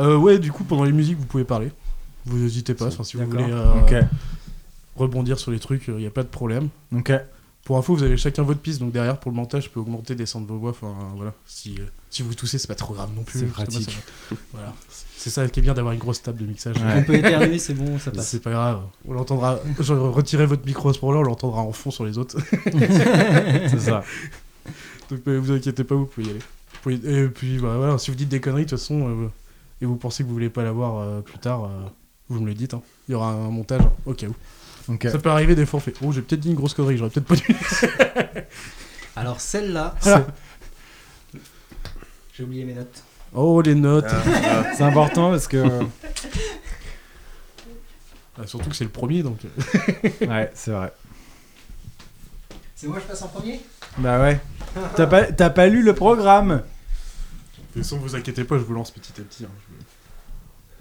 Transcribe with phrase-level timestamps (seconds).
[0.00, 1.70] Euh, ouais, du coup, pendant les musiques, vous pouvez parler.
[2.24, 4.02] Vous n'hésitez pas, enfin, si vous voulez euh,
[4.96, 6.68] rebondir sur les trucs, il n'y a pas de problème.
[6.94, 7.12] Ok.
[7.64, 10.14] Pour info, vous avez chacun votre piste, donc derrière, pour le montage, je peux augmenter,
[10.14, 10.70] descendre vos voix.
[10.70, 11.34] Enfin, voilà.
[11.46, 13.40] Si, euh, si vous toussez, c'est pas trop grave non plus.
[13.40, 13.90] C'est pratique.
[13.90, 14.72] ça voilà.
[15.16, 16.76] C'est ça qui est bien d'avoir une grosse table de mixage.
[16.76, 16.94] Ouais.
[16.96, 18.28] On peut éternuer, c'est bon, ça passe.
[18.28, 18.82] C'est pas grave.
[19.08, 19.58] On l'entendra.
[19.80, 22.38] Je retirer votre micro à ce moment-là, on l'entendra en fond sur les autres.
[22.64, 24.04] C'est ça.
[25.10, 27.24] Donc euh, vous inquiétez pas, vous pouvez y aller.
[27.24, 29.28] Et puis bah, voilà, si vous dites des conneries, de toute façon, euh,
[29.80, 31.68] et vous pensez que vous voulez pas l'avoir euh, plus tard, euh,
[32.28, 32.74] vous me le dites.
[32.74, 32.82] hein.
[33.08, 34.34] Il y aura un montage hein, au cas où.
[35.08, 37.10] Ça peut arriver des fois, on fait Oh, j'ai peut-être dit une grosse connerie, j'aurais
[37.10, 37.46] peut-être pas dû.
[39.16, 40.22] Alors celle-là, Ah.
[42.34, 43.02] j'ai oublié mes notes.
[43.34, 44.06] Oh, les notes.
[44.76, 45.64] C'est important parce que.
[48.38, 49.38] Ah, surtout que c'est le premier, donc.
[50.20, 50.92] Ouais, c'est vrai.
[52.74, 53.62] C'est moi je passe en premier?
[53.96, 54.38] Bah ouais.
[54.94, 56.62] T'as pas, t'as pas lu le programme?
[57.76, 59.44] De toute façon, vous inquiétez pas, je vous lance petit à petit.
[59.44, 59.48] hein,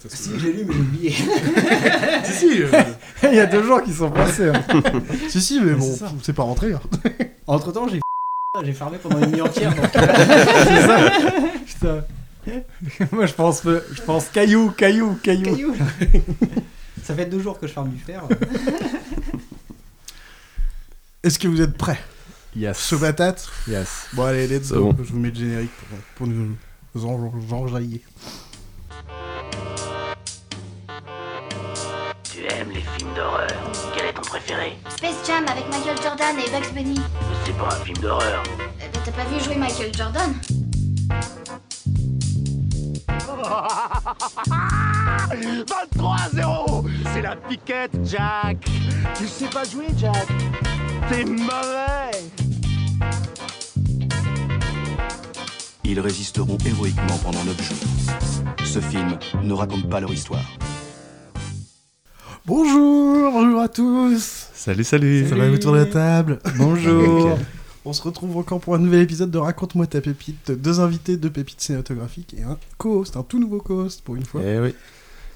[0.01, 1.11] je- Ça se- Si, j'ai lu, mais j'ai oublié.
[2.23, 2.71] si, si, euh,
[3.23, 4.47] Il y a deux jours qui sont passés.
[4.49, 4.63] hein.
[5.29, 6.11] si, si, mais bon, C'est ça.
[6.23, 6.71] c'est pas rentré.
[6.73, 6.81] hein.
[7.47, 7.99] Entre temps, j'ai
[8.63, 9.75] j'ai fermé pendant une nuit entière.
[9.75, 9.91] donc-
[11.65, 12.05] Putain.
[13.11, 15.43] Moi je pense, je pense caillou, caillou, caillou.
[15.43, 15.75] Caillou.
[17.03, 18.23] Ça fait deux jours que je ferme du fer.
[21.23, 21.99] Est-ce que vous êtes prêts?
[22.55, 22.87] Yes.
[22.87, 24.05] Chaud patate Yes.
[24.13, 24.93] Bon, allez, let's C'est go.
[24.93, 25.03] bon.
[25.03, 26.55] Je vous mets le générique pour, pour nous,
[26.95, 28.01] nous en- enjailler.
[32.23, 33.47] Tu aimes les films d'horreur
[33.95, 36.99] Quel est ton préféré Space Jam avec Michael Jordan et Bugs Bunny.
[37.45, 38.43] C'est pas un film d'horreur.
[38.57, 40.33] Ben, T'as pas vu jouer Michael Jordan
[45.67, 48.57] 23 à 0 C'est la piquette, Jack
[49.15, 50.27] Tu sais pas jouer, Jack
[51.09, 52.11] T'es mauvais
[55.87, 58.65] Ils résisteront héroïquement pendant neuf jours.
[58.65, 60.43] Ce film ne raconte pas leur histoire.
[62.45, 64.49] Bonjour, bonjour à tous.
[64.53, 65.27] Salut, salut.
[65.29, 66.39] Ça va autour de la table?
[66.57, 67.37] Bonjour.
[67.85, 70.51] On se retrouve encore pour un nouvel épisode de Raconte-moi ta pépite.
[70.51, 74.41] Deux invités, deux pépites cinématographiques et un co-host, un tout nouveau co-host pour une fois.
[74.43, 74.73] Eh oui.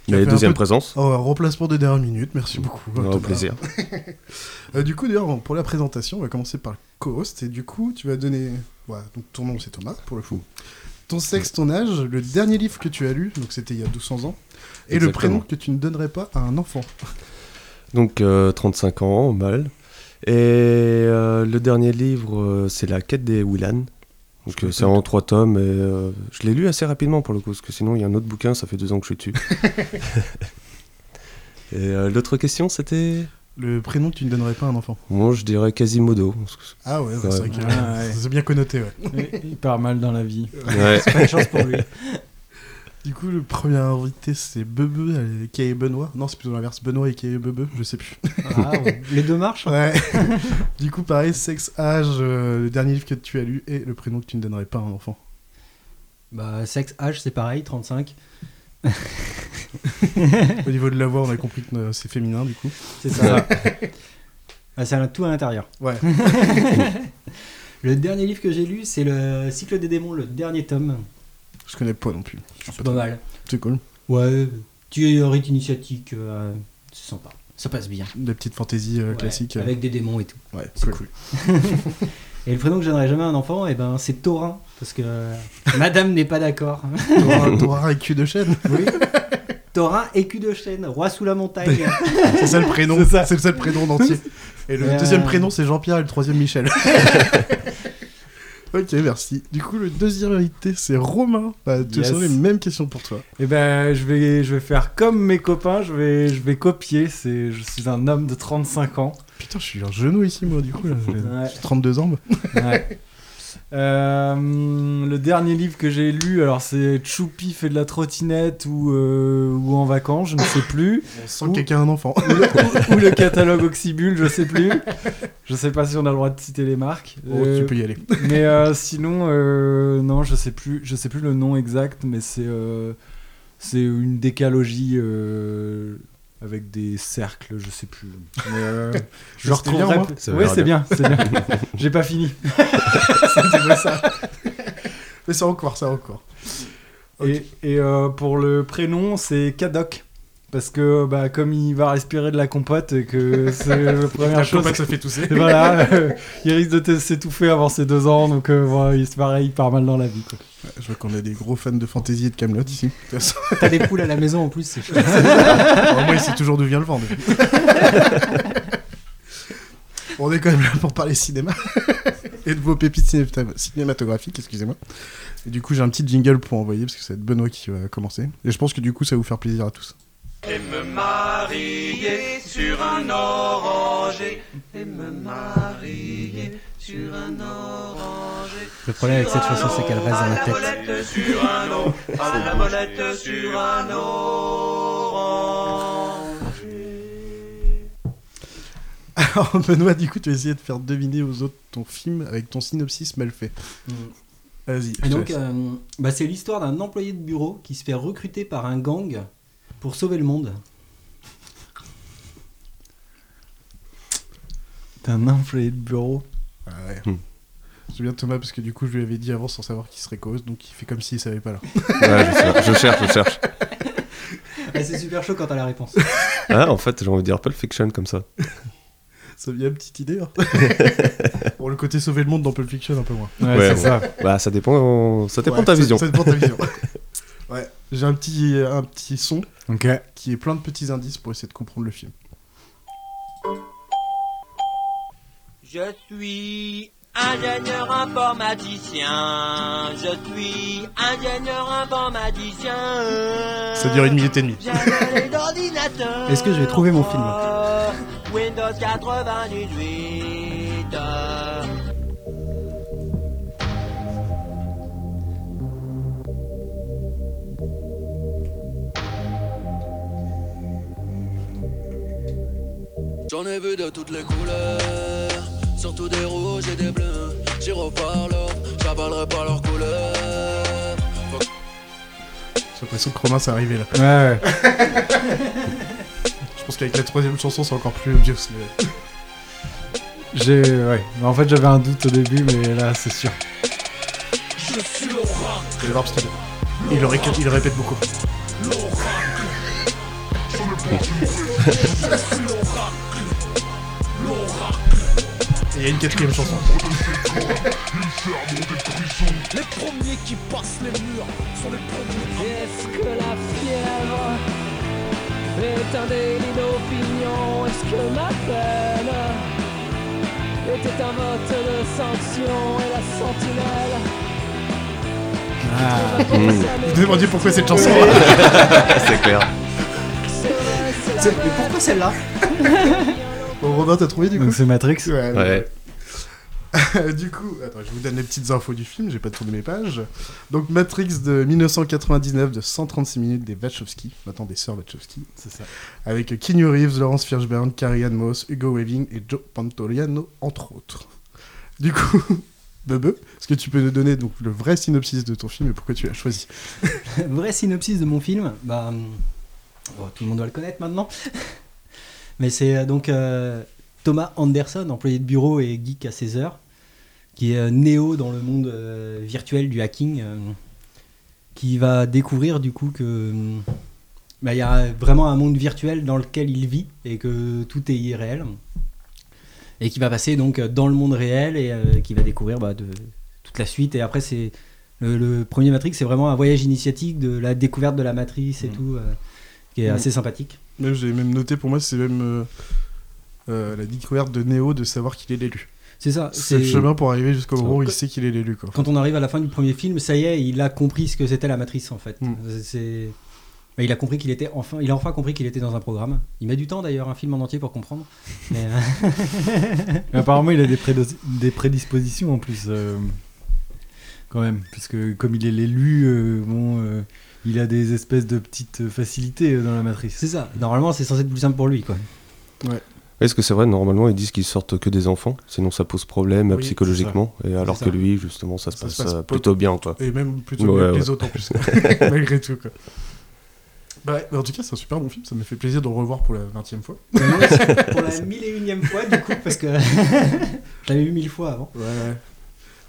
[0.07, 0.93] Mais deuxième de- présence.
[0.95, 2.89] Oh, un remplacement de dernière minute, merci beaucoup.
[2.99, 3.53] Au plaisir.
[4.75, 7.41] Euh, du coup, d'ailleurs, pour la présentation, on va commencer par le co-host.
[7.41, 8.51] Et du coup, tu vas donner.
[9.15, 10.41] Donc ton nom, c'est Thomas, pour le coup.
[11.07, 13.83] Ton sexe, ton âge, le dernier livre que tu as lu, donc c'était il y
[13.83, 14.35] a 1200 ans,
[14.89, 16.81] et le prénom que tu ne donnerais pas à un enfant.
[17.95, 19.71] Donc, euh, 35 ans, mal.
[20.27, 23.85] Et euh, le dernier livre, euh, c'est La quête des Willan.
[24.45, 25.57] Donc, euh, c'est en trois tomes.
[25.57, 28.03] Et, euh, je l'ai lu assez rapidement pour le coup, parce que sinon, il y
[28.03, 29.33] a un autre bouquin, ça fait deux ans que je suis dessus.
[31.71, 33.25] et euh, l'autre question, c'était?
[33.59, 34.97] Le prénom que tu ne donnerais pas à un enfant.
[35.09, 36.33] Moi, je dirais Quasimodo.
[36.85, 37.19] Ah ouais, Ouais.
[37.23, 38.11] c'est vrai que Ah ouais.
[38.13, 39.41] c'est bien connoté, ouais.
[39.43, 40.47] Il part mal dans la vie.
[40.65, 41.01] Ouais.
[41.13, 41.77] Pas de chance pour lui.
[43.05, 46.11] Du coup, le premier invité, c'est Bebe, euh, qui est Benoît.
[46.15, 48.17] Non, c'est plutôt l'inverse, Benoît et qui est Bebe, je sais plus.
[48.57, 49.01] Ah, ouais.
[49.13, 49.93] Les deux marchent Ouais.
[50.79, 53.93] du coup, pareil, sexe, âge, euh, le dernier livre que tu as lu et le
[53.93, 55.17] prénom que tu ne donnerais pas à un enfant.
[56.33, 58.15] Bah, sexe, âge, c'est pareil, 35.
[60.67, 62.69] Au niveau de la voix, on a compris que euh, c'est féminin, du coup.
[63.01, 63.47] C'est ça.
[64.77, 65.67] ah, c'est un- tout à l'intérieur.
[65.79, 65.95] Ouais.
[67.81, 70.97] Le dernier livre que j'ai lu, c'est le Cycle des démons, le dernier tome.
[71.65, 72.37] Je connais pas non plus.
[72.65, 73.19] C'est pas mal.
[73.49, 73.79] C'est cool.
[74.09, 74.47] Ouais,
[74.89, 76.53] petit rite initiatique, euh,
[76.91, 77.29] c'est sympa.
[77.55, 78.05] Ça passe bien.
[78.15, 79.55] Des petites fantaisies euh, Ouais, classiques.
[79.55, 79.61] euh.
[79.61, 80.35] Avec des démons et tout.
[80.53, 81.07] Ouais, C'est cool.
[82.47, 84.59] Et le prénom que je donnerai jamais à un enfant, eh ben, c'est Taurin.
[84.79, 85.35] Parce que euh,
[85.77, 86.81] madame n'est pas d'accord.
[87.59, 88.55] T'auras un cul de chaîne.
[88.69, 88.85] Oui.
[89.73, 91.77] Taurin, écu de chêne, roi sous la montagne.
[92.39, 92.95] C'est ça le prénom.
[92.97, 93.25] C'est ça.
[93.25, 94.15] C'est le seul prénom en entier.
[94.67, 94.97] Et le Euh.
[94.97, 96.67] deuxième prénom, c'est Jean-Pierre et le troisième, Michel.
[98.73, 99.43] ok, merci.
[99.51, 101.53] Du coup, le deuxième invité, c'est Romain.
[101.65, 102.11] Bah, tu Yes.
[102.11, 103.19] as les mêmes questions pour toi.
[103.39, 105.81] Et ben, je vais, je vais faire comme mes copains.
[105.81, 107.07] Je vais, je vais copier.
[107.07, 109.11] C'est, je suis un homme de 35 ans.
[109.39, 110.87] Putain, je suis un genou ici, moi, du coup.
[110.87, 110.95] Là.
[111.07, 111.47] J'ai Ouais.
[111.51, 112.11] j'ai 32 ans.
[112.55, 112.99] Ouais.
[113.73, 114.35] Euh,
[115.07, 119.51] le dernier livre que j'ai lu, alors c'est Choupi fait de la trottinette ou, euh,
[119.55, 121.03] ou en vacances, je ne sais plus.
[121.25, 122.13] Sans quelqu'un un enfant.
[122.29, 124.71] ou, le, ou- ou le catalogue Oxybul, je sais plus.
[125.45, 127.17] Je sais pas si on a le droit de citer les marques.
[127.29, 127.97] Oh, Euh, tu peux y aller.
[128.29, 132.21] mais euh, sinon, euh, non, je sais plus, je sais plus le nom exact, mais
[132.21, 132.93] c'est euh,
[133.59, 135.95] c'est une décalogie euh,
[136.41, 138.09] avec des cercles, je sais plus.
[138.51, 138.93] Mais euh,
[139.37, 139.97] je retrouverai.
[139.97, 141.17] bien, verra c'est bien, c'est bien.
[141.75, 142.33] J'ai pas fini.
[142.55, 144.01] C'était pas ça.
[145.27, 146.23] Mais c'est encore, c'est encore.
[147.19, 147.27] Ok.
[147.27, 150.03] Et, et, euh, pour le prénom, c'est Kadok.
[150.51, 154.07] Parce que bah, comme il va respirer de la compote et que c'est la La
[154.07, 154.61] première chose.
[154.63, 155.27] compote, ça fait tousser.
[155.29, 156.11] Voilà, euh,
[156.43, 159.51] il risque de s'étouffer avant ses deux ans, donc euh, voilà, il se pareil, il
[159.51, 160.23] part mal dans la vie.
[160.27, 160.39] Quoi.
[160.79, 162.89] Je vois qu'on a des gros fans de fantasy et de Camelot ici.
[163.59, 165.05] T'as des poules à la maison en plus, c'est chouette.
[165.07, 166.99] Au moins, il sait toujours d'où vient le vent.
[170.21, 171.53] On est quand même là pour parler cinéma
[172.45, 173.25] et de vos pépites ciné-
[173.55, 174.75] cinématographiques, excusez-moi.
[175.47, 177.49] Et du coup, j'ai un petit jingle pour envoyer parce que ça va être Benoît
[177.49, 178.29] qui va commencer.
[178.43, 179.95] Et je pense que du coup, ça va vous faire plaisir à tous.
[180.49, 184.41] Et me marier sur un oranger.
[184.75, 188.38] Et me marier sur un oranger.
[188.87, 190.55] Le problème avec cette chanson, c'est qu'elle reste dans la tête.
[190.55, 193.89] molette sur un o- à la molette sur un
[196.69, 197.85] oranger.
[199.15, 202.49] Alors, Benoît, du coup, tu vas essayer de faire deviner aux autres ton film avec
[202.49, 203.51] ton synopsis mal fait.
[204.65, 204.93] Vas-y.
[205.01, 208.45] je Et donc, euh, bah, c'est l'histoire d'un employé de bureau qui se fait recruter
[208.45, 209.23] par un gang
[209.81, 210.53] pour sauver le monde.
[215.03, 216.23] T'es un employé de bureau.
[216.67, 217.01] Ah ouais.
[217.05, 217.17] Hmm.
[217.95, 219.99] C'est bien Thomas parce que du coup, je lui avais dit avant sans savoir qui
[220.01, 221.59] serait cause, donc il fait comme s'il savait pas là.
[221.63, 223.39] Ouais, je, cher- je cherche, je cherche.
[224.73, 225.95] Et c'est super chaud quand t'as la réponse.
[226.51, 228.23] Ah, en fait, j'ai envie de dire Pulp Fiction comme ça.
[229.37, 230.19] Ça vient une petite idée.
[230.19, 230.27] Hein
[231.57, 233.29] Pour le côté sauver le monde dans Pulp Fiction, un peu moins.
[233.39, 233.81] Ouais, Ouais, c'est bon.
[233.83, 234.01] ça.
[234.23, 235.97] Bah, ça dépend, ça dépend Ouais, de ta vision.
[235.99, 236.57] Ça dépend de ta vision.
[237.49, 237.69] ouais.
[237.91, 239.41] J'ai un petit, un petit son
[240.15, 242.11] qui est plein de petits indices pour essayer de comprendre le film.
[245.63, 249.91] Je suis ingénieur informaticien.
[249.95, 252.75] Je suis ingénieur informaticien.
[253.75, 254.57] Ça dure une minute et demie.
[256.29, 257.23] Est-ce que je vais trouver mon film
[258.33, 260.95] Windows 98.
[273.31, 275.28] J'en ai vu de toutes les couleurs,
[275.79, 277.37] surtout des rouges et des bleus.
[277.61, 278.35] J'y reparle,
[278.83, 280.97] j'avalerai pas leurs couleurs.
[282.55, 283.85] J'ai l'impression que Romain, c'est arrivé là.
[283.95, 284.51] Ouais, ouais.
[286.57, 288.35] Je pense qu'avec la troisième chanson, c'est encore plus obvious.
[288.51, 288.85] Mais...
[290.35, 290.61] J'ai.
[290.61, 291.03] Ouais.
[291.19, 293.31] Mais en fait, j'avais un doute au début, mais là, c'est sûr.
[294.69, 294.75] Vous
[295.83, 296.27] allez voir parce qu'il
[296.91, 297.95] il le, ré- il le répète beaucoup.
[305.79, 306.55] Il y a une quatrième chanson.
[309.53, 312.49] Les premiers qui passent les murs sont les premiers.
[312.51, 314.23] Est-ce que la fièvre
[315.63, 317.65] est un délit d'opinion?
[317.65, 319.13] Est-ce que ma peine
[320.75, 322.57] était un vote de sanction?
[322.79, 323.95] Et la sentinelle
[325.79, 326.23] Ah.
[326.29, 327.89] Vous vous demandiez pourquoi cette chanson
[329.07, 329.39] c'est clair.
[331.21, 332.11] C'est- Mais pourquoi celle-là?
[333.61, 334.97] Bon, Romain, t'as trouvé du coup Donc c'est Matrix.
[335.07, 335.33] Ouais.
[335.33, 335.65] Ouais.
[337.13, 339.61] du coup, attends, je vous donne les petites infos du film, j'ai pas tourné mes
[339.63, 340.01] pages.
[340.51, 345.63] Donc Matrix de 1999 de 136 minutes des Wachowski, maintenant des sœurs Wachowski, C'est ça.
[346.05, 351.07] avec Keanu Reeves, Laurence Fishburne, Carrie Ann Moss, Hugo Weaving et Joe Pantoliano, entre autres.
[351.79, 352.21] Du coup,
[352.85, 353.07] Bebe,
[353.39, 355.95] est-ce que tu peux nous donner donc le vrai synopsis de ton film et pourquoi
[355.95, 356.47] tu l'as choisi?
[357.27, 359.05] Vrai synopsis de mon film, bah, hum,
[359.97, 361.09] bon, tout le monde doit le connaître maintenant.
[362.39, 363.61] Mais c'est euh, donc euh,
[364.03, 366.59] Thomas Anderson, employé de bureau et geek à ses heures,
[367.35, 370.37] qui est euh, néo dans le monde euh, virtuel du hacking, euh,
[371.55, 373.61] qui va découvrir du coup que hum,
[374.41, 377.91] bah, il y a vraiment un monde virtuel dans lequel il vit et que tout
[377.91, 378.45] est irréel.
[379.81, 382.85] Et qui va passer donc dans le monde réel et qui va découvrir bah, de,
[383.43, 383.95] toute la suite.
[383.95, 384.51] Et après, c'est
[384.99, 388.65] le, le premier Matrix, c'est vraiment un voyage initiatique de la découverte de la matrice
[388.65, 388.73] et Mm.
[388.73, 388.97] tout,
[389.75, 389.95] qui est Mm.
[389.95, 390.59] assez sympathique.
[390.79, 392.43] Même j'ai même noté pour moi c'est même euh,
[393.49, 395.69] euh, la découverte de Neo de savoir qu'il est l'élu.
[395.97, 396.29] C'est ça.
[396.33, 398.55] C'est le chemin pour arriver jusqu'au moment où il sait qu'il est l'élu.
[398.73, 401.09] Quand on arrive à la fin du premier film, ça y est, il a compris
[401.09, 402.21] ce que c'était la matrice en fait.
[402.21, 402.35] Mm.
[402.63, 403.09] C'est
[403.77, 406.19] il a compris qu'il était enfin, il a enfin compris qu'il était dans un programme.
[406.41, 408.05] Il met du temps d'ailleurs, un film en entier pour comprendre.
[408.51, 412.65] Mais, euh, Mais apparemment, il a des, prédos- des prédispositions en plus.
[412.67, 412.97] euh,
[414.29, 414.61] quand même.
[414.71, 417.01] Puisque comme il est l'élu, euh, bon, euh,
[417.45, 420.15] il a des espèces de petites facilités euh, dans la matrice.
[420.17, 420.49] c'est ça.
[420.59, 421.95] Normalement, c'est censé être plus simple pour lui quoi.
[423.21, 426.05] Est-ce que c'est vrai, normalement, ils disent qu'ils sortent que des enfants, sinon ça pose
[426.05, 429.13] problème euh, Oui, psychologiquement, et alors que lui, justement, ça se Ça passe, se passe
[429.13, 429.95] euh, plutôt bien, quoi.
[429.99, 430.99] Et même plutôt Ouais, mieux que ouais.
[430.99, 431.51] les autres en plus.
[432.01, 432.71] Malgré tout, quoi.
[434.05, 435.25] Bah ouais, mais en tout cas, c'est un super bon film.
[435.25, 436.95] Ça me fait plaisir de le revoir pour la 20 e fois.
[437.11, 441.51] Pour la mille et unième fois du coup, parce que je l'avais vu mille fois
[441.51, 441.71] avant.
[441.75, 442.17] Ouais, ouais.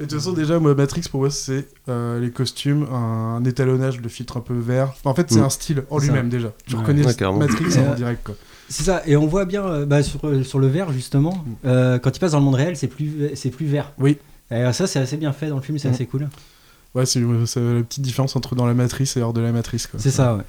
[0.00, 4.00] Et de toute façon, déjà, moi, Matrix, pour moi, c'est euh, les costumes, un, étalonnage
[4.00, 4.88] de filtre un peu vert.
[4.96, 5.44] Enfin, en fait, c'est Mm.
[5.44, 6.52] un style en lui-même, déjà.
[6.66, 6.80] Tu Ouais.
[6.80, 7.14] reconnais Ouais.
[7.38, 8.34] Matrix en euh, direct, quoi.
[8.70, 12.16] C'est ça, et on voit bien euh, bah, sur, sur le vert justement, euh, quand
[12.16, 13.92] il passe dans le monde réel, c'est plus, c'est plus vert.
[13.98, 14.16] Oui.
[14.50, 15.92] Et ça, c'est assez bien fait dans le film, c'est Mm.
[15.94, 16.28] assez cool.
[16.94, 19.86] Ouais, c'est c'est la petite différence entre dans la matrice et hors de la matrice,
[19.86, 20.00] quoi.
[20.00, 20.42] C'est ça, ouais.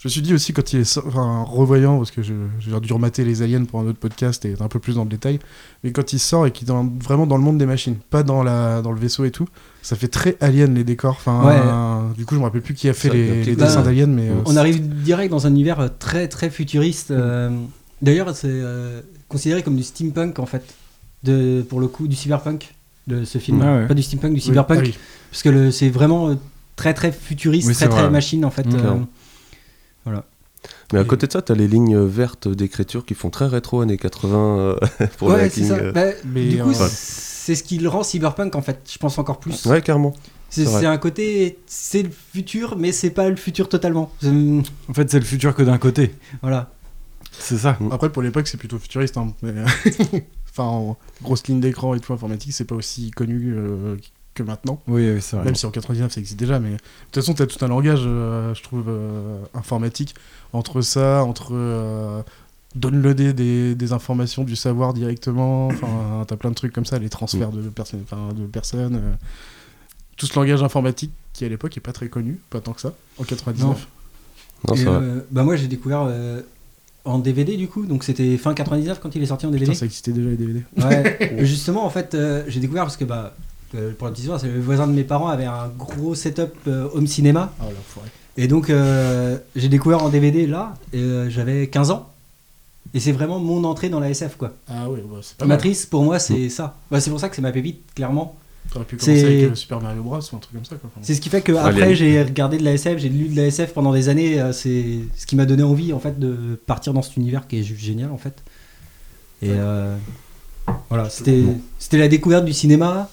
[0.00, 2.34] Je me suis dit aussi quand il est enfin en revoyant parce que j'ai
[2.80, 5.08] dû remater les aliens pour un autre podcast et être un peu plus dans le
[5.10, 5.40] détail
[5.82, 8.22] mais quand il sort et qu'il est dans- vraiment dans le monde des machines pas
[8.22, 9.48] dans la dans le vaisseau et tout
[9.82, 12.92] ça fait très alien les décors enfin du coup je me rappelle plus qui a
[12.92, 16.28] fait Ça, les, dessins d'aliens mais euh, On arrive direct dans un univers euh, très
[16.28, 17.10] très futuriste.
[17.10, 17.50] euh,
[18.00, 20.62] D'ailleurs, c'est euh, considéré comme du steampunk en fait,
[21.24, 22.72] de, pour le coup, du cyberpunk
[23.08, 23.60] de ce film.
[23.60, 23.86] Ah ouais.
[23.88, 24.78] Pas du steampunk, du cyberpunk.
[24.80, 24.94] ah oui.
[25.32, 26.36] Parce que c'est vraiment
[26.76, 28.66] très très futuriste, Oui, très très machine en fait.
[28.66, 28.94] Mm, euh.
[30.92, 33.98] Mais à côté de ça, t'as les lignes vertes d'écriture qui font très rétro années
[33.98, 34.76] 80 euh,
[35.18, 35.74] pour ouais, c'est ça.
[35.74, 35.92] euh.
[35.92, 39.38] Bah, Mais, du coup, c'est ce qui le rend cyberpunk en fait, je pense encore
[39.38, 39.66] plus.
[39.66, 40.14] Ouais, carrément.
[40.50, 44.10] C'est un côté, c'est le futur, mais c'est pas le futur totalement.
[44.24, 46.14] En fait, c'est le futur que d'un côté.
[46.42, 46.70] Voilà.
[47.38, 47.78] C'est ça.
[47.92, 49.52] après pour l'époque c'est plutôt futuriste hein, mais,
[50.50, 53.96] enfin en grosse ligne d'écran et tout informatique c'est pas aussi connu euh,
[54.38, 55.44] que maintenant Oui, oui, c'est vrai.
[55.44, 57.68] Même si en 99 ça existe déjà, mais de toute façon, tu as tout un
[57.68, 60.14] langage, euh, je trouve, euh, informatique
[60.52, 62.22] entre ça, entre euh,
[62.74, 66.98] downloader des, des informations, du savoir directement, enfin, tu as plein de trucs comme ça,
[66.98, 68.96] les transferts de, personnes enfin, de personnes.
[68.96, 69.14] euh,
[70.16, 72.92] tout ce langage informatique qui à l'époque est pas très connu, pas tant que ça,
[73.18, 73.86] en 99.
[74.66, 76.40] Non, Et, euh, bah moi j'ai découvert euh,
[77.04, 79.66] en DVD du coup, donc c'était fin 99 quand il est sorti en DVD.
[79.66, 80.64] Putain, ça existait déjà les DVD.
[80.76, 81.36] Ouais.
[81.44, 83.36] Justement en fait euh, j'ai découvert parce que bah
[83.70, 86.88] pour la petite histoire, c'est le voisin de mes parents avait un gros setup euh,
[86.94, 88.08] home cinéma Ah, l'enfoiré.
[88.36, 92.10] et donc euh, j'ai découvert en DVD là euh, j'avais 15 ans
[92.94, 94.52] et c'est vraiment mon entrée dans la SF quoi.
[94.68, 95.56] Ah ouais, bah, c'est pas mal.
[95.56, 96.76] Matrice pour moi c'est ça.
[96.90, 98.36] Bah, c'est pour ça que c'est ma pépite clairement.
[98.72, 100.76] T'aurais pu c'est- commencer avec euh, Super Mario Bros ou un truc comme ça.
[100.76, 100.90] Quoi.
[101.02, 103.46] C'est ce qui fait que après j'ai regardé de la SF, j'ai lu de la
[103.46, 104.40] SF pendant des années.
[104.40, 107.58] euh, C'est ce qui m'a donné envie en fait de partir dans cet univers qui
[107.58, 108.42] est juste génial en fait.
[109.42, 109.96] Et euh,
[110.90, 111.44] voilà, c'était
[111.78, 113.08] c'était la découverte du cinéma,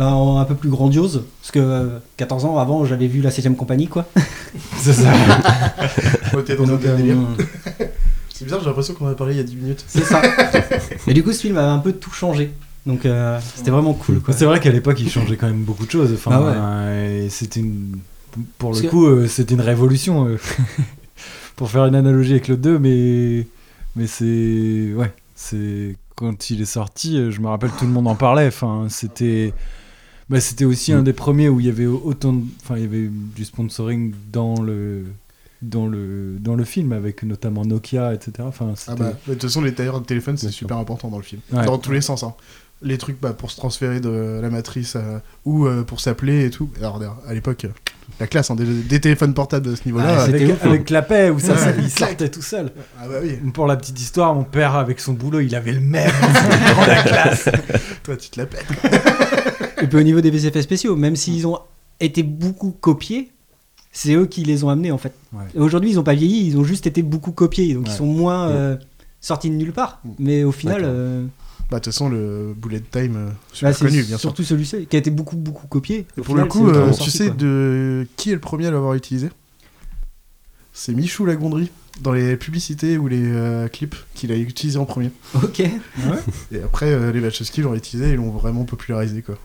[0.00, 3.54] bah, un peu plus grandiose parce que euh, 14 ans avant j'avais vu la 7ème
[3.56, 4.06] compagnie quoi.
[4.78, 5.12] C'est ça.
[6.34, 7.16] ouais, t'es dans un Donc, euh, délire.
[8.34, 9.84] C'est bizarre, j'ai l'impression qu'on en a parlé il y a 10 minutes.
[9.86, 10.22] c'est ça.
[11.06, 12.52] Et du coup ce film a un peu tout changé.
[12.86, 14.32] Donc euh, c'était vraiment cool quoi.
[14.32, 16.10] C'est vrai qu'à l'époque, il changeait quand même beaucoup de choses.
[16.14, 16.52] Enfin, Ah ouais.
[16.56, 17.98] euh, et c'était une.
[18.56, 20.26] Pour Parce le que- coup, euh, c'était une révolution.
[20.26, 20.38] euh,
[21.56, 23.46] pour faire une analogie avec le 2, mais.
[23.96, 24.94] Mais c'est.
[24.96, 25.12] Ouais.
[25.34, 25.96] C'est.
[26.14, 28.46] Quand il est sorti, euh, je me rappelle, tout le monde en parlait.
[28.46, 29.52] Enfin, c'était.
[30.30, 32.44] Bah, c'était aussi un des premiers où il y avait autant de...
[32.62, 35.04] Enfin, il y avait du sponsoring dans le.
[35.62, 38.32] Dans le, dans le film, avec notamment Nokia, etc.
[38.48, 41.22] Enfin, Ah bah, de toute façon, les tailleurs de téléphone, c'est super important dans le
[41.22, 41.42] film.
[41.52, 41.66] Ouais.
[41.66, 42.22] Dans tous les sens.
[42.22, 42.32] hein.
[42.80, 46.50] Les trucs bah, pour se transférer de la matrice à- ou euh, pour s'appeler et
[46.50, 46.70] tout.
[46.78, 47.68] Alors, d'ailleurs, à l'époque, euh,
[48.18, 50.20] la classe, hein, des, des téléphones portables de ce niveau-là.
[50.20, 50.68] Ah, c'était avec, ouf, hein.
[50.70, 51.58] avec la paix où ça, Ouais.
[51.58, 52.72] ça- il sortait tout seul.
[52.98, 55.80] Ah bah oui, Pour la petite histoire, mon père, avec son boulot, il avait le
[55.80, 56.10] même
[56.76, 57.50] dans la classe.
[58.02, 58.64] toi, tu te la pètes.
[59.82, 61.58] Et puis au niveau des effets spéciaux, même s'ils ont
[62.00, 63.30] été beaucoup copiés,
[63.92, 65.12] c'est eux qui les ont amenés en fait.
[65.32, 65.44] Ouais.
[65.56, 67.90] Aujourd'hui, ils n'ont pas vieilli, ils ont juste été beaucoup copiés, donc Ouais.
[67.92, 68.76] ils sont moins euh,
[69.20, 70.00] sortis de nulle part.
[70.04, 70.10] Mm.
[70.18, 71.24] Mais au final, euh,
[71.70, 74.20] Bah, de toute façon, le bullet time, euh, super bah, c'est connu, bien sûr.
[74.20, 76.06] surtout celui-ci qui a été beaucoup beaucoup copié.
[76.16, 77.36] Et Au pour final, le coup, euh, tu sorti, sais quoi.
[77.36, 79.28] de qui est le premier à l'avoir utilisé?
[80.72, 81.68] C'est Michou Lagondry
[82.00, 85.10] dans les publicités ou les euh, clips qu'il a utilisé en premier.
[85.42, 85.60] Ok.
[85.60, 89.36] Et après, euh, les Wachowski l'ont utilisé et l'ont vraiment popularisé quoi.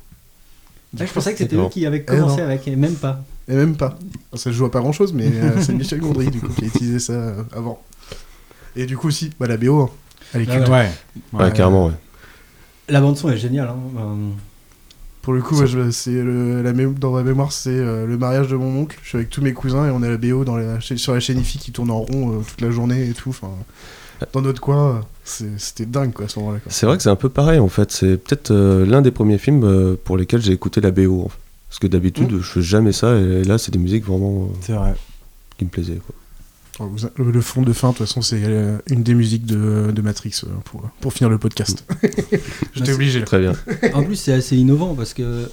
[0.98, 3.24] Je pensais que c'était eux qui avaient Eh commencé avec, et même pas.
[3.48, 3.98] Et même pas.
[4.34, 6.64] Ça se joue à pas grand chose, mais euh, c'est Michel Gondry du coup qui
[6.64, 7.82] a utilisé ça euh, avant.
[8.76, 9.90] Et du coup aussi, bah, la BO, hein.
[10.34, 10.70] elle est Ah culte.
[10.70, 10.90] Ouais.
[11.34, 11.94] Ouais, carrément, ouais.
[12.90, 13.70] La bande son est géniale.
[13.70, 13.78] hein.
[13.98, 14.30] Euh,
[15.22, 18.18] Pour le coup, ouais, je- c'est le- la mé- dans ma mémoire, c'est euh, le
[18.18, 18.98] mariage de mon oncle.
[19.02, 21.14] Je suis avec tous mes cousins et on a la BO dans la, cha- sur
[21.14, 23.30] la chaîne IFI qui tourne en rond euh, toute la journée et tout.
[23.30, 23.50] Enfin,
[24.34, 26.60] dans notre coin, euh, c'était dingue quoi à ce moment-là.
[26.68, 27.92] C'est vrai que c'est un peu pareil en fait.
[27.92, 31.24] C'est peut-être euh, l'un des premiers films euh, pour lesquels j'ai écouté la BO.
[31.26, 31.38] en fait.
[31.70, 32.38] Parce que d'habitude, Mm.
[32.42, 34.94] je fais jamais ça et là, c'est des musiques vraiment euh, C'est vrai.
[35.58, 35.96] qui me plaisaient.
[36.06, 36.16] Quoi.
[36.80, 40.02] Alors, Le, fond de fin, de toute façon, c'est euh, une des musiques de, de
[40.02, 41.86] Matrix euh, pour, pour finir le podcast.
[42.74, 43.26] J'étais Bah, obligé là.
[43.26, 43.54] Très bien.
[43.94, 45.50] En plus, c'est assez innovant parce que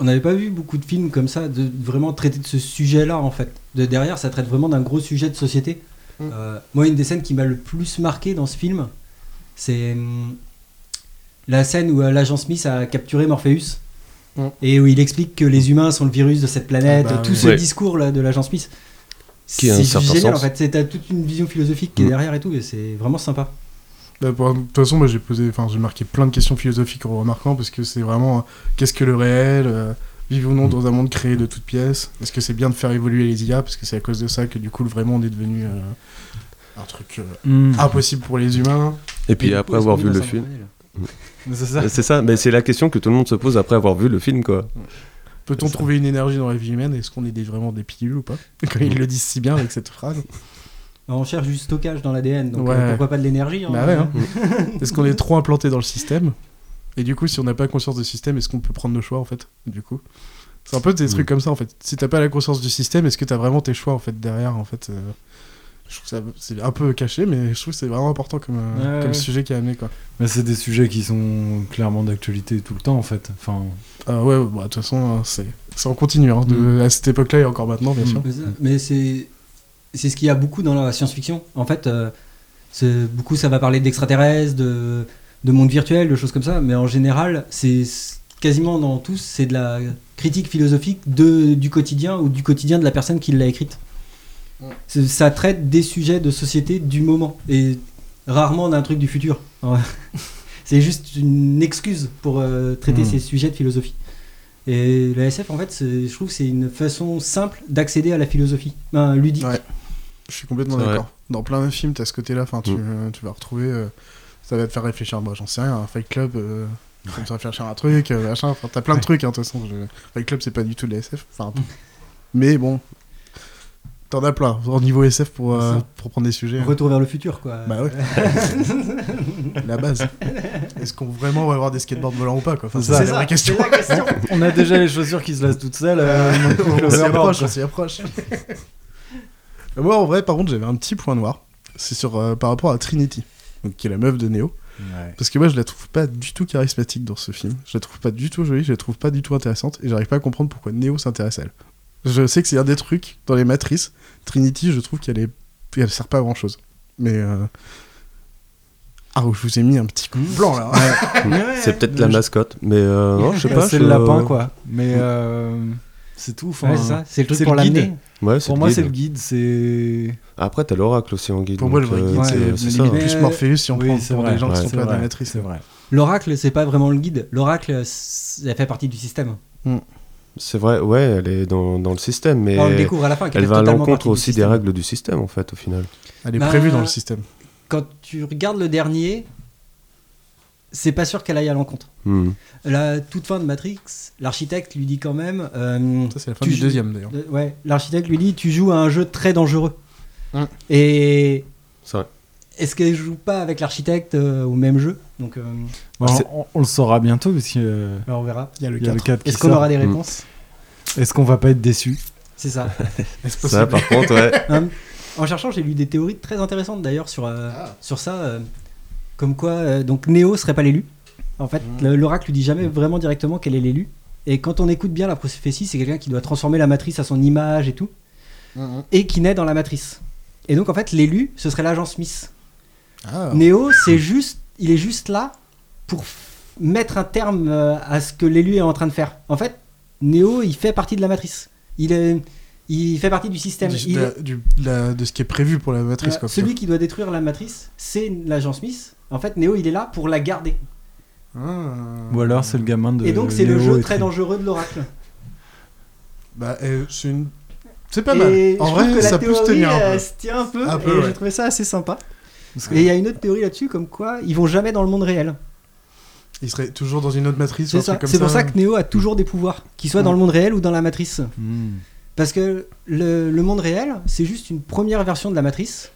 [0.00, 3.18] on n'avait pas vu beaucoup de films comme ça, de vraiment traiter de ce sujet-là
[3.18, 3.50] en fait.
[3.74, 5.80] De derrière, ça traite vraiment d'un gros sujet de société.
[6.20, 6.30] Mm.
[6.32, 8.88] Euh, moi, une des scènes qui m'a le plus marqué dans ce film,
[9.56, 10.34] c'est hum,
[11.46, 13.78] la scène où euh, l'agent Smith a capturé Morpheus
[14.36, 14.48] Mm.
[14.62, 17.06] et où il explique que les humains sont le virus de cette planète.
[17.10, 17.36] Ah bah tout oui.
[17.36, 17.56] ce Ouais.
[17.56, 18.70] discours là de l'agent Smith,
[19.46, 20.24] c'est génial sens.
[20.24, 20.56] en fait.
[20.56, 22.08] C'est- T'as toute une vision philosophique qui est Mm.
[22.10, 23.50] derrière et tout, et c'est vraiment sympa.
[24.20, 27.18] Bah, de toute façon, moi j'ai posé, enfin j'ai marqué plein de questions philosophiques en
[27.20, 28.40] remarquant parce que c'est vraiment euh,
[28.76, 29.92] qu'est-ce que le réel euh,
[30.30, 33.24] Vivons-nous dans un monde créé de toutes pièces Est-ce que c'est bien de faire évoluer
[33.24, 35.24] les IA parce que c'est à cause de ça que du coup le vrai monde
[35.24, 35.68] est devenu euh,
[36.76, 37.78] un truc euh, Mm.
[37.80, 38.94] impossible pour les humains
[39.28, 40.44] Et puis Et après coup, avoir vu le film.
[41.52, 42.22] C'est ça.
[42.22, 44.42] Mais c'est la question que tout le monde se pose après avoir vu le film,
[44.44, 44.68] quoi.
[45.46, 46.92] Peut-on trouver une énergie dans la vie humaine?
[46.94, 48.34] Est-ce qu'on est des- vraiment des pilules ou pas?
[48.70, 50.16] Quand ils le disent si bien avec cette phrase.
[51.10, 52.74] On cherche du stockage dans l'ADN, donc Ouais.
[52.74, 53.70] euh, pourquoi pas de l'énergie hein.
[53.72, 54.10] Bah ouais, hein.
[54.82, 56.32] Est-ce qu'on est trop implanté dans le système?
[56.98, 59.00] Et du coup, si on n'a pas conscience du système, est-ce qu'on peut prendre nos
[59.00, 60.00] choix en fait Du coup,
[60.64, 61.74] c'est un peu des trucs comme ça en fait.
[61.82, 64.18] Si t'as pas la conscience du système, est-ce que t'as vraiment tes choix en fait
[64.20, 65.00] derrière en fait euh,
[65.88, 68.38] Je trouve que ça c'est un peu caché, mais je trouve que c'est vraiment important
[68.38, 69.16] comme, euh, Ouais, comme ouais.
[69.16, 69.88] sujet qui est amené quoi.
[70.20, 73.30] Mais c'est des sujets qui sont clairement d'actualité tout le temps en fait.
[73.38, 73.62] Enfin,
[74.06, 76.80] Ah ouais, bah, de toute façon, hein, c'est c'est en continu hein, de, Mm.
[76.80, 78.08] à cette époque-là et encore maintenant, bien Mm.
[78.08, 78.22] sûr.
[78.60, 79.28] Mais c'est
[79.94, 81.42] c'est ce qu'il y a beaucoup dans la science-fiction.
[81.54, 82.10] En fait, euh,
[82.72, 85.06] c'est- beaucoup ça va parler d'extraterrestres, de,
[85.44, 86.60] de monde virtuel, de choses comme ça.
[86.60, 87.82] Mais en général, c'est
[88.40, 89.78] quasiment dans tous, c'est de la
[90.16, 93.78] critique philosophique de, du quotidien ou du quotidien de la personne qui l'a écrite.
[94.88, 97.78] Ça traite des sujets de société du moment et
[98.26, 99.40] rarement d'un truc du futur.
[100.64, 103.06] C'est juste une excuse pour euh, traiter Mm.
[103.10, 103.94] ces sujets de philosophie.
[104.66, 108.26] Et la SF, en fait, je trouve que c'est une façon simple d'accéder à la
[108.26, 109.46] philosophie, Ben, ludique.
[109.46, 109.60] Ouais.
[110.28, 111.08] Je suis complètement d'accord.
[111.30, 112.42] Dans plein de films, t'as ce côté-là.
[112.42, 113.64] Enfin, tu, euh, tu vas retrouver.
[113.64, 113.86] euh,
[114.48, 115.20] ça va te faire réfléchir.
[115.20, 115.76] Moi, j'en sais rien.
[115.76, 116.66] Un Fight Club, euh,
[117.14, 118.48] ça me fait réfléchir à un truc, euh, machin.
[118.48, 119.02] Enfin, t'as plein de Ouais.
[119.04, 119.24] trucs.
[119.24, 121.26] hein, De toute façon, je- Fight Club, c'est pas du tout de la SF.
[121.36, 121.52] Enfin,
[122.34, 122.80] mais bon,
[124.10, 124.58] t'en as plein.
[124.66, 126.58] Au niveau SF pour, euh, pour prendre des sujets.
[126.60, 126.64] hein.
[126.66, 127.58] Retour vers le futur, quoi.
[127.66, 127.90] Bah ouais.
[129.66, 130.06] la base.
[130.80, 132.68] Est-ce qu'on vraiment va avoir des skateboards volants ou pas quoi?
[132.72, 133.54] Enfin, C'est la question.
[133.58, 134.04] C'est la question.
[134.30, 135.98] on a déjà les chaussures qui se lassent toutes seules.
[136.00, 136.32] euh,
[136.82, 138.00] on s'y approche, on s'y approche.
[139.76, 141.42] Moi, en vrai, par contre, j'avais un petit point noir.
[141.76, 143.22] C'est sur euh, par rapport à Trinity,
[143.64, 144.54] donc, qui est la meuf de Neo.
[144.80, 145.14] Ouais.
[145.18, 147.54] Parce que moi, je la trouve pas du tout charismatique dans ce film.
[147.66, 149.88] Je la trouve pas du tout jolie, je la trouve pas du tout intéressante, et
[149.88, 151.50] j'arrive pas à comprendre pourquoi Neo s'intéresse à elle.
[152.04, 153.92] Je sais que c'est un des trucs dans les matrices.
[154.24, 155.28] Trinity, je trouve qu'elle est,
[155.76, 156.58] elle sert pas à grand chose.
[157.00, 157.44] Mais euh...
[159.14, 160.70] ah, je vous ai mis un petit coup blanc là.
[161.60, 163.68] C'est peut-être la mascotte, mais euh, non, je sais pas.
[163.68, 164.50] c'est je- le lapin quoi.
[164.66, 165.56] Mais euh,
[166.16, 166.50] c'est tout.
[166.50, 167.04] Enfin, Ouais, c'est ça.
[167.06, 167.94] C'est le truc pour l'amener.
[168.20, 168.74] Ouais, Pour le moi, guide.
[168.76, 169.18] c'est le guide.
[169.18, 171.58] C'est Après, t'as l'oracle aussi en guide.
[171.58, 172.76] Pour moi, le vrai euh, guide, ouais, c'est ça.
[172.82, 174.84] limite Mais- plus Morpheus si on Oui, prend pour vrai, des gens qui sont pas
[174.86, 175.30] de la matrice.
[175.30, 175.60] C'est vrai.
[175.90, 177.28] L'oracle, c'est pas vraiment le guide.
[177.30, 179.36] L'oracle, ça fait partie du système.
[180.36, 183.16] C'est vrai, ouais, elle est dans, dans le système, mais on le découvre à la
[183.16, 183.28] fin.
[183.28, 185.84] qu'elle elle va à l'encontre aussi des règles du système, en fait, au final.
[186.24, 187.20] Elle est Bah, prévue dans le système.
[187.68, 189.26] Quand tu regardes le dernier,
[190.72, 191.88] c'est pas sûr qu'elle aille à l'encontre.
[192.04, 192.30] Hmm.
[192.64, 193.78] La toute fin de Matrix,
[194.20, 195.48] l'architecte lui dit quand même.
[195.54, 197.10] euh, Ça, c'est la fin tu du joues- deuxième d'ailleurs.
[197.14, 199.76] Euh, ouais, l'architecte lui dit tu joues à un jeu très dangereux.
[200.34, 200.46] Hum.
[200.68, 201.44] Et
[201.84, 202.06] C'est vrai.
[202.58, 204.98] est-ce qu'elle joue pas avec l'architecte euh, au même jeu?
[205.18, 205.42] Donc euh,
[205.98, 208.50] Bon, on, on le saura bientôt parce que euh, bah, on verra.
[208.60, 209.04] Il y a le il y a le 4.
[209.06, 209.88] 4 qui Est-ce qu'on aura des Hum.
[209.88, 210.24] réponses?
[210.98, 211.98] Est-ce qu'on va pas être déçu
[212.36, 212.68] C'est ça.
[213.24, 214.32] Est-ce Ça, par contre, ouais.
[214.50, 214.68] Hum,
[215.18, 217.74] en cherchant, j'ai lu des théories très intéressantes d'ailleurs sur, euh, Ah.
[217.80, 218.38] sur ça.
[219.18, 220.84] Comme quoi, euh, donc Neo serait pas l'élu.
[221.38, 223.88] En fait, le- l'oracle lui dit jamais vraiment directement quel est l'élu.
[224.26, 227.04] Et quand on écoute bien la prophétie, c'est quelqu'un qui doit transformer la matrice à
[227.04, 227.90] son image et tout,
[228.56, 228.82] Mhm.
[228.92, 230.00] et qui naît dans la matrice.
[230.48, 232.32] Et donc en fait, l'élu, ce serait l'agent Smith.
[233.04, 233.30] Ah.
[233.34, 235.32] Néo, c'est juste, il est juste là
[235.86, 236.04] pour
[236.60, 239.16] mettre un terme euh, à ce que l'élu est en train de faire.
[239.28, 239.58] En fait,
[240.00, 241.48] Néo, il fait partie de la matrice.
[241.78, 242.20] Il est,
[242.68, 243.70] il fait partie du système.
[243.70, 245.82] Du- Il de, est- la- du- de la- de ce qui est prévu pour la
[245.82, 246.16] matrice.
[246.16, 248.94] euh, quoi, celui qui doit détruire la matrice, c'est l'agent Smith.
[249.10, 250.56] En fait, Néo, il est là pour la garder.
[251.36, 251.74] Ah.
[252.12, 253.06] Ou alors c'est le gamin de.
[253.06, 254.84] Et donc, c'est le Neo jeu et très dangereux de l'oracle.
[256.36, 257.26] Bah, euh, c'est une.
[257.90, 258.32] C'est pas mal.
[258.32, 259.98] Et En je trouve vrai, que la ça peut se théorie, tenir un euh, peu.
[259.98, 260.68] se tient un peu.
[260.68, 261.06] Un peu, et ouais.
[261.06, 261.98] j'ai trouvé ça assez sympa.
[262.54, 264.72] Parce que- Et il y a une autre théorie là-dessus, comme quoi ils vont jamais
[264.72, 265.34] dans le monde réel.
[266.42, 267.68] Il serait toujours dans une autre matrice.
[267.68, 267.92] ou C'est ça.
[267.92, 270.14] truc comme C'est pour ça que Néo a toujours des pouvoirs, qu'ils soient dans Mm.
[270.14, 271.20] le monde réel ou dans la matrice.
[271.38, 271.70] Hmm.
[272.14, 275.90] Parce que le, le monde réel, c'est juste une première version de la matrice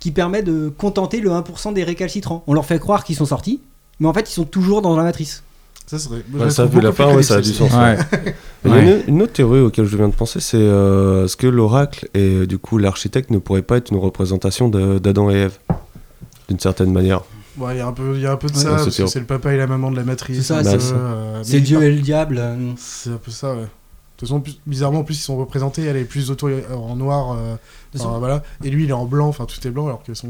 [0.00, 2.42] qui permet de contenter le 1% des récalcitrants.
[2.48, 3.60] On leur fait croire qu'ils sont sortis,
[4.00, 5.42] mais en fait, ils sont toujours dans la matrice.
[5.86, 6.22] Ça serait.
[6.50, 7.72] ça, vu la plus ouais, ça a du sens.
[7.72, 7.96] Ouais.
[8.64, 9.02] Il y a Ouais.
[9.08, 12.46] une, une autre théorie auquel je viens de penser, c'est euh, est-ce que l'oracle et
[12.46, 15.58] du coup l'architecte ne pourraient pas être une représentation d'Adam et Ève
[16.48, 17.22] d'une certaine manière?
[17.58, 18.60] Ouais, il y a un peu, il y a un peu de Ouais.
[18.90, 20.36] ça, c'est le papa et la maman de la matrice.
[20.36, 22.36] C'est ça, c'est- euh, Dieu et le diable.
[22.38, 23.66] euh, C'est un peu ça, ouais.
[24.20, 26.94] De toute façon, plus- bizarrement, en plus, ils sont représentés, elle est plus auto en
[26.96, 27.56] noir, euh,
[27.96, 30.28] enfin, voilà, et lui, il est en blanc, enfin, tout est blanc, alors que son...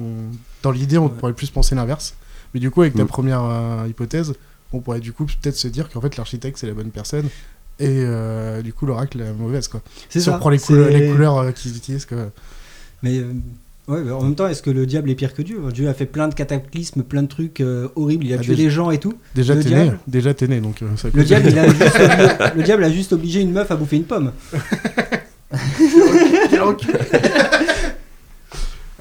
[0.63, 2.15] dans l'idée, on pourrait plus penser l'inverse.
[2.55, 3.09] Mais du coup, avec ta Mm.
[3.09, 4.35] première euh, hypothèse,
[4.73, 7.27] on pourrait du coup peut-être se dire qu'en fait, l'architecte, c'est la bonne personne,
[7.81, 9.81] et euh, du coup, l'oracle, la mauvaise, quoi.
[10.09, 10.37] C'est Si ça.
[10.37, 12.31] on prend les, couleurs- les couleurs euh, qu'ils utilisent, quoi.
[13.03, 13.33] Mais euh,
[13.91, 15.59] Ouais, mais en même temps, est-ce que le diable est pire que Dieu?
[15.73, 18.53] Dieu a fait plein de cataclysmes, plein de trucs euh, horribles, il a Ah, tué
[18.55, 19.15] déjà- des gens et tout.
[19.35, 22.53] Déjà t'es né, déjà t'es né, donc euh, ça le diable, il a juste obligé,
[22.57, 24.33] le diable a juste obligé une meuf à bouffer une pomme.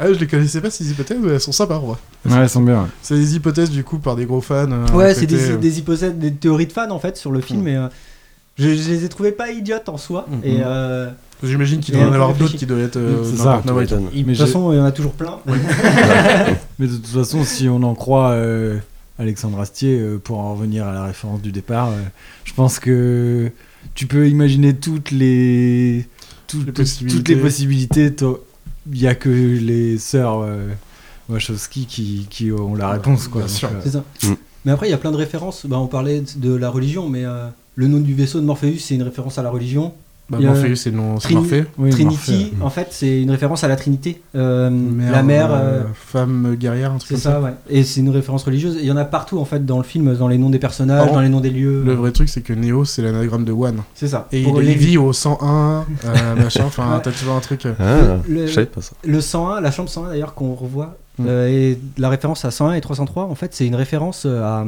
[0.01, 1.99] Ah, je les connaissais pas ces hypothèses, mais elles sont sympas, moi.
[2.25, 2.83] Ouais, elles sont bien.
[2.83, 2.87] ouais.
[3.01, 4.71] C'est des hypothèses du coup par des gros fans.
[4.71, 7.63] euh, Ouais, c'est des, des hypothèses, des théories de fans en fait sur le film,
[7.63, 7.67] Mm.
[7.67, 7.87] et euh,
[8.57, 10.25] je, je les ai trouvées pas idiotes en soi.
[10.43, 11.09] Et euh,
[11.41, 12.97] J'imagine qu'il doit y en avoir d'autres qui doivent être.
[12.97, 13.85] euh, C'est ça, de Mais
[14.33, 15.37] toute façon, il y en a toujours plein.
[16.79, 18.77] Mais de toute façon, si on en croit euh,
[19.17, 21.93] Alexandre Astier, euh, pour en revenir à la référence du départ, euh,
[22.43, 23.51] je pense que
[23.95, 26.05] tu peux imaginer toutes les,
[26.47, 27.17] tout- Les possibilités.
[27.17, 28.13] toutes les possibilités.
[28.13, 28.25] t'as-
[28.91, 30.67] Il n'y a que les sœurs euh,
[31.29, 33.27] Wachowski qui, qui ont la réponse.
[33.27, 33.41] Quoi.
[33.43, 33.69] bien Donc, sûr.
[33.69, 34.03] euh, C'est ça.
[34.23, 34.35] Mm.
[34.65, 35.65] Mais après, il y a plein de références.
[35.65, 38.95] Bah, on parlait de la religion, mais euh, le nom du vaisseau de Morpheus, c'est
[38.95, 39.93] une référence à la religion.
[40.29, 41.65] Bah, a- Morpheus, c'est le nom, c'est Trini- Morphée.
[41.79, 44.21] oui, Trinity, Morphée, en fait, c'est une référence à la Trinité.
[44.35, 45.51] Euh, Mère, la mère.
[45.51, 47.53] euh, euh, femme guerrière, un truc c'est comme ça, ouais.
[47.69, 48.77] Et c'est une référence religieuse.
[48.79, 51.11] Il y en a partout, en fait, dans le film, dans les noms des personnages,
[51.11, 51.81] dans les noms des lieux.
[51.83, 53.81] Le vrai truc, c'est que Neo, c'est l'anagramme de One.
[53.95, 54.27] C'est ça.
[54.31, 57.01] Et Pour il, les- vit au 101, euh, machin, enfin, Ouais.
[57.01, 57.65] t'as toujours un truc.
[57.65, 58.91] euh, Ah, Le- je savais pas ça.
[59.03, 61.25] Le 101, la chambre 101 d'ailleurs qu'on revoit, Mm.
[61.27, 64.63] euh, et la référence à 101 et 303, en fait, c'est une référence euh, à,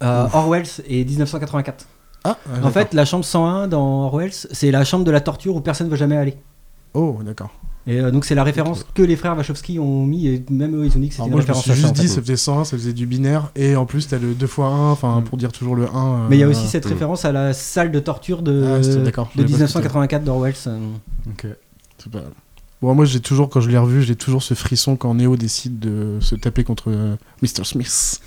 [0.00, 1.86] à Orwell et 1984.
[2.24, 5.60] Ah, En fait, la chambre 101 dans Orwell, c'est la chambre de la torture où
[5.60, 6.36] personne ne veut jamais aller.
[6.94, 7.50] Oh, d'accord.
[7.86, 10.84] Et euh, donc c'est la référence que les frères Wachowski ont mis, et même eux
[10.84, 11.74] ils ont dit que c'était une moi, je me référence suis ça.
[11.76, 12.02] juste en fait.
[12.02, 14.58] dit, ça faisait 101, ça faisait du binaire, et en plus, t'as le 2 x
[14.58, 15.24] 1, enfin, Mm.
[15.24, 16.24] pour dire toujours le 1.
[16.24, 16.88] euh, Mais il y a aussi cette Mm.
[16.90, 20.54] référence à la salle de torture de, Ah, de l'avais pas 1984 d'Orwell.
[21.30, 21.46] ok.
[21.98, 22.22] C'est pas...
[22.82, 25.78] Bon, moi, j'ai toujours, quand je l'ai revu, j'ai toujours ce frisson quand Neo décide
[25.80, 27.64] de se taper contre euh, Mr.
[27.64, 28.20] Smith.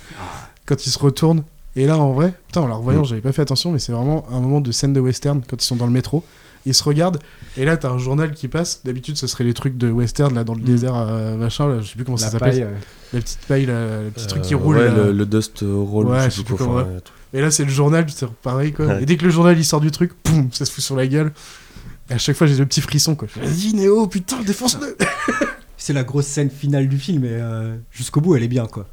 [0.66, 1.44] Quand il se retourne.
[1.76, 3.04] Et là, en vrai, putain, en la revoyant, Mm.
[3.06, 5.66] j'avais pas fait attention, mais c'est vraiment un moment de scène de western quand ils
[5.66, 6.22] sont dans le métro.
[6.64, 7.18] Ils se regardent,
[7.56, 8.82] et là, t'as un journal qui passe.
[8.84, 10.64] D'habitude, ce serait les trucs de western, là, dans le Mm.
[10.64, 12.50] désert, euh, machin, là, je sais plus comment ça La s'appelle.
[12.50, 12.74] paille, euh,
[13.14, 14.76] La petite paille, là, le petit truc qui Euh, roule.
[14.76, 14.94] ouais, là.
[15.06, 16.86] le, le Dust Roll, Ouais, je sais plus comment-.
[17.34, 18.86] Et là, c'est le journal, c'est pareil, quoi.
[18.86, 19.02] Ouais.
[19.02, 21.06] Et dès que le journal il sort du truc, poum, ça se fout sur la
[21.06, 21.32] gueule.
[22.10, 23.26] Et à chaque fois, j'ai le petit frisson, quoi.
[23.36, 24.96] Vas-y, Néo, putain, défonce-le
[25.78, 28.86] C'est la grosse scène finale du film, et euh, jusqu'au bout elle est bien quoi.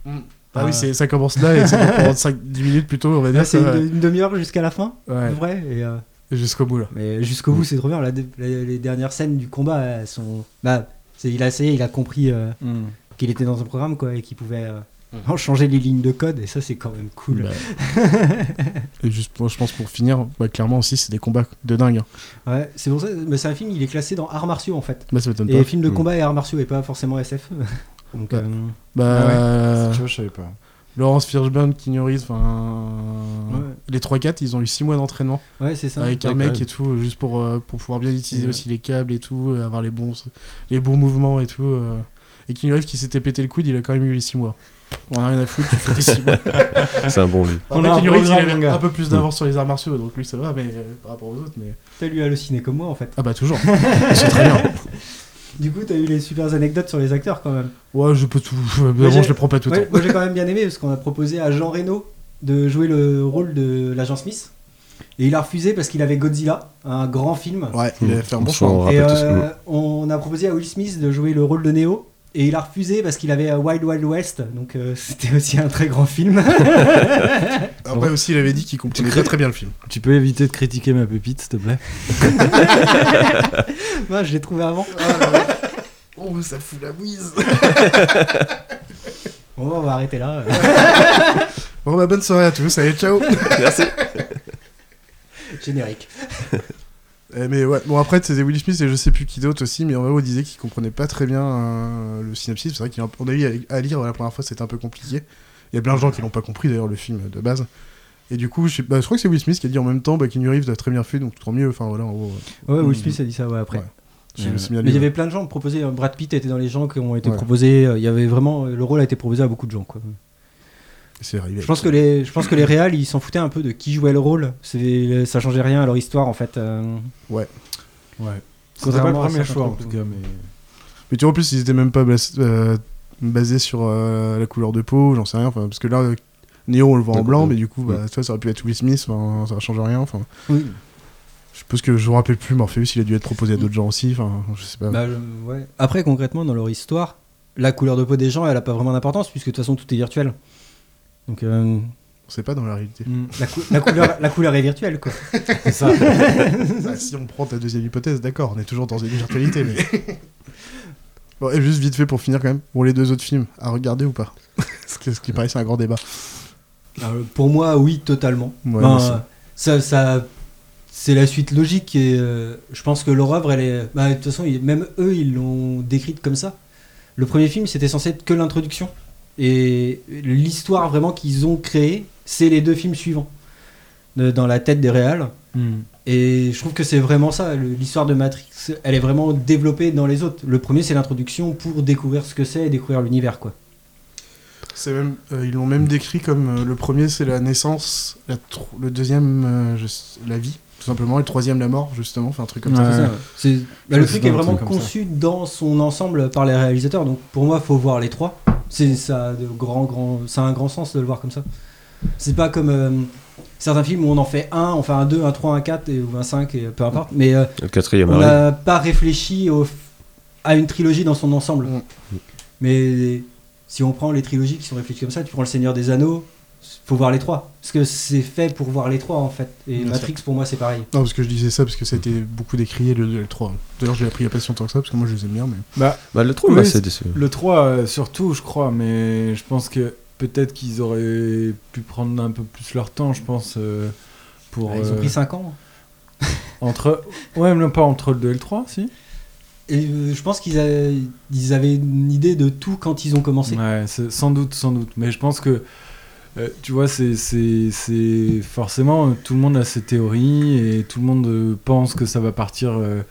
[0.55, 3.29] Ah oui, c'est- ça commence là et ça va prendre 5-10 minutes plutôt, on va
[3.31, 3.39] dire.
[3.41, 5.29] Là c'est ça, une, une demi-heure jusqu'à la fin, Ouais.
[5.29, 5.63] vrai.
[5.69, 5.95] Et, euh,
[6.31, 6.85] Et Jusqu'au bout, là.
[6.95, 7.99] mais jusqu'au bout c'est trop bien.
[8.01, 10.43] La- les, les dernières scènes du combat, elles sont.
[10.63, 12.83] Bah, c'est- il a essayé, il a compris euh, hmm.
[13.17, 16.39] qu'il était dans un programme quoi, et qu'il pouvait euh, changer les lignes de code,
[16.39, 17.43] et ça c'est quand même cool.
[17.43, 18.01] Bah.
[19.03, 21.99] Et juste, pour, je pense, pour finir, bah, clairement aussi, c'est des combats de dingue.
[21.99, 22.51] hein.
[22.51, 23.07] Ouais, c'est pour ça.
[23.27, 25.05] Mais c'est un film, il est classé dans arts martiaux en fait.
[25.11, 25.63] Bah, ça m'étonne Et pas.
[25.63, 25.93] film de Mm.
[25.93, 27.49] combat et arts martiaux et pas forcément SF.
[28.13, 28.39] Donc, Ouais.
[28.43, 30.51] euh, Bah, Tu vois, je savais pas.
[30.97, 32.89] Laurence Fishburne, Reeves, enfin.
[33.53, 33.59] Ouais.
[33.89, 36.03] Les 3-4, ils ont eu 6 mois d'entraînement ouais, c'est ça.
[36.03, 38.49] avec un Ouais, mec et tout, euh, juste pour, euh, pour pouvoir bien utiliser Ouais.
[38.49, 40.11] aussi les câbles et tout, euh, avoir les bons,
[40.69, 41.63] les bons mouvements et tout.
[41.63, 41.97] euh.
[42.49, 44.55] Et Reeves qui s'était pété le coude, il a quand même eu les 6 mois.
[45.11, 46.35] On a rien à foutre, tu fais tes 6 mois.
[47.07, 47.59] C'est un bon livre.
[47.69, 50.25] On a Reeves, il avait un peu plus d'avance sur les arts martiaux, donc lui
[50.25, 51.75] ça va, mais euh, par rapport aux autres, mais.
[51.99, 53.11] T'as lu halluciné comme moi en fait.
[53.15, 53.59] Ah bah toujours,
[54.13, 54.61] c'est très bien.
[55.59, 57.69] Du coup, t'as eu les super anecdotes sur les acteurs quand même.
[57.93, 58.55] Ouais, je peux tout.
[58.97, 59.91] Mais bon, je le prends pas tout le Ouais, temps.
[59.91, 62.05] moi j'ai quand même bien aimé parce qu'on a proposé à Jean Reno
[62.43, 64.51] de jouer le rôle de l'agent Smith.
[65.17, 67.67] Et il a refusé parce qu'il avait Godzilla, un grand film.
[67.73, 68.93] Ouais, il a fait un bon On choix.
[68.93, 72.05] Et euh, on a proposé à Will Smith de jouer le rôle de Neo.
[72.35, 75.57] Et il a refusé parce qu'il avait euh, Wild Wild West, donc euh, c'était aussi
[75.57, 76.37] un très grand film.
[77.85, 79.71] Après aussi, il avait dit qu'il comprenait très très bien le film.
[79.89, 81.79] Tu peux éviter de critiquer ma pépite, s'il te plaît
[84.09, 84.85] Moi, je l'ai trouvé avant.
[86.17, 87.33] Oh, ça fout la bouise.
[89.57, 90.43] Bon, on va arrêter là.
[91.85, 93.19] Bon, bah, bonne soirée à tous, allez, ciao.
[93.59, 93.83] Merci.
[95.65, 96.07] Générique.
[97.35, 99.85] Eh, mais ouais, bon après c'était Will Smith et je sais plus qui d'autre aussi,
[99.85, 102.73] mais en vrai on disait qu'il comprenait pas très bien euh, le synopsis.
[102.73, 105.21] C'est vrai qu'on a eu à, lire la première fois, c'était un peu compliqué.
[105.71, 107.65] Il y a plein de gens qui l'ont pas compris d'ailleurs le film de base.
[108.31, 109.77] Et du coup, je, sais- bah, je crois que c'est Will Smith qui a dit
[109.79, 111.69] en même temps, bah, Reeves l'a très bien fait, donc tant mieux.
[111.69, 112.31] Enfin voilà, en gros.
[112.69, 113.01] euh, Ouais, Will Mm.
[113.01, 113.77] Smith a dit ça ouais, après.
[113.79, 113.83] Ouais.
[114.69, 115.83] Mais il y avait plein de gens proposés.
[115.83, 117.83] euh, Brad Pitt était dans les gens qui ont été proposés.
[117.95, 119.83] Il y avait vraiment le rôle a été proposé à beaucoup de gens.
[119.83, 120.01] Quoi.
[121.19, 121.25] Ouais.
[121.25, 121.61] C'est arrivé.
[121.61, 123.71] Je pense que les, je pense que les réals ils s'en foutaient un peu de
[123.71, 124.53] qui jouait le rôle.
[124.63, 126.57] Ça changeait rien à leur histoire en fait.
[126.57, 126.97] euh.
[127.29, 127.47] Ouais.
[128.75, 130.15] C'était pas le premier choix en tout cas, mais.
[131.11, 132.77] Mais tu vois, en plus, ils étaient même pas bas- euh,
[133.21, 135.47] basés sur euh, la couleur de peau, j'en sais rien.
[135.47, 136.03] enfin, Parce que là,
[136.67, 138.05] Neo, on le voit en blanc, mais du coup, bah, Mm.
[138.13, 139.99] vois, ça aurait pu être Will Smith, enfin, ça change rien.
[139.99, 140.63] Enfin, Oui.
[141.53, 143.73] je suppose que je me rappelle plus, Morpheus, il a dû être proposé à d'autres
[143.73, 144.11] gens aussi.
[144.11, 144.91] Enfin, je sais pas.
[144.91, 145.65] Bah, je- ouais.
[145.79, 147.15] Après concrètement dans leur histoire,
[147.57, 149.75] la couleur de peau des gens elle a pas vraiment d'importance puisque de toute façon
[149.75, 150.33] tout est virtuel.
[151.29, 151.77] Donc euh,
[152.27, 153.05] On sait pas dans la réalité.
[153.39, 155.11] la, cou- la couleur, la couleur est virtuelle quoi.
[155.63, 155.89] C'est ça.
[156.83, 159.75] Bah, si on prend ta deuxième hypothèse, d'accord, on est toujours dans une virtualité, mais.
[161.41, 163.69] Bon, et juste vite fait pour finir quand même, pour les deux autres films, à
[163.69, 164.33] regarder ou pas?
[164.87, 165.95] Ce qui paraît, c'est un grand débat.
[167.01, 168.53] Euh, pour moi, oui, totalement.
[168.65, 169.23] Ouais, Ben,
[169.55, 170.25] ça, ça,
[170.91, 173.89] c'est la suite logique et euh, je pense que leur œuvre, elle est.
[173.95, 176.57] bah, de toute façon, même eux, ils l'ont décrite comme ça.
[177.15, 178.89] Le premier film, c'était censé être que l'introduction.
[179.41, 183.27] Et l'histoire vraiment qu'ils ont créée, c'est les deux films suivants.
[184.17, 185.29] De- dans la tête des réals.
[185.55, 185.77] Hmm.
[186.05, 187.55] Et je trouve que c'est vraiment ça.
[187.55, 188.43] L'histoire de Matrix,
[188.83, 190.43] elle est vraiment développée dans les autres.
[190.45, 193.53] Le premier, c'est l'introduction pour découvrir ce que c'est et découvrir l'univers, quoi.
[194.75, 198.35] C'est même, euh, ils l'ont même décrit comme euh, le premier c'est la naissance, la
[198.81, 199.87] le deuxième euh, je
[200.29, 203.07] la vie, tout simplement, et le troisième la mort, justement, enfin un truc comme Ouais.
[203.41, 203.49] ça.
[203.89, 204.63] Bah, le truc est vraiment ça.
[204.63, 207.03] conçu dans son ensemble par les réalisateurs.
[207.05, 208.39] Donc pour moi, faut voir les trois.
[208.69, 211.43] C'est ça, de grand, grand, ça a un grand sens de le voir comme ça.
[212.17, 212.91] C'est pas comme euh,
[213.57, 215.89] certains films où on en fait un, on fait un 2, un 3, un 4
[215.89, 217.09] et, ou un 5 et peu importe.
[217.11, 219.67] Mais euh, Le quatrième on n'a pas réfléchi au-
[220.43, 221.65] à une trilogie dans son ensemble.
[221.65, 222.17] Mm.
[222.61, 223.23] Mais
[223.67, 225.89] si on prend les trilogies qui sont réfléchies comme ça, tu prends le Seigneur des
[225.89, 226.23] Anneaux,
[226.85, 227.51] faut voir les trois.
[227.61, 229.49] Parce que c'est fait pour voir les trois en fait.
[229.67, 230.81] Et Bien Matrix pour moi c'est pareil.
[230.93, 233.13] Non, parce que je disais ça parce que ça a été beaucoup décrié le 2
[233.17, 233.53] et le 3.
[233.79, 235.13] D'ailleurs, j'ai appris il y a pas si longtemps que ça parce que moi je
[235.15, 235.57] les aime bien, mais.
[235.77, 237.03] Bah, Bah, le 3 Oui, c'est- déçu.
[237.13, 242.21] Le 3, euh, surtout, je crois, mais je pense que peut-être qu'ils auraient pu prendre
[242.23, 243.89] un peu plus leur temps, je pense, euh,
[244.51, 244.73] pour...
[244.75, 245.53] Ils ont euh, pris 5 ans.
[246.61, 247.01] Entre...
[247.35, 248.89] Ouais, mais pas entre le 2 et le 3, si
[249.69, 250.91] Et euh, je pense qu'ils a-
[251.31, 253.55] ils avaient une idée de tout quand ils ont commencé.
[253.55, 254.89] Ouais, sans doute, sans doute.
[254.97, 255.63] Mais je pense que,
[256.39, 260.83] euh, tu vois, c'est, c'est, c'est forcément, euh, tout le monde a ses théories et
[260.83, 263.01] tout le monde euh, pense que ça va partir euh,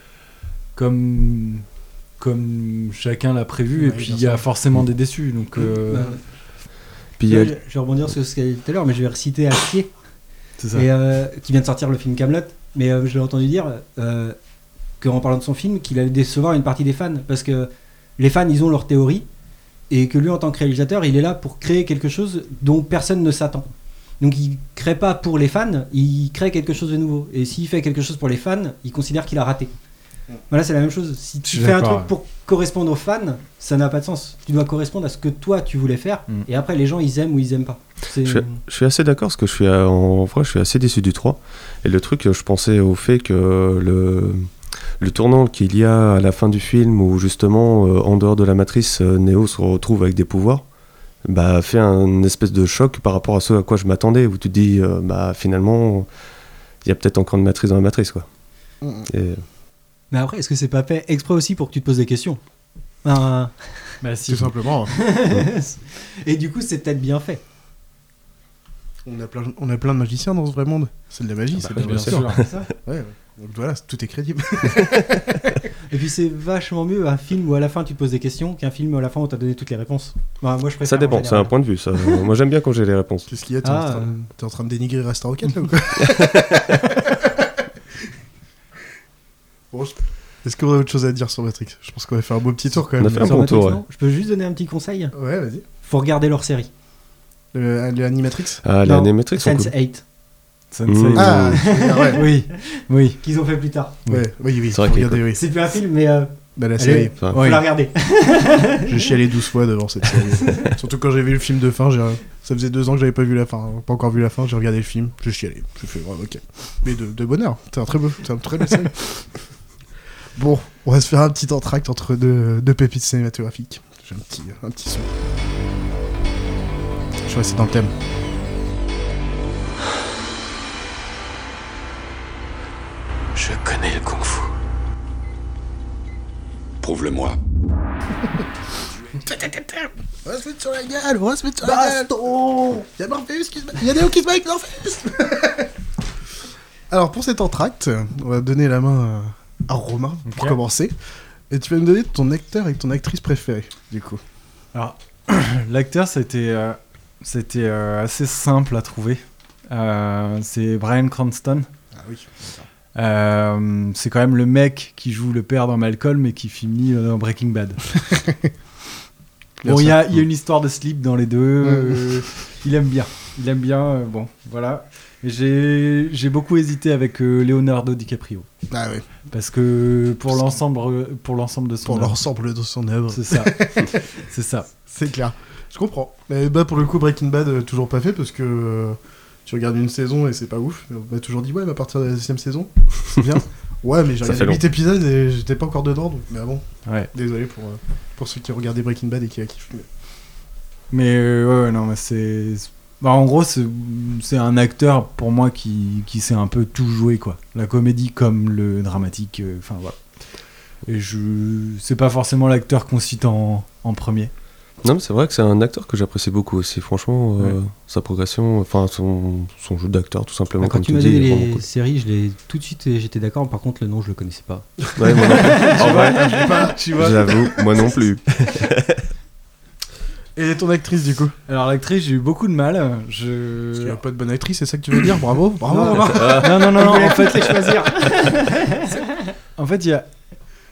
[0.75, 1.59] comme,
[2.19, 3.85] comme chacun l'a prévu.
[3.87, 5.33] et Ouais, puis il y a forcément des déçus.
[5.33, 6.07] Donc, euh, Bah,
[7.19, 8.87] Puis a- là, je, je vais rebondir sur ce qu'elle a dit tout à l'heure,
[8.87, 9.91] mais je vais reciter Astier,
[10.57, 10.83] c'est ça.
[10.83, 12.41] et, euh, qui vient de sortir le film Camelot.
[12.77, 13.67] Mais euh, je l'ai entendu dire
[13.99, 14.33] euh,
[15.01, 17.15] qu'en parlant de son film, qu'il allait décevoir une partie des fans.
[17.27, 17.69] Parce que
[18.19, 19.25] les fans, ils ont leur théorie,
[19.91, 22.83] et que lui, en tant que réalisateur, il est là pour créer quelque chose dont
[22.83, 23.65] personne ne s'attend.
[24.21, 27.29] Donc il crée pas pour les fans, il crée quelque chose de nouveau.
[27.33, 29.69] Et s'il fait quelque chose pour les fans, il considère qu'il a raté.
[30.51, 31.17] Voilà, c'est la même chose.
[31.17, 34.37] Si tu fais un truc pour correspondre aux fans, ça n'a pas de sens.
[34.45, 36.33] Tu dois correspondre à ce que toi tu voulais faire, Mm.
[36.49, 37.79] et après les gens ils aiment ou ils aiment pas.
[38.15, 38.25] Je,
[38.69, 41.01] je suis assez d'accord parce que je suis à- en vrai je suis assez déçu
[41.01, 41.41] du 3
[41.87, 44.35] et le truc je pensais au fait que le
[45.01, 48.37] le tournant qu'il y a à la fin du film où justement euh, en dehors
[48.37, 50.65] de la matrice euh, Neo se retrouve avec des pouvoirs
[51.29, 54.33] bah fait un espèce de choc par rapport à ce à quoi je m'attendais où
[54.33, 56.07] tu te dis euh, bah finalement
[56.85, 58.27] il y a peut-être encore une matrice dans la matrice quoi.
[59.13, 59.35] Et,
[60.13, 62.07] Mais après, est-ce que c'est pas fait exprès aussi pour que tu te poses des
[62.07, 62.39] questions?
[63.05, 63.51] Ah.
[64.01, 64.31] Bah, si.
[64.31, 64.87] Tout simplement.
[66.27, 67.41] Et du coup, c'est peut-être bien fait.
[69.09, 70.87] on, a plein, on a plein de magiciens dans ce vrai monde.
[71.09, 72.09] C'est de la magie, c'est de la bien magie.
[72.09, 72.21] sûr.
[72.87, 73.05] Ouais, ouais.
[73.41, 74.43] Donc voilà, tout est crédible.
[75.93, 78.19] Et puis c'est vachement mieux un film où à la fin tu te poses des
[78.19, 80.15] questions qu'un film où à la fin on t'a donné toutes les réponses.
[80.43, 80.89] Bah, moi je préfère.
[80.89, 81.93] ça en dépend, c'est un point de vue ça.
[82.25, 83.27] Moi j'aime bien quand j'ai les réponses.
[83.31, 84.01] Qu'est-ce qu'il y a T'es Ah, en, train-
[84.43, 84.47] euh.
[84.47, 85.79] en train de dénigrer Rasta Rocket là ou quoi
[89.73, 89.93] Bon, je-
[90.47, 91.67] Est-ce qu'on aurait autre chose à dire sur Matrix?
[91.81, 93.07] Je pense qu'on va faire un beau petit tour quand On même.
[93.07, 93.73] a fait un bon Matrix, tour, ouais.
[93.91, 95.11] Je peux juste donner un petit conseil?
[95.19, 95.61] Ouais, vas-y.
[95.83, 96.71] Faut regarder leur série.
[97.55, 98.61] Le, le Animatrix?
[98.65, 99.73] Ah, les sont Sense cool.
[99.81, 100.05] 8.
[100.71, 100.93] Sensei.
[100.93, 101.15] Mm.
[101.19, 102.13] Ah, dire, ouais.
[102.21, 102.45] Oui,
[102.91, 103.17] oui.
[103.23, 103.95] Qu'ils ont fait plus tard.
[104.11, 105.35] Ouais, oui, oui, C'est vrai regarder, oui.
[105.35, 106.23] C'est plus un film, mais euh,
[106.57, 106.85] Bah, la Allez.
[106.85, 107.11] série.
[107.15, 107.51] Enfin, faut Oui.
[107.51, 107.89] la regarder.
[108.89, 110.53] J'ai chialé 12 fois devant cette série.
[110.77, 112.01] Surtout quand j'ai vu le film de fin, j'ai-
[112.43, 114.47] ça faisait deux ans que j'avais pas vu la fin, pas encore vu la fin,
[114.47, 115.63] j'ai regardé le film, j'ai chialé.
[115.81, 116.39] J'ai fait, ouais, ok.
[116.85, 118.85] Mais de, de bonheur, c'est un très beau, c'est un très belle série.
[120.39, 123.81] Bon, on va se faire un petit entracte entre deux, deux pépites cinématographiques.
[124.09, 125.01] J'ai un petit, un petit son.
[127.27, 127.87] Je vais rester dans le thème.
[133.39, 134.41] Je connais le kung-fu.
[136.83, 137.37] Prouve-le-moi.
[140.27, 142.83] On va se mettre sur la gueule, on va se mettre sur la gueule.
[142.99, 143.73] Y'a Morpheus qui se met...
[143.85, 144.99] Y'a Neo qui se met avec Morpheus
[146.91, 147.89] Alors, pour cet entracte,
[148.25, 149.23] on va donner la main
[149.69, 150.49] à Romain pour Ok.
[150.49, 150.91] commencer.
[151.51, 154.19] Et tu vas me donner ton acteur et ton actrice préférée, du coup.
[154.75, 154.99] Alors,
[155.71, 156.73] l'acteur, c'était, euh,
[157.23, 159.19] c'était euh, assez simple à trouver.
[159.71, 161.63] Euh, c'est Brian Cranston.
[161.97, 162.27] Ah oui.
[162.99, 166.95] Euh, c'est quand même le mec qui joue le père dans Malcolm et qui finit
[166.95, 167.73] euh, dans Breaking Bad.
[169.65, 171.65] Bon, il y, a il y a une histoire de slip dans les deux.
[171.67, 172.21] euh,
[172.65, 173.05] il aime bien.
[173.41, 173.83] Il aime bien.
[173.83, 174.87] euh, bon, voilà.
[175.25, 178.45] J'ai beaucoup hésité avec Leonardo DiCaprio.
[178.73, 179.01] Ah oui,
[179.33, 183.11] Parce que pour l'ensemble pour l'ensemble de son pour l'ensemble de son œuvre.
[183.11, 183.45] C'est ça.
[184.31, 184.65] c'est ça.
[184.87, 185.33] C'est clair.
[185.71, 186.15] Je comprends.
[186.31, 188.93] Mais bah, pour le coup, Breaking Bad, toujours pas fait parce que
[189.49, 190.85] tu regardes une saison et c'est pas ouf.
[190.91, 192.69] On m'a toujours dit, ouais, mais à partir de la deuxième saison,
[193.15, 193.35] c'est bien.
[193.83, 194.53] Ouais, mais j'ai regardé fait long.
[194.53, 196.61] 8 épisodes et j'étais pas encore dedans, donc mais bon.
[196.87, 197.09] Ouais.
[197.15, 197.77] Désolé pour, euh,
[198.17, 199.71] pour ceux qui regardé Breaking Bad et qui la kiffent.
[199.73, 199.81] mais-
[200.93, 202.55] Mais euh, ouais, non, mais c'est.
[203.01, 203.65] Bah, en gros, c'est
[204.21, 207.39] c'est un acteur pour moi qui, qui sait un peu tout jouer, quoi.
[207.55, 209.95] La comédie comme le dramatique, euh, enfin voilà.
[210.89, 211.19] Et je.
[211.81, 214.29] C'est pas forcément l'acteur qu'on cite en, en premier.
[214.85, 216.81] Non, mais c'est vrai que c'est un acteur que j'apprécie beaucoup aussi.
[216.81, 217.61] Franchement, euh, Ouais.
[217.87, 220.63] sa progression, enfin son, son jeu d'acteur, tout simplement.
[220.65, 221.61] Bah, quand comme tu m'as dis, donné les cool.
[221.63, 223.49] séries, je l'ai tout de suite et j'étais d'accord.
[223.49, 224.65] Par contre, le nom, je le connaissais pas.
[224.99, 225.83] Ouais, moi non plus.
[225.83, 227.11] En vrai, Je l'ai pas, tu vois.
[227.11, 228.17] j'avoue, moi non plus.
[230.37, 231.29] Et ton actrice, du coup?
[231.49, 232.75] Alors, l'actrice, j'ai eu beaucoup de mal.
[232.75, 233.91] Parce qu'il n'y Je.
[233.91, 235.19] a pas de bonne actrice, c'est ça que tu veux dire?
[235.19, 236.49] Bravo, bravo, Non, bravo.
[236.49, 237.83] Non, non, non, non, en fait, les choisir.
[239.57, 240.05] En fait, il y a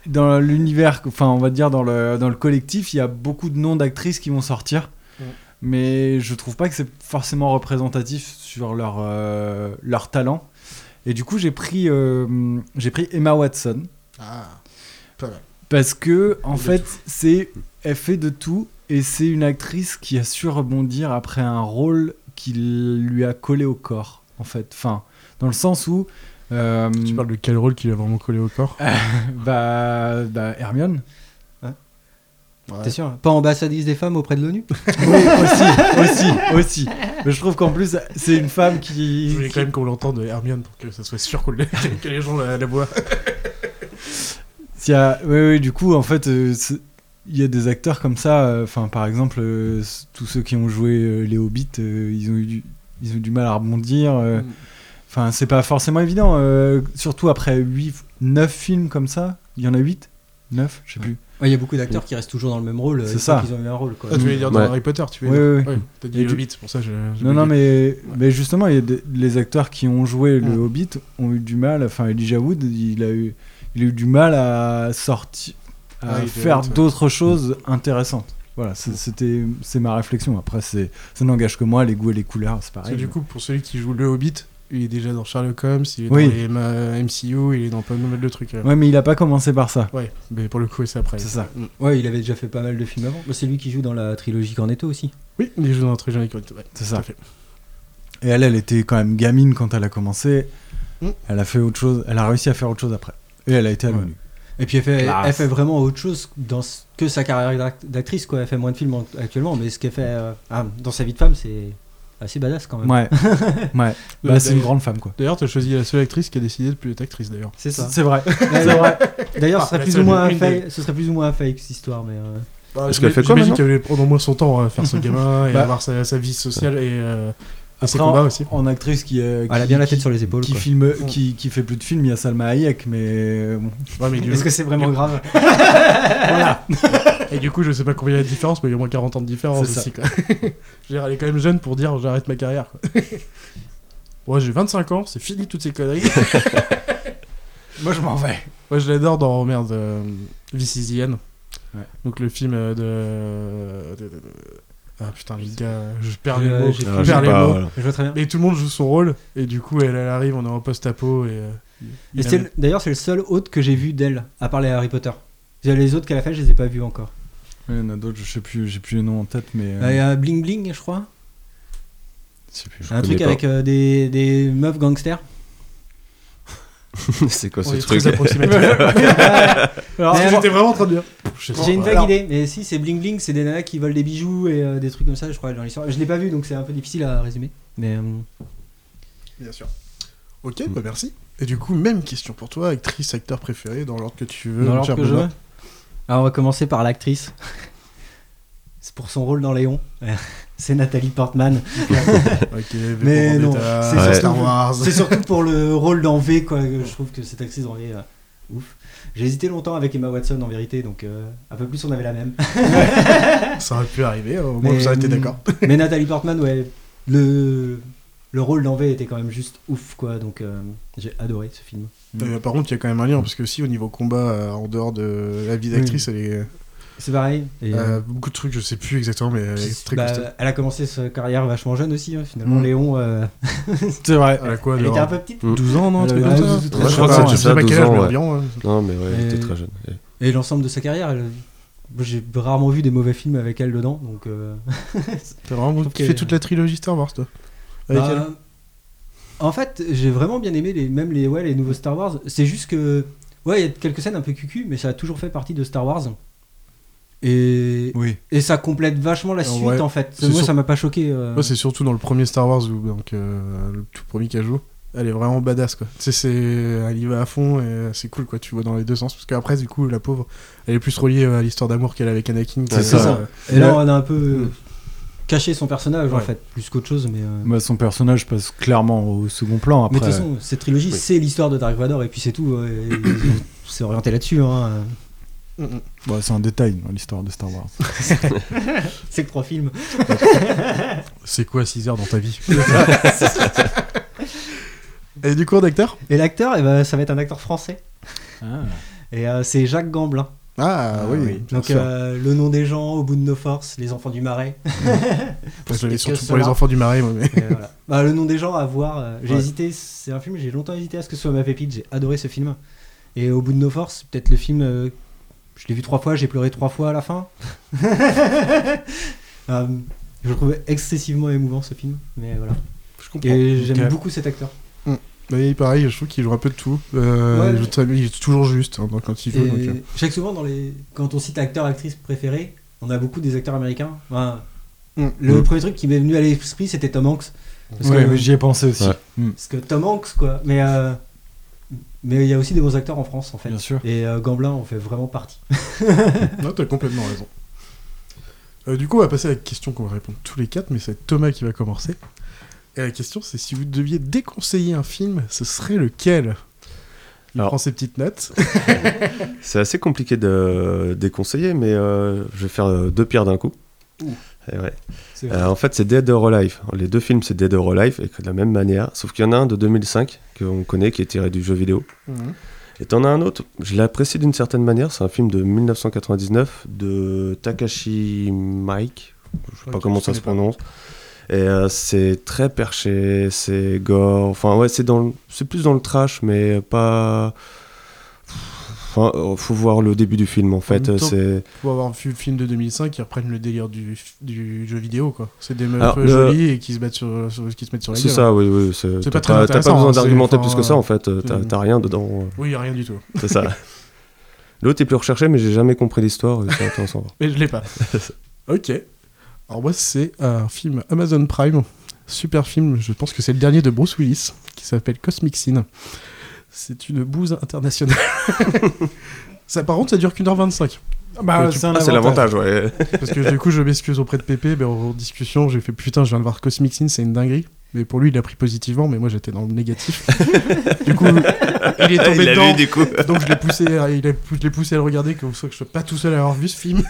[0.07, 3.51] dans l'univers, enfin, on va dire dans le dans le collectif, il y a beaucoup
[3.51, 5.25] de noms d'actrices qui vont sortir, Mm.
[5.63, 10.47] mais je trouve pas que c'est forcément représentatif sur leur euh, leur talent.
[11.07, 13.83] Et du coup, j'ai pris euh, j'ai pris Emma Watson
[14.19, 14.45] Ah,
[15.19, 15.41] pas mal.
[15.71, 17.51] parce que en De fait, c'est
[17.83, 22.15] elle fait de tout et c'est une actrice qui a su rebondir après un rôle
[22.35, 24.23] qui lui a collé au corps.
[24.39, 25.03] En fait, enfin,
[25.41, 26.07] dans le sens où
[26.53, 28.77] euh, Tu parles de quel rôle qui lui a vraiment collé au corps
[29.45, 31.01] bah, bah Hermione.
[32.83, 34.65] T'es sûr Pas ambassadrice des femmes auprès de l'ONU
[35.07, 36.89] Oui, aussi, aussi, aussi.
[37.25, 39.31] Mais je trouve qu'en plus, c'est une femme qui.
[39.31, 42.09] Je voulais qui- quand même qu'on l'entende Hermione pour que ça soit sûr qu'on que
[42.09, 42.89] les gens la, la voient.
[44.89, 46.55] a- Oui, oui, du coup, en fait, euh,
[47.29, 48.47] il y a des acteurs comme ça.
[48.47, 49.41] euh, Enfin, par exemple,
[50.13, 52.65] tous ceux qui ont joué les Hobbits, ils, ont eu du,
[53.01, 54.13] ils ont eu du mal à rebondir.
[54.15, 54.43] Mm.
[55.17, 56.35] Enfin, c'est pas forcément évident.
[56.37, 59.39] euh, surtout après 8, 9 films comme ça.
[59.57, 60.11] Il y en a 8
[60.53, 61.17] 9 Je sais plus.
[61.41, 63.03] Ouais, Il y a beaucoup d'acteurs qui restent toujours dans le même rôle.
[63.07, 63.43] C'est une fois ça.
[63.47, 63.95] qu'ils ont eu un rôle.
[63.95, 64.11] Quoi.
[64.13, 64.67] Ah, tu voulais dire dans Ouais.
[64.67, 65.75] Harry Potter, tu veux Oui, dire oui.
[65.75, 66.91] Ouais, T'as dit Et le Hobbit, c'est pour ça que je.
[67.19, 70.39] j'ai Non, non, mais, mais justement, il y a des- les acteurs qui ont joué
[70.39, 70.53] le.
[70.57, 71.83] Hobbit ont eu du mal.
[71.83, 73.35] Enfin, Elijah Wood, il a eu,
[73.75, 75.55] il a eu du mal à sortir,
[76.03, 76.69] à faire ouais.
[76.75, 78.35] d'autres choses intéressantes.
[78.57, 80.39] Voilà, c'est- c'était, c'est ma réflexion.
[80.39, 82.97] Après, c'est, ça n'engage que moi, les goûts et les couleurs, c'est Parce pareil.
[82.97, 84.33] que du coup, pour celui qui joue le Hobbit,
[84.71, 86.29] il est déjà dans Sherlock Holmes, il est Oui.
[86.29, 88.55] dans les M- MCU, il est dans pas mal de trucs.
[88.55, 88.63] euh.
[88.63, 89.89] Ouais, mais il a pas commencé par ça.
[89.93, 91.19] Ouais, mais pour le coup, c'est après.
[91.19, 91.49] C'est ça.
[91.55, 91.65] Mm.
[91.81, 93.21] Ouais, il avait déjà fait pas mal de films avant.
[93.27, 95.11] Bah, c'est lui qui joue dans la trilogie Cornetto aussi.
[95.39, 96.43] Oui, il joue dans jeune école.
[96.57, 97.03] Ouais, C'est ça.
[97.03, 97.17] fait.
[98.23, 100.47] Et elle, elle était quand même gamine quand elle a commencé.
[101.01, 101.09] Mm.
[101.29, 102.05] Elle a fait autre chose.
[102.09, 103.13] Elle a réussi à faire autre chose après.
[103.47, 103.97] Et elle a été à Ouais.
[104.59, 106.63] Et puis elle fait, elle fait vraiment autre chose dans
[106.97, 108.25] que sa carrière d'act- d'actrice.
[108.25, 108.41] Quoi.
[108.41, 111.05] Elle fait moins de films en- actuellement, mais ce qu'elle fait euh, ah, dans sa
[111.05, 111.69] vie de femme, c'est
[112.21, 112.91] assez badass quand même.
[112.91, 113.09] Ouais.
[113.75, 113.93] ouais.
[114.25, 115.13] Bah, c'est une grande femme, quoi.
[115.19, 117.53] D'ailleurs, t'as choisi la seule actrice qui a décidé de plus être actrice, d'ailleurs.
[117.57, 117.89] C'est ça.
[117.91, 118.23] C'est vrai.
[118.27, 118.99] Ouais, c'est vrai.
[119.41, 121.71] D'ailleurs, ce, serait plus ou moins fake, ce serait plus ou moins un fake cette
[121.71, 122.15] histoire, mais.
[122.15, 122.37] euh,
[122.75, 124.97] Parce qu'elle fait quoi J'imagine qu'elle voulait prendre au moins son temps à faire ce
[124.99, 125.63] gamin et Bah.
[125.63, 127.31] avoir sa, sa vie sociale et, euh,
[127.83, 128.47] Après, en, aussi.
[128.51, 130.43] en actrice qui, euh, Elle a bien la tête qui- sur les épaules.
[130.43, 130.61] qui quoi.
[130.61, 133.71] filme, qui, qui fait plus de films, il y a Salma Hayek, mais euh, bon.
[134.05, 135.21] Ouais, mais du, Est-ce que c'est vraiment grave
[137.33, 138.75] Et du coup, je sais pas combien il y a de différence, mais il y
[138.75, 139.93] a au moins 40 ans de différence aussi.
[139.93, 140.05] Quoi.
[140.29, 140.51] Je veux
[140.91, 142.67] dire, elle est quand même jeune pour dire j'arrête ma carrière.
[142.71, 143.03] Quoi.
[144.27, 146.03] Moi, j'ai 25 ans, c'est fini toutes ces conneries.
[147.83, 148.39] Moi, je m'en vais.
[148.71, 150.03] Moi, je l'adore dans merde, euh,
[150.57, 151.13] This is the End.
[151.75, 151.83] Ouais.
[152.05, 153.97] Donc, le film euh, de.
[153.97, 154.21] de- de- de-
[155.01, 156.73] Ah putain, le gars, je perds Je- les mots.
[156.73, 157.53] Je perds les pas, mots.
[157.53, 157.69] voilà.
[157.77, 158.15] Je vois très bien.
[158.17, 160.49] Et tout le monde joue son rôle, et du coup, elle, elle arrive, on est
[160.49, 161.29] en post-apo, et.
[161.33, 161.51] euh,
[162.17, 162.23] Et
[162.57, 165.11] D'ailleurs, c'est le seul autre que j'ai vu d'elle, à part les Harry Potter.
[165.75, 167.11] Les autres qu'elle a fait, je les ai pas vus encore.
[167.69, 169.65] Il y en a d'autres, je sais plus, j'ai plus les noms en tête, mais.
[169.67, 171.05] euh, Euh, Il y a Bling Bling, je crois.
[172.71, 172.85] plus.
[172.87, 173.25] Je un truc pas.
[173.25, 175.21] avec euh, des, des meufs gangsters.
[177.29, 178.01] c'est quoi ce truc
[180.31, 181.03] J'étais vraiment en train de dire.
[181.65, 184.03] J'ai une vague idée, mais si c'est Bling Bling, c'est des nanas qui volent des
[184.03, 185.91] bijoux et euh, des trucs comme ça, je crois, dans l'histoire.
[185.91, 187.51] Je l'ai pas vu donc c'est un peu difficile à résumer.
[187.77, 188.01] Mais euh,
[189.39, 189.67] Bien sûr.
[190.43, 191.13] Ok, bah merci.
[191.39, 194.65] Et du coup, même question pour toi, actrice, acteur préféré, dans l'ordre que tu veux.
[194.65, 195.29] dans l'ordre que je veux.
[196.09, 197.33] Alors on va commencer par l'actrice.
[198.81, 199.81] c'est pour son rôle dans Léon.
[200.57, 201.61] c'est Nathalie Portman.
[203.03, 204.85] Mais non, c'est Ouais.
[204.85, 206.61] C'est surtout pour le rôle dans V, quoi.
[206.61, 208.01] Je trouve que cette actrice dans V, euh,
[208.55, 208.77] ouf.
[209.17, 212.03] J'ai hésité longtemps avec Emma Watson en vérité, donc euh, un peu plus on avait
[212.03, 212.33] la même.
[213.59, 215.39] Ça aurait pu arriver, au moins Mais, vous été d'accord.
[215.63, 216.71] Mais Nathalie Portman, ouais,
[217.09, 217.81] le,
[218.33, 220.19] le rôle dans V était quand même juste ouf, quoi.
[220.19, 220.61] Donc euh,
[220.99, 221.87] j'ai adoré ce film.
[222.23, 223.89] Euh, par contre, il y a quand même un lien, parce que si au niveau
[223.89, 226.47] combat, euh, en dehors de la vie d'actrice, elle est.
[226.99, 227.45] C'est pareil.
[227.61, 230.23] Et, euh, beaucoup de trucs, je sais plus exactement, mais elle est très bah, costaud.
[230.39, 232.57] elle a commencé sa carrière vachement jeune aussi, hein, finalement.
[232.57, 232.63] Mm.
[232.63, 233.27] Léon, euh,
[234.03, 234.41] C'est vrai.
[234.43, 235.43] Elle a quoi elle était un peu petite.
[235.43, 235.55] Mm.
[235.57, 237.27] 12 ans, non Elle avait comme 12, ça 13 Je ans, ouais.
[237.33, 238.05] je sais Ça, pas quel 12 âge, mais ouais.
[238.07, 238.45] environ, hein.
[238.65, 239.69] Non, mais ouais, elle Et- était très jeune.
[240.21, 241.25] Et- Et l'ensemble de sa carrière, elle-
[242.01, 244.27] j'ai rarement vu des mauvais films avec elle dedans, donc.
[244.27, 244.55] euh,
[245.49, 247.27] T'as vraiment qu'elle- toute la trilogie Star Wars, toi?
[247.91, 248.23] Avec bah, elle?
[249.41, 252.19] En fait, j'ai vraiment bien aimé les, même les, ouais, les nouveaux Star Wars.
[252.27, 253.05] C'est juste que.
[253.45, 255.55] Ouais, il y a quelques scènes un peu cucu, mais ça a toujours fait partie
[255.55, 256.03] de Star Wars.
[257.23, 258.17] Et, Oui.
[258.31, 259.81] et ça complète vachement la suite ouais.
[259.81, 260.17] en fait.
[260.23, 261.11] Moi, sur- ça m'a pas choqué.
[261.11, 261.41] euh.
[261.43, 264.61] C'est surtout dans le premier Star Wars, où, donc, euh, le tout premier qu'elle joue.
[264.99, 265.87] Elle est vraiment badass, quoi.
[265.99, 266.33] Tu sais, c'est...
[266.33, 268.39] elle y va à fond et c'est cool, quoi.
[268.39, 269.13] Tu vois dans les deux sens.
[269.15, 270.27] Parce qu'après, du coup, la pauvre,
[270.67, 272.65] elle est plus reliée à l'histoire d'amour qu'elle a avec Anakin.
[272.71, 272.99] C'est ça.
[272.99, 273.21] ça.
[273.53, 274.51] Et là, on a un peu Mm.
[275.27, 277.09] Caché son personnage en fait, plus qu'autre chose.
[277.13, 280.09] Mais, euh, Bah, son personnage passe clairement au second plan mais après.
[280.11, 280.99] de toute façon, cette trilogie, Oui.
[280.99, 282.55] c'est l'histoire de Dark Vador et puis c'est tout.
[282.55, 282.89] euh,
[283.67, 284.41] c'est orienté là-dessus.
[284.43, 284.71] Hein.
[286.07, 287.67] Bah, c'est un détail dans l'histoire de Star Wars.
[289.11, 289.71] C'est que trois films.
[291.25, 292.39] C'est quoi 6 heures dans ta vie?
[295.25, 297.79] Et du coup, d'acteur Et l'acteur, eh ben, ça va être un acteur français.
[298.43, 298.61] Ah.
[299.13, 300.29] Et euh, c'est Jacques Gamblin.
[300.59, 301.43] Ah, oui, oui.
[301.47, 304.23] bien Donc euh, le nom des gens, au bout de nos forces, les enfants du
[304.23, 304.57] marais.
[305.67, 307.13] Parce que surtout pour les enfants du marais, moi.
[307.15, 307.31] Mais...
[307.51, 307.71] Voilà.
[307.89, 308.99] Bah, le nom des gens à voir.
[308.99, 309.41] euh, j'ai Ouais.
[309.41, 311.73] hésité, c'est un film, j'ai longtemps hésité à ce que ce soit ma pépite.
[311.73, 312.55] J'ai adoré ce film.
[313.17, 314.63] Et au bout de nos forces, peut-être le film.
[314.63, 314.89] euh,
[315.57, 317.27] je l'ai vu trois fois, j'ai pleuré trois fois à la fin.
[320.25, 321.99] Je le trouvais excessivement émouvant ce film.
[322.17, 322.55] Mais voilà.
[323.03, 323.29] Je comprends.
[323.29, 324.51] Et j'aime beaucoup cet acteur.
[325.31, 326.81] Mais pareil, je trouve qu'il joue un peu de tout.
[326.95, 327.87] Euh, Ouais.
[327.91, 329.45] il, est toujours juste hein, quand il joue.
[329.47, 330.73] Donc, euh, je sais que souvent, dans les...
[330.95, 333.91] quand on cite acteur, actrice préféré, on a beaucoup des acteurs américains.
[334.11, 334.41] Enfin,
[334.99, 335.09] Mm.
[335.21, 335.43] Le Mm.
[335.43, 337.25] premier truc qui m'est venu à l'esprit, c'était Tom Hanks.
[337.79, 338.85] Parce, Ouais, que, j'y ai pensé aussi.
[338.89, 338.95] Ouais.
[339.19, 340.41] Mm, parce que Tom Hanks, quoi.
[340.47, 340.93] Mais euh,
[342.03, 343.51] mais il y a aussi des bons acteurs en France, en fait.
[343.51, 343.79] Bien sûr.
[343.85, 345.39] Et euh, Gamblin en fait vraiment partie.
[346.43, 347.27] Non, t'as complètement raison.
[348.69, 350.71] Euh, du coup, on va passer à la question qu'on va répondre tous les quatre,
[350.71, 351.95] mais c'est Thomas qui va commencer.
[352.77, 356.37] Et la question, c'est si vous deviez déconseiller un film, ce serait lequel?
[357.35, 358.33] Il Alors- prend ses petites notes.
[359.43, 363.53] C'est assez compliqué de déconseiller, mais euh, je vais faire euh, deux pierres d'un coup.
[364.53, 364.73] Et ouais.
[365.25, 366.61] Euh, en fait, c'est Dead or Alive.
[366.73, 368.91] Les deux films, c'est Dead or Alive, et de la même manière.
[368.95, 371.55] Sauf qu'il y en a un de 2005 qu'on connaît, qui est tiré du jeu
[371.55, 371.85] vidéo.
[372.81, 376.67] Et t'en as un autre, je l'apprécie d'une certaine manière, c'est un film de 1999
[376.69, 379.15] de Takashi Mike,
[379.53, 380.35] je sais pas comment ça se pas.
[381.29, 385.81] Et euh, c'est très perché, c'est gore, enfin ouais, c'est dans c'est plus dans le
[385.81, 387.35] trash, mais pas.
[388.99, 390.97] Enfin, euh, faut voir le début du film en fait.
[390.99, 394.79] C'est Pour avoir vu le film de 2005, qui reprennent le délire du, du jeu
[394.79, 395.29] vidéo, quoi.
[395.39, 397.71] C'est des meufs Alors, euh, le- jolies et qui se, battent sur, sur- qui se
[397.75, 398.15] mettent sur la c'est gueule.
[398.15, 398.71] ça, oui, oui.
[398.73, 401.09] C'est C'est pas très t'as pas besoin hein, c'est- d'argumenter plus que ça en fait.
[401.09, 402.09] euh, T'as c'est- rien dedans.
[402.11, 402.99] euh, Oui, y a rien du tout.
[403.17, 403.43] C'est ça.
[404.63, 406.41] L'autre est plus recherché, mais j'ai jamais compris l'histoire.
[406.59, 406.87] C'est.
[407.21, 407.63] Mais je l'ai pas.
[408.49, 408.73] ok.
[409.49, 411.63] Alors moi, c'est un film Amazon Prime.
[412.09, 415.65] Super film, je pense que c'est le dernier de Bruce Willis, qui s'appelle Cosmic Sin.
[416.51, 417.97] C'est une bouse internationale.
[419.47, 420.81] ça, par contre, ça dure qu'une heure 25.
[421.23, 422.71] Bah, tu- c'est un Ah, c'est l'avantage, ouais.
[422.93, 426.05] Parce que du coup, je m'excuse auprès de Pépé, mais en discussion, j'ai fait putain,
[426.05, 427.47] je viens de voir Cosmic Sin, c'est une dinguerie.
[427.75, 430.07] Mais pour lui, il l'a pris positivement, mais moi j'étais dans le négatif.
[430.87, 432.47] du coup, il est tombé Il dedans.
[432.51, 432.85] vu, du coup.
[433.07, 435.47] Donc je l'ai poussé, à- il a, je l'ai poussé à le regarder, comme ça
[435.49, 436.83] que je sois pas tout seul à avoir vu ce film.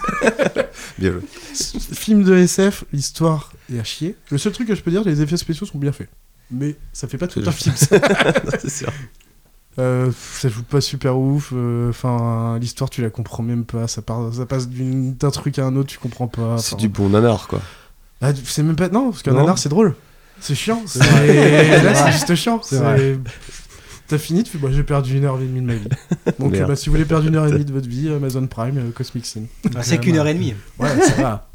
[0.99, 1.21] Bien joué.
[1.93, 4.15] film de SF, l'histoire est à chier.
[4.31, 6.09] Le seul truc que je peux dire, les effets spéciaux sont bien faits.
[6.51, 7.75] Mais ça fait pas tout un film.
[7.75, 7.97] ça.
[8.61, 8.91] c'est sûr.
[9.79, 11.51] Euh, ça joue pas super ouf.
[11.53, 13.87] euh, Enfin, l'histoire, tu la comprends même pas.
[13.87, 16.57] Ça, part, ça passe d'un truc à un autre, tu comprends pas.
[16.57, 17.61] C'est du bon nanar, quoi.
[18.21, 18.89] ah, c'est même pas.
[18.89, 19.95] Non, parce qu'un nanar, c'est drôle.
[20.39, 20.83] C'est chiant.
[20.99, 22.61] Là, c'est juste chiant.
[22.63, 23.19] C'est.
[24.07, 25.87] T'as fini, tu fais, bah, j'ai perdu une heure et demie de ma vie.
[26.39, 28.47] Donc, euh, bah, si vous voulez perdre une heure et demie de votre vie, Amazon
[28.47, 29.41] Prime, euh, Cosmic Sin.
[29.75, 30.53] Ah, c'est qu'une heure et demie.
[30.79, 31.49] Ouais, ça va.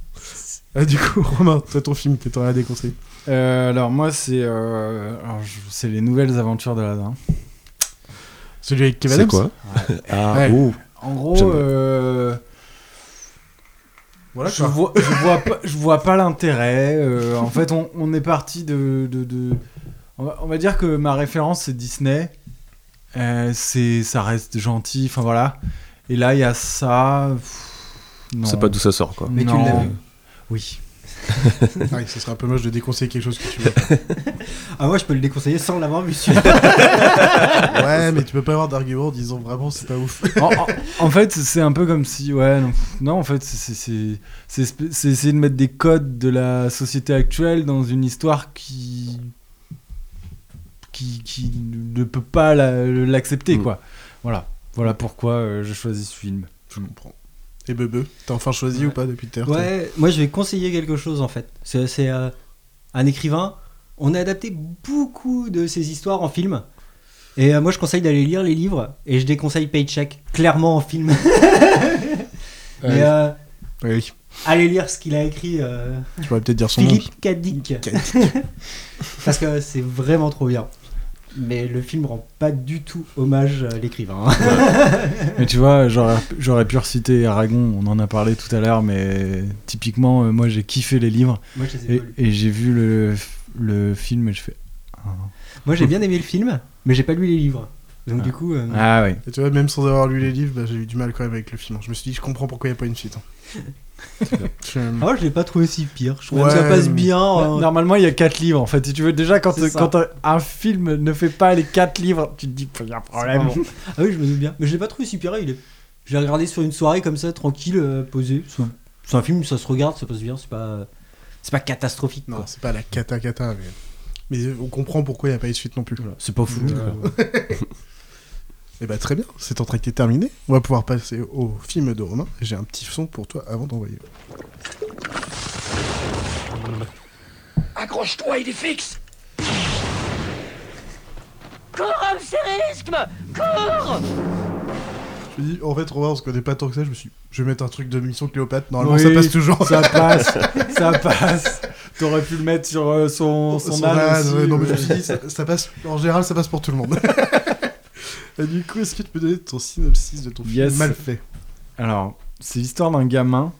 [0.75, 2.95] Ah, du coup, Romain, toi, ton film que t'aurais à déconseiller.
[3.29, 5.15] Euh, alors moi c'est euh,
[5.71, 7.15] c'est les nouvelles aventures d'Aladin.
[8.61, 9.49] Celui avec Kevin C'est quoi
[10.11, 10.51] Ah, Ouais.
[11.01, 12.35] En gros, euh,
[14.35, 14.67] Voilà, je quoi.
[14.69, 16.97] vois, je vois pas, je vois pas l'intérêt.
[16.97, 19.55] euh, en fait, on, on est parti de, de, de-
[20.19, 22.29] on, va, on va dire que ma référence c'est Disney.
[23.17, 25.05] Euh, c'est, ça reste gentil.
[25.07, 25.57] Enfin voilà.
[26.09, 27.37] Et là, il y a ça.
[28.35, 28.47] non.
[28.47, 29.29] C'est pas d'où ça sort, quoi.
[29.31, 29.65] Mais tu Non.
[29.65, 29.91] l'as vu.
[30.51, 30.79] Oui.
[31.93, 33.73] Ah oui, ce serait un peu moche de déconseiller quelque chose que tu veux.
[34.79, 36.13] Ah, moi, je peux le déconseiller sans l'avoir vu
[37.85, 40.23] ouais, mais tu peux pas avoir d'argument en disant vraiment c'est pas ouf.
[40.41, 40.67] en, en-
[40.99, 44.21] en fait, c'est un peu comme si, ouais, non, non, en fait, c'est- c'est c'est-
[44.49, 48.53] c'est spé- c'est essayer de mettre des codes de la société actuelle dans une histoire
[48.53, 49.21] qui
[50.93, 51.51] qui, qui
[51.95, 53.63] ne peut pas la- l'accepter, Mm.
[53.63, 53.81] quoi.
[54.23, 56.47] Voilà, voilà pourquoi euh, je choisis ce film.
[56.75, 57.13] Je comprends.
[57.69, 60.97] Et Bebe, t'as enfin choisi ou pas depuis tout Ouais, moi je vais conseiller quelque
[60.97, 61.49] chose en fait.
[61.63, 62.29] C'est euh,
[62.95, 63.55] un écrivain.
[63.99, 64.51] On a adapté
[64.83, 66.63] beaucoup de ses histoires en film.
[67.37, 70.81] Et euh, moi je conseille d'aller lire les livres et je déconseille Paycheck clairement en
[70.81, 71.15] film.
[72.83, 73.31] Mais euh,
[73.85, 74.13] Oui,
[74.47, 76.89] allez lire ce qu'il a écrit euh, tu pourrais peut-être dire son nom.
[76.89, 77.75] Philippe Cadic.
[79.25, 80.67] Parce que c'est vraiment trop bien.
[81.37, 84.27] Mais le film rend pas du tout hommage à l'écrivain.
[84.27, 85.09] hein.
[85.39, 88.83] Mais tu vois, j'aurais j'aurais pu reciter Aragon, on en a parlé tout à l'heure,
[88.83, 91.41] mais typiquement, euh, moi j'ai kiffé les livres.
[91.57, 93.15] Moi, je les ai Et, et j'ai vu le,
[93.59, 94.57] le film et je fais.
[94.99, 95.09] ah.
[95.67, 97.69] Moi, j'ai bien aimé le film, mais j'ai pas lu les livres.
[98.07, 98.55] Donc, du coup.
[98.55, 99.15] euh, Ah oui.
[99.27, 101.23] Et tu vois, même sans avoir lu les livres, bah, j'ai eu du mal quand
[101.23, 101.79] même avec le film.
[101.81, 103.17] Je me suis dit, je comprends pourquoi il n'y a pas une suite.
[104.23, 104.37] hein.
[104.73, 106.17] Je- Ah, je l'ai pas trouvé si pire.
[106.21, 107.19] Je trouve Ouais, que ça passe bien.
[107.19, 108.85] Ouais, euh, Normalement, il y a 4 livres en fait.
[108.87, 109.79] Si tu veux, déjà, quand, C'est ça.
[109.79, 112.93] quand euh, un film ne fait pas les 4 livres, tu te dis qu'il y
[112.93, 113.49] a un problème.
[113.89, 114.55] Ah oui, je me doute bien.
[114.59, 115.37] Mais je l'ai pas trouvé si pire.
[115.41, 115.57] Il est...
[116.05, 118.45] Je l'ai regardé sur une soirée comme ça, tranquille, euh, posé.
[118.49, 118.71] C'est un-
[119.05, 120.37] C'est un film, ça se regarde, ça passe bien.
[120.37, 120.87] C'est pas,
[121.43, 122.27] c'est pas catastrophique.
[122.29, 123.55] Non, c'est pas la cata cata,
[124.31, 124.39] mais...
[124.39, 125.97] mais on comprend pourquoi il n'y a pas eu de suite non plus.
[126.19, 126.61] C'est pas fou.
[128.83, 130.29] Et bah très bien, cet entretien est terminé.
[130.49, 132.27] On va pouvoir passer au film de Romain.
[132.41, 133.97] J'ai un petit son pour toi avant d'envoyer.
[137.77, 138.99] Accroche-toi, il est fixe
[141.77, 142.97] Cours, Amsérisme
[143.33, 144.01] Cours
[145.39, 146.83] Je me dis, en fait, Romain, on se connaît pas tant que ça.
[146.83, 148.67] Je me suis dit, je vais mettre un truc de mission Cléopâtre.
[148.73, 149.65] Normalement, Oui, ça passe toujours.
[149.65, 150.37] Ça passe,
[150.77, 151.61] ça passe.
[152.01, 154.67] T'aurais pu le mettre sur euh, son, son, Son âne âne, aussi, ouais, non, mais
[154.67, 156.99] je me suis dit, ça, ça passe, en général, ça passe pour tout le monde.
[158.39, 160.77] Et du coup, est-ce que tu peux donner ton synopsis de ton film Yes.
[160.79, 161.21] mal fait?
[161.79, 163.53] Alors, c'est l'histoire d'un gamin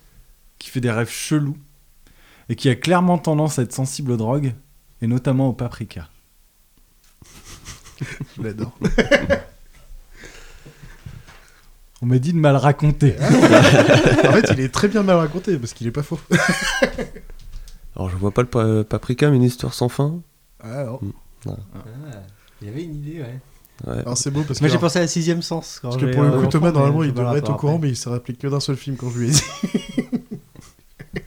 [0.59, 1.57] qui fait des rêves chelous
[2.49, 4.55] et qui a clairement tendance à être sensible aux drogues
[5.03, 6.09] et notamment au paprika.
[8.37, 8.77] Je l'adore.
[12.01, 13.15] On m'a dit de mal raconter.
[13.21, 16.19] en fait, il est très bien mal raconté parce qu'il est pas faux.
[17.95, 20.21] Alors, je vois pas le pa- paprika, mais une histoire sans fin.
[20.61, 21.03] Ah, alors.
[21.03, 21.11] Ouais.
[21.47, 22.23] Ah,
[22.63, 23.39] il y avait une idée, ouais.
[23.87, 23.99] Ouais.
[23.99, 24.65] Alors, c'est beau parce que.
[24.65, 25.79] Moi, j'ai pensé à la sixième sens.
[25.81, 27.89] quand Parce que pour le coup, Thomas, normalement, mais il devrait être au courant, mais
[27.89, 29.43] il s'est rappelé que d'un seul film quand je lui ai dit.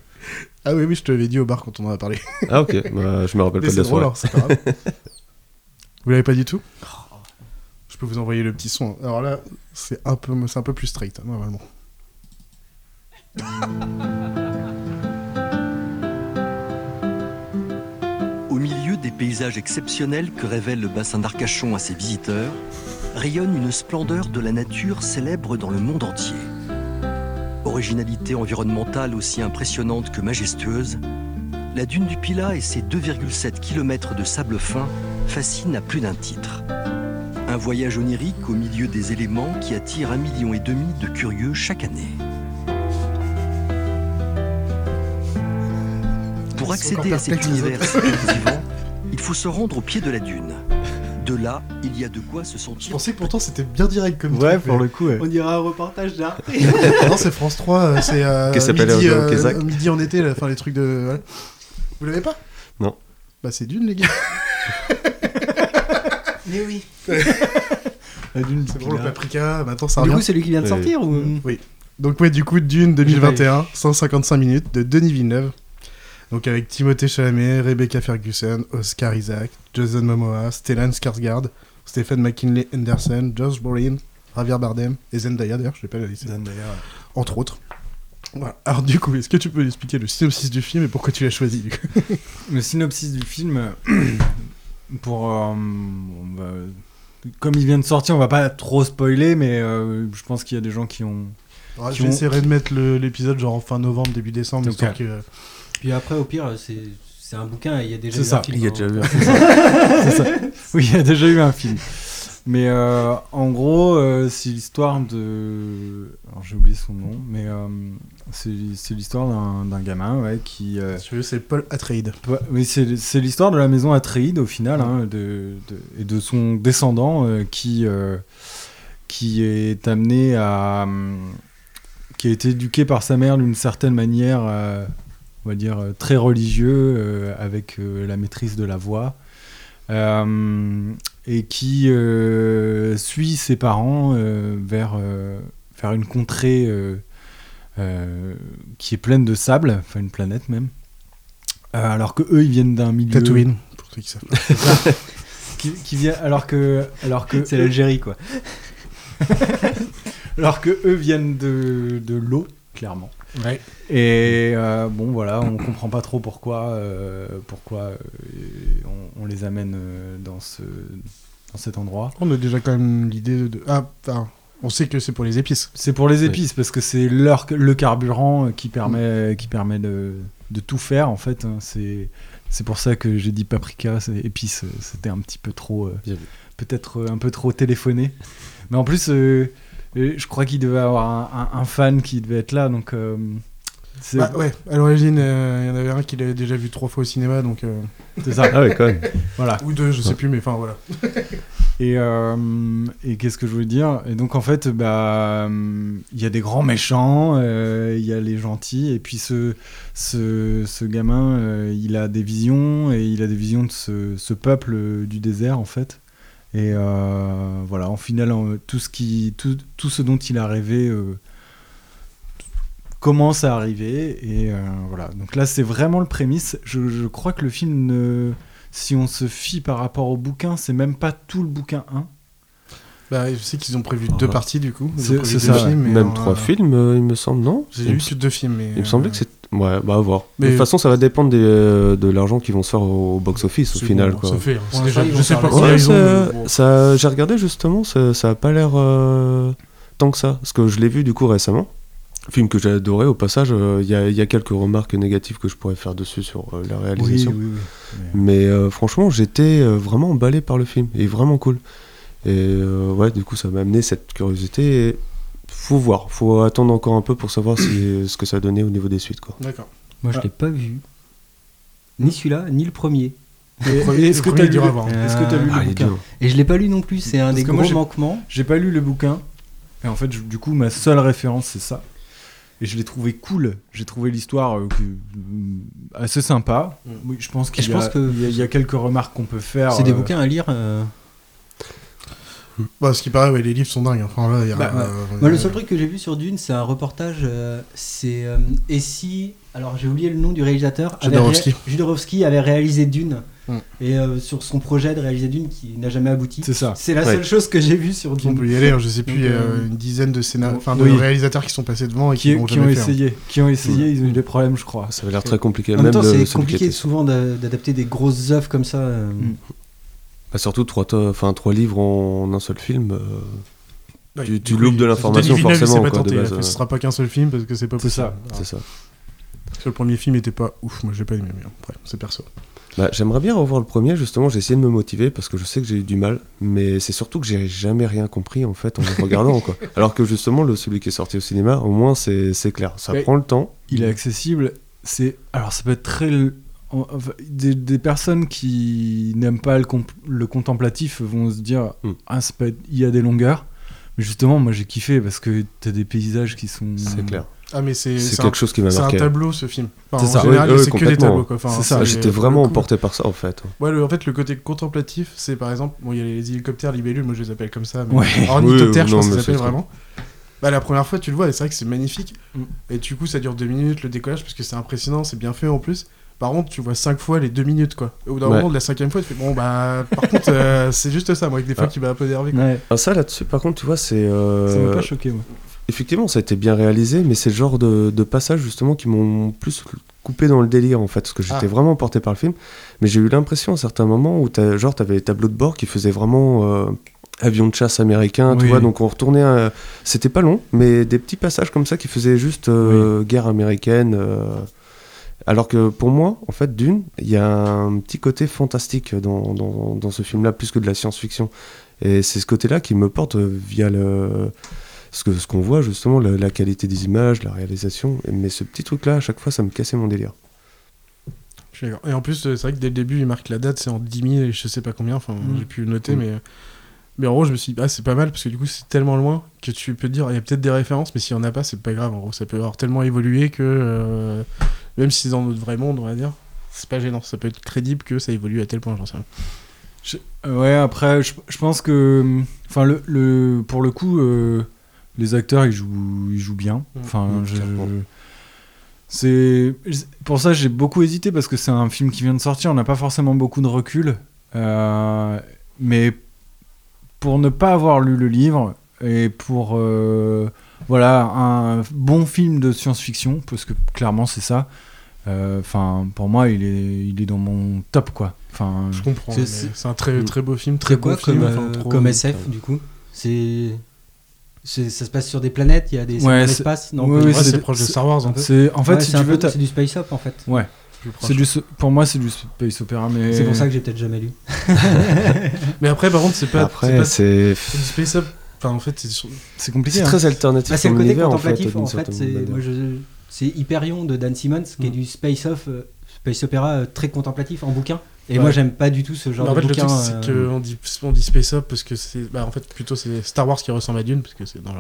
[0.66, 2.20] ah oui, oui, je te l'avais dit au bar quand on en a parlé.
[2.50, 4.04] Ah, ok, bah, je me rappelle Mais pas de la soirée.
[4.04, 4.58] alors, c'est pas grave.
[6.06, 6.62] Vous l'avez pas du tout
[7.90, 8.98] Je peux vous envoyer le petit son.
[9.02, 9.40] Alors là,
[9.74, 11.62] c'est un peu, c'est un peu plus straight, hein, normalement.
[19.06, 22.52] des paysages exceptionnels que révèle le bassin d'Arcachon à ses visiteurs,
[23.16, 26.36] rayonne une splendeur de la nature célèbre dans le monde entier.
[27.66, 30.98] Originalité environnementale aussi impressionnante que majestueuse,
[31.76, 34.88] la dune du Pilat et ses 2,7 km de sable fin
[35.28, 36.64] fascinent à plus d'un titre.
[37.48, 41.54] Un voyage onirique au milieu des éléments qui attire un million et demi de curieux
[41.54, 42.10] chaque année.
[46.58, 48.66] Pour accéder à cet univers autres.
[49.16, 50.54] Il faut se rendre au pied de la dune.
[51.26, 52.92] De là, il y a de quoi se Je sentir.
[52.92, 55.08] pensais que pourtant c'était bien direct comme Ouais, truc, pour mais- le coup.
[55.08, 55.18] ouais.
[55.22, 56.38] On dirait un reportage d'art.
[57.10, 59.56] non, c'est France 3, euh, c'est euh, Qui s'appelle midi, euh, Kézak.
[59.64, 61.02] midi en été, là, enfin les trucs de.
[61.06, 61.20] voilà.
[62.02, 62.36] Vous l'avez pas?
[62.82, 62.96] Non.
[63.42, 64.06] Bah c'est d'une, les gars.
[66.48, 66.84] Mais oui.
[67.08, 70.20] La dune C'est bon, le paprika, maintenant ça Du revient.
[70.20, 71.60] coup, c'est lui qui vient de sortir ou Oui.
[72.00, 75.52] Donc ouais, du coup, Dune 2021, 155 minutes de Denis Villeneuve.
[76.32, 81.50] Donc avec Timothée Chalamet, Rebecca Ferguson, Oscar Isaac, Jason Momoa, Stellan Skarsgård,
[81.86, 83.98] Stephen McKinley Anderson, Josh Brolin,
[84.36, 86.28] Javier Bardem et Zendaya d'ailleurs, je sais pas la liste,
[87.14, 87.60] entre autres.
[88.34, 88.58] Voilà.
[88.66, 91.24] Alors du coup, est-ce que tu peux expliquer le synopsis du film et pourquoi tu
[91.24, 91.88] l'as choisi du coup?
[92.52, 93.72] Le synopsis du film,
[95.02, 95.32] pour.
[95.32, 96.52] euh, on va-
[97.40, 100.56] comme il vient de sortir, on va pas trop spoiler, mais euh, je pense qu'il
[100.56, 101.26] y a des gens qui ont.
[101.78, 104.74] Alors, Qui Je ont- essaierai de mettre l'épisode genre en fin novembre, début décembre, Ok.
[104.74, 105.22] histoire que...
[105.86, 106.80] Puis après, au pire, c'est
[107.22, 108.58] c'est un bouquin et il y a déjà C'est eu ça, un film.
[108.58, 108.74] Il y a hein.
[108.74, 109.04] déjà eu un
[110.04, 110.24] C'est ça.
[110.74, 111.76] Oui, il y a déjà eu un film.
[112.48, 116.18] Mais euh, en gros, euh, c'est l'histoire de.
[116.32, 117.68] Alors j'ai oublié son nom, mais euh,
[118.32, 120.80] c'est c'est l'histoire d'un d'un gamin ouais, qui.
[120.80, 122.14] euh, c'est Paul Atreides.
[122.28, 126.04] Ouais, Oui, c'est c'est l'histoire de la maison Atreides au final, hein, de, de- et
[126.04, 128.18] de son descendant euh, qui, euh,
[129.08, 130.82] qui est amené à.
[130.88, 131.20] hum,
[132.18, 134.86] qui a été éduqué par sa mère d'une certaine manière, euh,
[135.46, 139.16] on va dire, euh, très religieux, euh, avec euh, la maîtrise de la voix,
[139.90, 140.92] euh,
[141.28, 145.40] et qui euh, suit ses parents euh, vers, euh,
[145.80, 146.96] vers une contrée euh,
[147.78, 148.34] euh,
[148.78, 150.70] qui est pleine de sable, enfin une planète même.
[151.76, 153.12] Euh, alors que eux, ils viennent d'un milieu.
[153.12, 154.92] Tatooine, pour ceux qui savent pas.
[155.58, 158.16] qui, qui vient alors que alors que C'est l'Algérie, quoi.
[160.38, 163.12] alors que eux viennent de, de l'eau clairement
[163.44, 163.60] Ouais.
[163.90, 167.98] et euh, bon voilà on comprend pas trop pourquoi euh, pourquoi euh,
[168.86, 169.78] on, on les amène
[170.24, 173.62] dans ce dans cet endroit On a déjà quand même l'idée de...
[173.68, 174.30] Ah, enfin,
[174.64, 175.70] on sait que c'est pour les épices.
[175.74, 180.14] c'est pour les épices parce que c'est leur le carburant qui permet qui permet de,
[180.52, 181.58] de tout faire en fait hein.
[181.60, 182.10] c'est
[182.56, 185.88] c'est pour ça que j'ai dit paprika, c'est épice, euh, c'était un petit peu trop,
[185.88, 186.16] euh,
[186.56, 188.12] peut-être un peu trop téléphoné.
[188.70, 189.12] Mais en plus,
[189.96, 192.94] je crois qu'il devait avoir un, un- un fan qui devait être là, donc.
[192.94, 193.16] euh,
[194.02, 196.70] c'est Bah, ouais, à l'origine, euh, il y en avait un qui l'avait déjà vu
[196.70, 197.64] trois fois au cinéma, donc.
[197.64, 197.82] euh,
[198.24, 198.44] c'est ça.
[198.54, 199.00] Ah ouais, quand même.
[199.38, 199.58] Voilà.
[199.64, 200.78] Ou deux, je sais plus, mais enfin voilà.
[201.82, 204.02] Et, euh, et qu'est-ce que je voulais dire?
[204.08, 208.22] Et donc en fait, bah, il y a des grands méchants, euh, il y a
[208.22, 209.56] les gentils, et puis ce,
[209.94, 214.16] ce, ce gamin, euh, il a des visions, et il a des visions de ce,
[214.16, 216.00] ce peuple du désert en fait.
[216.58, 220.48] Et euh, voilà, en final, en- tout, ce qui, tout, tout ce dont il a
[220.48, 221.20] rêvé euh,
[223.00, 224.18] commence à arriver.
[224.26, 224.58] Et euh,
[224.90, 226.58] voilà, donc là c'est vraiment le prémisse.
[226.64, 228.32] Je, je crois que le film ne
[228.72, 232.08] si on se fie par rapport au bouquin, c'est même pas tout le bouquin 1.
[233.12, 234.92] Bah, je sais qu'ils ont prévu Ah deux parties du coup.
[234.98, 238.16] C'est- ça, films, Même alors, trois euh, films, il me semble, non J'ai s- que
[238.16, 238.72] deux films, mais.
[238.76, 239.30] il me semblait que c'est.
[239.62, 240.24] Ouais, bah à voir.
[240.40, 242.82] Mais- De toute façon, ça va dépendre des, euh, de l'argent qu'ils vont se faire
[242.82, 244.12] au box-office au final.
[244.12, 244.30] bon, quoi.
[244.30, 244.84] Ça fait, hein.
[244.84, 248.72] Déjà- je sais pas Ouais, ça, ça- j'ai regardé justement, ça, ça a pas l'air
[248.76, 249.52] euh,
[249.98, 250.38] tant que ça.
[250.42, 251.68] Parce que je l'ai vu du coup récemment.
[252.32, 253.06] Film que j'ai adoré.
[253.06, 255.76] Au passage, euh, il y, a, il y a quelques remarques négatives que je pourrais
[255.76, 257.32] faire dessus sur euh, la réalisation.
[257.38, 258.00] oui, oui.
[258.16, 260.88] Mais euh, franchement, j'étais euh, vraiment emballé par le film.
[260.96, 261.58] Et vraiment cool.
[262.26, 264.88] Et euh, ouais, du coup, ça m'a amené cette curiosité.
[264.90, 264.98] Et
[265.66, 266.12] faut voir.
[266.12, 269.00] Faut attendre encore un peu pour savoir si, ce que ça donnait au niveau des
[269.00, 269.20] suites.
[269.20, 269.36] Quoi.
[269.42, 269.68] D'accord.
[270.04, 270.22] Moi, je Ah.
[270.24, 270.78] l'ai pas vu.
[272.00, 273.14] Ni celui-là, ni le premier.
[273.66, 275.50] Et- premier- Est-ce le que premier tu as est lu, le- est-ce que t'as lu
[275.54, 275.90] Ah, le est bouquin.
[276.22, 278.22] Et je l'ai pas lu non plus, c'est un Parce des gros moi, manquements.
[278.28, 279.20] J'ai pas lu le bouquin.
[279.84, 281.82] Et en fait, je- du coup, ma seule référence, c'est ça.
[282.62, 283.56] Et je l'ai trouvé cool.
[283.74, 284.86] J'ai trouvé l'histoire euh, euh,
[285.94, 286.80] assez sympa.
[286.86, 286.92] Mm.
[287.06, 288.72] Oui, je pense qu'il y, a- pense que- il y a- il y a quelques
[288.72, 289.72] remarques qu'on peut faire.
[289.74, 290.46] C'est des euh, bouquins à lire.
[292.80, 294.02] Bah, ce qui paraît, ouais, les livres sont dingues.
[294.04, 294.56] Enfin, là, il y a.
[294.56, 294.82] Bah, ouais.
[294.84, 297.18] euh, Moi, le seul truc que j'ai vu sur Dune, c'est un reportage.
[297.24, 298.38] euh, c'est euh,
[298.70, 300.98] et si, alors j'ai oublié le nom du réalisateur.
[301.02, 301.50] avait Jodorowsky.
[301.52, 303.18] ré- Jodorowsky avait réalisé Dune.
[303.48, 303.58] Mm.
[303.80, 306.42] Et euh, sur son projet de réaliser Dune qui n'a jamais abouti.
[306.44, 306.74] C'est ça.
[306.76, 307.14] C'est la Ouais.
[307.16, 308.36] seule chose que j'ai vue sur On Dune.
[308.36, 310.22] peut y aller, hein, je sais plus, Donc, il y a euh, une dizaine de
[310.24, 310.98] scénarios, enfin de oui.
[310.98, 312.72] réalisateurs qui sont passés devant et qui, qui, l'ont qui ont fait, hein.
[312.72, 313.14] essayé.
[313.28, 314.88] Qui ont essayé, ils ont eu des problèmes, je crois.
[314.90, 315.76] Ça avait l'air très compliqué.
[315.76, 318.78] En même temps, c'est compliqué souvent d'a- d'adapter des grosses œuvres comme ça.
[318.80, 319.12] euh.
[319.12, 319.36] Mm.
[320.36, 322.92] Bah, surtout trois, enfin, trois livres en un seul film.
[322.92, 323.00] euh,
[324.18, 326.42] Ouais, Tu- loupes de l'information, forcément, quoi, de tenté, a base, fait, euh.
[326.42, 328.12] Ce sera pas qu'un seul film parce que c'est pas possible.
[328.34, 328.58] C'est ça.
[329.48, 331.98] parce que le premier film était pas ouf, moi j'ai pas aimé, mais après, c'est
[332.00, 332.24] perso.
[332.78, 335.46] Bah, J'aimerais bien revoir le premier, justement, j'ai essayé de me motiver parce que je
[335.46, 338.54] sais que j'ai eu du mal, mais c'est surtout que j'ai jamais rien compris en
[338.54, 339.40] fait en le regardant.
[339.42, 339.56] quoi.
[339.78, 342.94] Alors que justement, le, celui qui est sorti au cinéma, au moins c'est clair, ça
[343.02, 343.54] prend le temps.
[343.70, 344.54] Il est accessible.
[344.84, 346.10] C'est alors ça peut être très
[347.30, 351.92] des, des personnes qui n'aiment pas le, comp- le contemplatif vont se dire Mm.
[352.08, 352.20] ah
[352.72, 353.46] il y a des longueurs.
[353.98, 356.66] Mais justement, moi j'ai kiffé parce que t'as des paysages qui sont.
[356.78, 357.26] C'est clair.
[357.54, 358.98] Ah, mais c'est quelque un, chose qui m'a c'est un marqué.
[358.98, 359.70] tableau ce film.
[359.92, 361.36] Enfin, C'est en général, c'est que des tableaux quoi.
[361.38, 361.84] Enfin, C'est ça.
[361.86, 363.44] J'étais vraiment emporté par ça en fait.
[363.62, 366.32] Ouais, le- en fait, le côté contemplatif, c'est par exemple, bon, il y a les
[366.32, 368.08] hélicoptères libellules, moi je les appelle comme ça, mais Ouais.
[368.28, 369.70] ornithoptères, Oui, je pense que mais ça s'appelle c'est vraiment.
[370.42, 372.16] Bah, la première fois, tu le vois, et c'est vrai que c'est magnifique.
[372.36, 372.42] Mm.
[372.72, 375.32] Et du coup, ça dure deux minutes, le décollage, parce que c'est impressionnant, c'est bien
[375.32, 375.86] fait en plus.
[376.20, 377.92] Par contre, tu vois cinq fois les deux minutes, quoi.
[378.08, 378.36] Et au bout d'un Ouais.
[378.38, 381.28] moment, de la cinquième fois, tu fais, bon, bah, par contre, euh, c'est juste ça,
[381.30, 381.72] moi, avec des fois Ah.
[381.72, 382.32] qui m'a un peu énervé.
[382.32, 382.42] quoi.
[382.44, 383.96] Ouais, Ah, ça là-dessus, par contre, tu vois, c'est.
[383.96, 385.10] euh, ça m'a pas choqué.
[385.12, 385.22] moi.
[385.68, 388.88] Effectivement, ça a été bien réalisé, mais c'est le genre de, de passages justement qui
[388.88, 389.64] m'ont plus
[390.04, 391.48] coupé dans le délire en fait, parce que j'étais Ah.
[391.48, 392.34] vraiment porté par le film.
[392.82, 395.58] Mais j'ai eu l'impression à certains moments où t'as- genre t'avais les tableaux de bord
[395.58, 396.66] qui faisaient vraiment euh,
[397.20, 398.60] avion de chasse américain, tu vois.
[398.60, 399.52] Donc on retournait, à-
[399.84, 403.96] c'était pas long, mais des petits passages comme ça qui faisaient juste euh, guerre américaine.
[404.00, 404.36] euh,
[405.28, 409.34] Alors que pour moi, en fait, d'une, il y a un petit côté fantastique dans,
[409.34, 411.30] dans, dans ce film-là, plus que de la science-fiction.
[411.82, 414.32] Et c'est ce côté-là qui me porte via le,
[414.92, 418.00] ce qu'on voit justement, la, la qualité des images, la réalisation.
[418.08, 420.14] Et- Mais ce petit truc-là, à chaque fois, ça me cassait mon délire.
[421.54, 421.90] Je suis d'accord.
[421.90, 423.80] Et en plus, c'est vrai que dès le début, il marque la date, c'est en
[423.80, 425.38] 10 000 et je sais pas combien, enfin, Mm.
[425.40, 426.00] j'ai pu le noter, Mm.
[426.00, 426.14] mais.
[426.98, 428.46] Mais en gros, je me suis dit, ah, c'est pas mal, parce que du coup,
[428.46, 431.02] c'est tellement loin que tu peux te dire, il y a peut-être des références, mais
[431.02, 431.94] s'il y en a pas, c'est pas grave.
[431.94, 433.44] En gros, ça peut avoir tellement évolué que.
[433.44, 434.24] euh,
[434.78, 436.12] même si c'est dans notre vrai monde, on va dire,
[436.52, 437.02] c'est pas gênant.
[437.02, 439.06] Ça peut être crédible que ça évolue à tel point, j'en sais rien.
[440.26, 442.22] Euh, Ouais, après, je, je pense que.
[442.50, 444.44] Enfin, le, le, pour le coup, euh,
[444.98, 446.66] les acteurs, ils jouent, ils jouent bien.
[446.76, 446.80] Mm.
[446.84, 447.36] Enfin, Mm, je-
[448.88, 449.56] c'est.
[450.04, 452.52] Pour ça, j'ai beaucoup hésité parce que c'est un film qui vient de sortir.
[452.52, 453.96] On n'a pas forcément beaucoup de recul.
[454.36, 455.20] Euh,
[455.60, 455.96] mais
[457.00, 459.52] pour ne pas avoir lu le livre et pour.
[459.58, 460.30] euh,
[460.68, 464.48] voilà, un bon film de science-fiction, parce que clairement, c'est ça.
[465.08, 468.16] euh, Enfin, pour moi, il est, il est dans mon top, quoi.
[468.34, 469.12] Enfin, Je comprends.
[469.14, 471.20] C'est- mais c'est- C'est un très, très beau film, très quoi beau film.
[471.20, 472.60] comme, enfin, euh, trop- comme SF du coup?
[472.92, 473.52] C'est
[474.44, 477.02] c'est- ça se passe sur des planètes, il y a des Ouais, l'espace Non, ouais,
[477.02, 478.22] du ouais, c'est- c'est proche de Star Wars, un peu.
[478.22, 480.14] c'est en fait, Ouais, si c'est tu un veux, c'est du space up en fait.
[480.28, 480.46] Ouais.
[481.02, 481.24] C'est du,
[481.58, 483.12] pour moi, c'est du space opéra, mais.
[483.14, 484.12] C'est pour ça que j'ai peut-être jamais lu.
[485.62, 486.44] Mais après, par contre, c'est pas.
[486.44, 488.06] Après, pas- c'est c'est du space up.
[488.46, 489.80] Enfin, en fait, c'est C'est compliqué.
[489.80, 489.88] c'est hein.
[489.88, 490.50] très alternatif.
[490.52, 491.92] Bah, c'est le côté contemplatif en fait.
[491.92, 492.26] C'est
[493.10, 494.74] c'est Hyperion de Dan Simmons qui est Mm.
[494.74, 495.68] du space off, euh,
[496.02, 497.80] space opéra euh, très contemplatif en bouquin.
[498.10, 498.24] Et Ouais.
[498.24, 500.40] moi j'aime pas du tout ce genre en de fait, le truc, c'est euh, qu'on
[500.40, 502.12] dit, on dit Space Up parce que c'est.
[502.12, 504.52] Bah, en fait, plutôt, c'est Star Wars qui ressemble à Dune, parce que c'est dans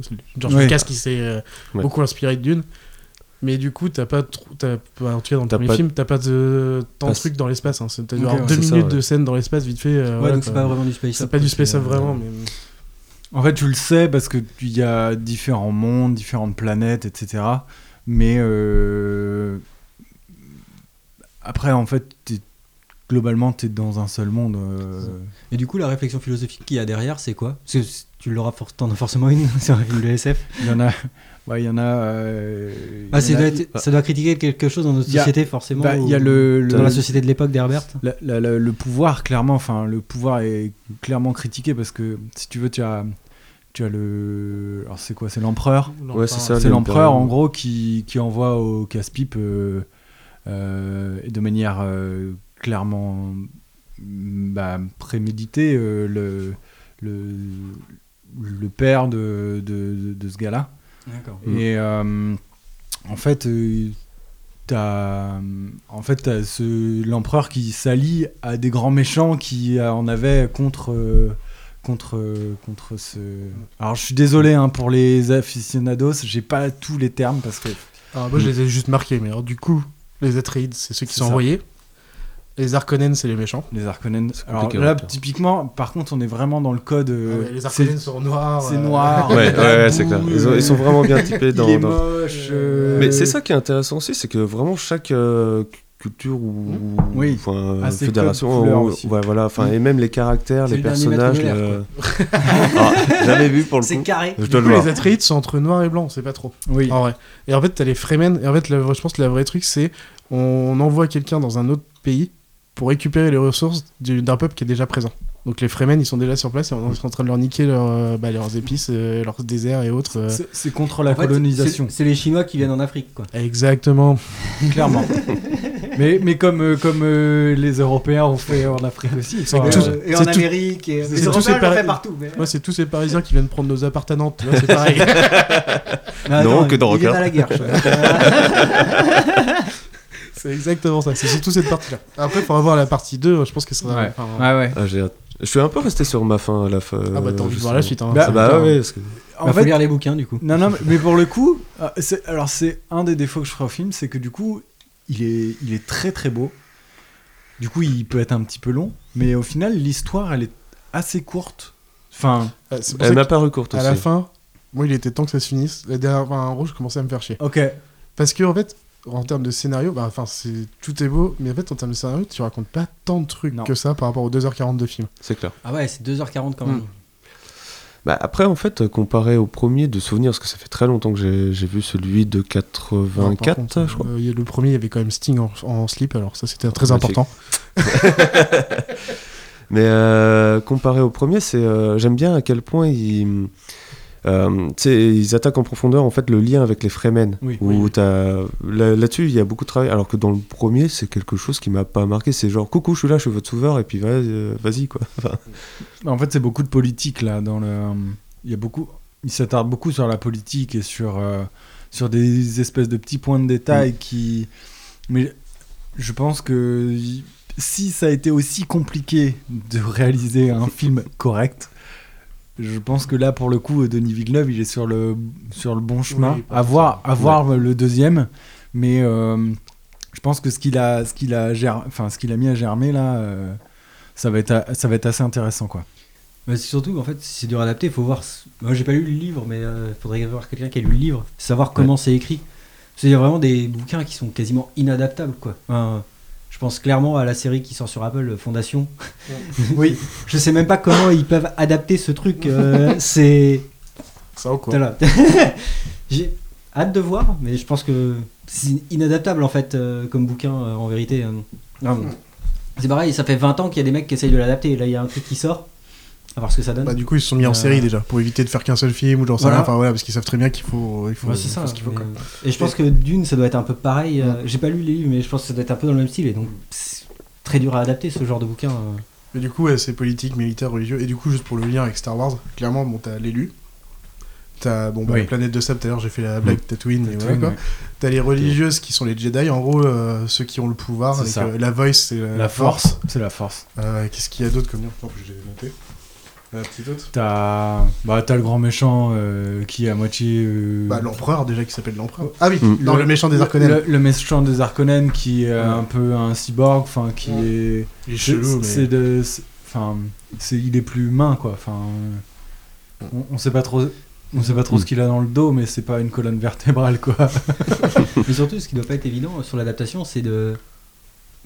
[0.00, 0.62] c'est George Ouais.
[0.64, 1.40] Lucas qui s'est euh,
[1.74, 1.82] Ouais.
[1.82, 2.62] beaucoup inspiré de Dune.
[3.42, 4.46] Mais du coup, t'as pas trop.
[4.56, 7.14] t'as pas- En tout cas, dans le premier pas- film, t'as pas de tant de
[7.14, 7.80] trucs dans l'espace.
[7.80, 7.88] Hein.
[7.88, 8.96] C'est- T'as Ok, genre ouais, deux c'est ça, minutes ouais.
[8.96, 9.88] de scène dans l'espace, vite fait.
[9.96, 11.30] euh, Ouais, donc c'est pas vraiment du space C'est up.
[11.30, 12.26] pas du space up vraiment, mais.
[13.32, 17.06] En fait, tu le sais parce que tu- il y a différents mondes, différentes planètes,
[17.06, 17.42] etc.
[18.06, 19.58] Mais euh,
[21.42, 22.14] après, en fait,
[23.08, 24.56] globalement, tu es dans un seul monde.
[24.56, 25.06] euh,
[25.50, 27.58] Et du coup, la réflexion philosophique qu'il y a derrière, c'est quoi?
[27.64, 30.44] Parce que tu l'auras for- as forcément une sur un film de SF.
[30.60, 30.90] Il y en a.
[31.56, 31.82] Il y en a.
[31.82, 32.72] euh,
[33.12, 35.44] Ah, y ça a- doit, être- ça doit critiquer quelque chose dans notre a- société,
[35.44, 35.82] forcément.
[35.82, 37.82] bah, y a le, le- dans la société de l'époque d'Herbert.
[38.02, 42.80] le pouvoir, clairement, enfin, le pouvoir est clairement critiqué parce que si tu veux, tu
[42.82, 43.04] as,
[43.72, 44.82] tu as le.
[44.86, 46.60] Alors, c'est quoi C'est l'empereur Ouais, c'est ça.
[46.60, 49.82] C'est l'empereur en gros qui, qui envoie au casse-pipe euh,
[50.46, 53.32] euh, de manière euh, clairement
[53.98, 56.54] mm, bah, préméditée euh, le,
[57.00, 57.34] le,
[58.40, 60.70] le père de, de, de- de ce gars-là.
[61.06, 61.40] D'accord.
[61.46, 62.34] Et euh,
[63.08, 63.48] en fait,
[64.66, 65.40] t'as
[65.88, 70.92] en fait t'as ce l'empereur qui s'allie à des grands méchants qui en avaient contre
[70.92, 71.36] euh,
[71.82, 72.18] contre
[72.64, 73.18] contre ce.
[73.80, 77.68] Alors je suis désolé hein, pour les aficionados, j'ai pas tous les termes parce que
[78.14, 79.82] Alors, moi, je les ai juste marqués, mais alors, du coup,
[80.20, 81.30] les Atreides, c'est ceux qui sont ça.
[81.30, 81.60] envoyés.
[82.58, 83.64] Les Harkonnen, c'est les méchants.
[83.72, 83.80] les.
[84.34, 87.08] C'est Alors là typiquement, par contre, on est vraiment dans le code.
[87.08, 88.60] euh, Ah Ouais, les Harkonnen sont noirs.
[88.62, 89.30] c'est euh, noir.
[89.34, 90.20] Ouais, il ouais, c'est clair.
[90.28, 91.66] Ils, ont- ils sont vraiment bien typés il dans.
[91.68, 92.48] est dans- moche.
[92.50, 95.64] euh, Mais c'est ça qui est intéressant aussi, c'est que vraiment chaque euh,
[96.02, 96.66] culture ou
[97.14, 97.38] Oui.
[97.38, 101.40] enfin, Ah, fédération, ou- ouais, voilà, enfin et même les caractères, les personnages.
[101.40, 101.84] le-
[102.32, 102.92] Ah,
[103.24, 104.02] J'avais vu pour le C'est coup.
[104.02, 104.34] carré.
[104.38, 104.88] Je coup, le les.
[104.88, 106.52] Atreides sont entre noir et blanc, c'est pas trop.
[106.68, 106.90] Oui.
[106.90, 107.14] En vrai.
[107.46, 108.40] Et en fait, t'as les Fremen.
[108.42, 109.92] Et en fait, le- je pense que le vrai truc, c'est
[110.30, 112.30] on envoie quelqu'un dans un autre pays
[112.74, 115.12] pour récupérer les ressources du- d'un peuple qui est déjà présent.
[115.44, 117.36] Donc les Fremen, ils sont déjà sur place et on est en train de leur
[117.36, 120.18] niquer leur, euh, bah, leurs épices, euh, leurs déserts et autres.
[120.18, 120.28] euh.
[120.52, 121.86] C'est- contre la En colonisation.
[121.88, 123.24] c'est- C'est les Chinois qui viennent en Afrique, quoi.
[123.34, 124.16] Exactement.
[124.70, 125.04] clairement.
[125.98, 129.44] mais, mais comme, euh, comme euh, les Européens ont fait en Afrique aussi.
[129.70, 130.88] tout- euh, et en Amérique.
[130.88, 131.04] Et...
[131.04, 132.16] c'est Les tout Européens pareil- fait partout.
[132.20, 132.30] Mais...
[132.36, 133.84] Moi, c'est tous ces Parisiens qui viennent prendre nos
[134.48, 134.96] vois, C'est pareil.
[136.30, 137.08] Mais Non, que dans Rocker.
[137.08, 137.48] à la guerre.
[137.50, 137.66] je crois.
[140.34, 141.14] c'est exactement ça.
[141.14, 141.98] C'est surtout cette partie-là.
[142.16, 143.44] Après, il faudra voir la partie 2.
[143.44, 144.00] Je pense que ça sera.
[144.02, 144.10] Ouais.
[144.16, 144.72] enfin, Ouais, ouais.
[144.76, 145.14] Ah, j'ai hâte.
[145.40, 147.00] Je suis un peu resté sur ma fin à la fin.
[147.16, 148.00] Ah bah t'as envie de voir la suite.
[148.00, 148.12] Hein.
[148.14, 149.00] Bah, Ah bah ouais, parce que
[149.40, 150.38] En Bah, fait, faut lire les bouquins, du coup.
[150.40, 151.60] non, non, mais- mais pour le coup,
[151.96, 154.62] c'est- alors c'est un des défauts que je ferai au film, c'est que du coup,
[155.12, 156.50] il est, il est très très beau.
[157.60, 160.50] Du coup, il peut être un petit peu long, mais au final, l'histoire, elle est
[160.92, 161.74] assez courte.
[162.12, 163.86] Enfin, Ah, pour elle m'a paru courte à aussi.
[163.86, 164.28] la fin,
[164.72, 165.84] moi, il était temps que ça se finisse.
[165.86, 167.36] La dernière, enfin, en gros, je commençais à me faire chier.
[167.40, 167.60] ok.
[168.16, 171.50] Parce que en fait, en termes de scénario, bah, enfin, c'est tout est beau, mais
[171.50, 173.64] en fait, en termes de scénario, tu racontes pas tant de trucs Non.
[173.64, 175.08] que ça par rapport aux 2h40 de film.
[175.20, 175.52] C'est clair.
[175.64, 176.76] Ah ouais, c'est 2h40 quand même.
[176.78, 176.86] Mm.
[178.04, 181.12] Bah après, en fait, comparé au premier de souvenir, parce que ça fait très longtemps
[181.12, 181.18] que
[181.52, 184.06] j'ai vu celui de Non, par 84, contre, je crois.
[184.08, 186.46] euh, il le premier, il y avait quand même Sting en, en slip, alors ça,
[186.48, 187.16] c'était très Magnifique.
[187.16, 187.28] important.
[189.70, 193.48] Mais euh, comparé au premier, c'est euh, j'aime bien à quel point ils,
[194.26, 197.38] euh, ils attaquent en profondeur en fait le lien avec les Fremen.
[197.42, 197.58] Oui.
[197.60, 199.88] Où t'as- là- là-dessus, il y a beaucoup de travail.
[199.90, 202.30] Alors que dans le premier, c'est quelque chose qui m'a pas marqué.
[202.32, 205.00] C'est genre coucou, je suis là, je suis votre sauveur, et puis euh, vas-y quoi.
[205.18, 205.36] Enfin,
[206.06, 207.40] En fait, c'est beaucoup de politique là.
[207.40, 207.68] Dans le,
[208.44, 208.88] il y a beaucoup,
[209.24, 211.42] il s'attarde beaucoup sur la politique et sur euh,
[211.90, 214.46] sur des espèces de petits points de détail qui.
[215.08, 215.32] Mais
[215.98, 216.96] je pense que
[217.58, 221.68] si ça a été aussi compliqué de réaliser un film correct,
[222.58, 225.16] je pense que là, pour le coup, Denis Villeneuve, il est sur le
[225.50, 226.38] sur le bon chemin.
[226.48, 228.28] pas à voir, à voir le deuxième,
[228.74, 229.36] mais euh,
[230.12, 232.48] je pense que ce qu'il a, ce qu'il a, ger- enfin, ce qu'il a mis
[232.48, 233.16] à germer là.
[233.16, 233.54] euh,
[234.14, 235.84] ça va, être, ça va être assez intéressant quoi.
[236.46, 238.22] Mais c'est surtout, en fait, si c'est dur à adapter, il faut voir.
[238.60, 240.96] Moi, j'ai pas lu le livre, mais il faudrait voir quelqu'un qui a lu le
[240.96, 242.40] livre, savoir comment c'est écrit.
[243.04, 245.56] A vraiment des bouquins qui sont quasiment inadaptables, quoi.
[245.68, 246.04] Enfin,
[246.62, 248.86] pense clairement à la série qui sort sur Apple, Fondation.
[249.76, 249.96] oui.
[250.28, 252.46] Je sais même pas comment ils peuvent adapter ce truc.
[252.46, 253.60] euh, c'est.
[254.36, 254.96] Ça ou quoi Voilà.
[256.10, 256.32] J'ai
[256.76, 258.14] hâte de voir, mais je pense que
[258.46, 261.24] c'est inadaptable en fait euh, comme bouquin euh, en vérité.
[261.24, 261.32] euh.
[261.82, 262.00] Non,
[262.78, 264.76] C'est pareil, ça fait 20 ans qu'il y a des mecs qui essayent de l'adapter.
[264.76, 265.66] Là, il y a un truc qui sort.
[266.36, 266.84] À voir ce que ça donne.
[266.84, 268.64] Bah, du coup, ils se sont mis en Euh, série déjà, pour éviter de faire
[268.64, 269.56] qu'un seul film ou sais Voilà.
[269.56, 269.62] rien.
[269.62, 271.60] Enfin, voilà, parce qu'ils savent très bien qu'il faut, il faut, Ouais, c'est il faut
[271.60, 271.66] ça.
[271.66, 271.90] ce qu'il faut.
[271.90, 272.06] mais- quoi.
[272.44, 274.22] Et je pense que Dune, ça doit être un peu pareil.
[274.22, 275.86] euh, J'ai pas lu les livres, mais je pense que ça doit être un peu
[275.86, 276.26] dans le même style.
[276.26, 277.04] Et donc, c'est
[277.44, 278.70] très dur à adapter ce genre de bouquin.
[278.70, 278.96] euh.
[279.34, 281.00] Mais du coup, ouais, c'est politique, militaire, religieux.
[281.02, 283.52] Et du coup, juste pour le lien avec Star Wars, clairement, bon, t'as l'élu.
[284.60, 285.20] T'as bon, bah, Oui.
[285.20, 287.40] la planète de sable, tout à l'heure j'ai fait la blague Tatooine, mais voilà Tatooine,
[287.40, 287.48] quoi.
[287.50, 287.56] ouais.
[287.98, 291.18] T'as les religieuses qui sont les Jedi, en gros, euh, ceux qui ont le pouvoir.
[291.18, 291.44] Avec, ça.
[291.44, 293.66] euh, la voice, c'est la, La force, c'est la force.
[293.78, 295.74] Euh, Qu'est-ce qu'il y a d'autre comme Attends, je l'ai noté.
[296.54, 300.44] Un petit autre T'as bah, t'as le grand méchant euh, qui est à moitié.
[300.44, 302.28] euh, Bah, l'empereur déjà qui s'appelle l'empereur.
[302.40, 302.78] Ah oui, Mm.
[302.82, 303.68] non, le, méchant des Harkonnen.
[303.68, 305.58] Le, le méchant des Harkonnen qui est Ouais.
[305.60, 307.46] un peu un cyborg, enfin qui Ouais.
[307.46, 307.86] est.
[308.08, 308.62] Il est chelou, mais.
[308.64, 309.22] C'est de.
[309.66, 309.96] Enfin,
[310.38, 311.52] c'est il est plus humain quoi.
[311.52, 311.76] Enfin,
[313.14, 313.82] on, on sait pas trop.
[314.36, 316.38] On sait pas trop ce qu'il a dans le dos, mais c'est pas une colonne
[316.38, 317.16] vertébrale quoi.
[318.26, 320.54] Mais surtout, ce qui doit pas être évident euh, sur l'adaptation, c'est de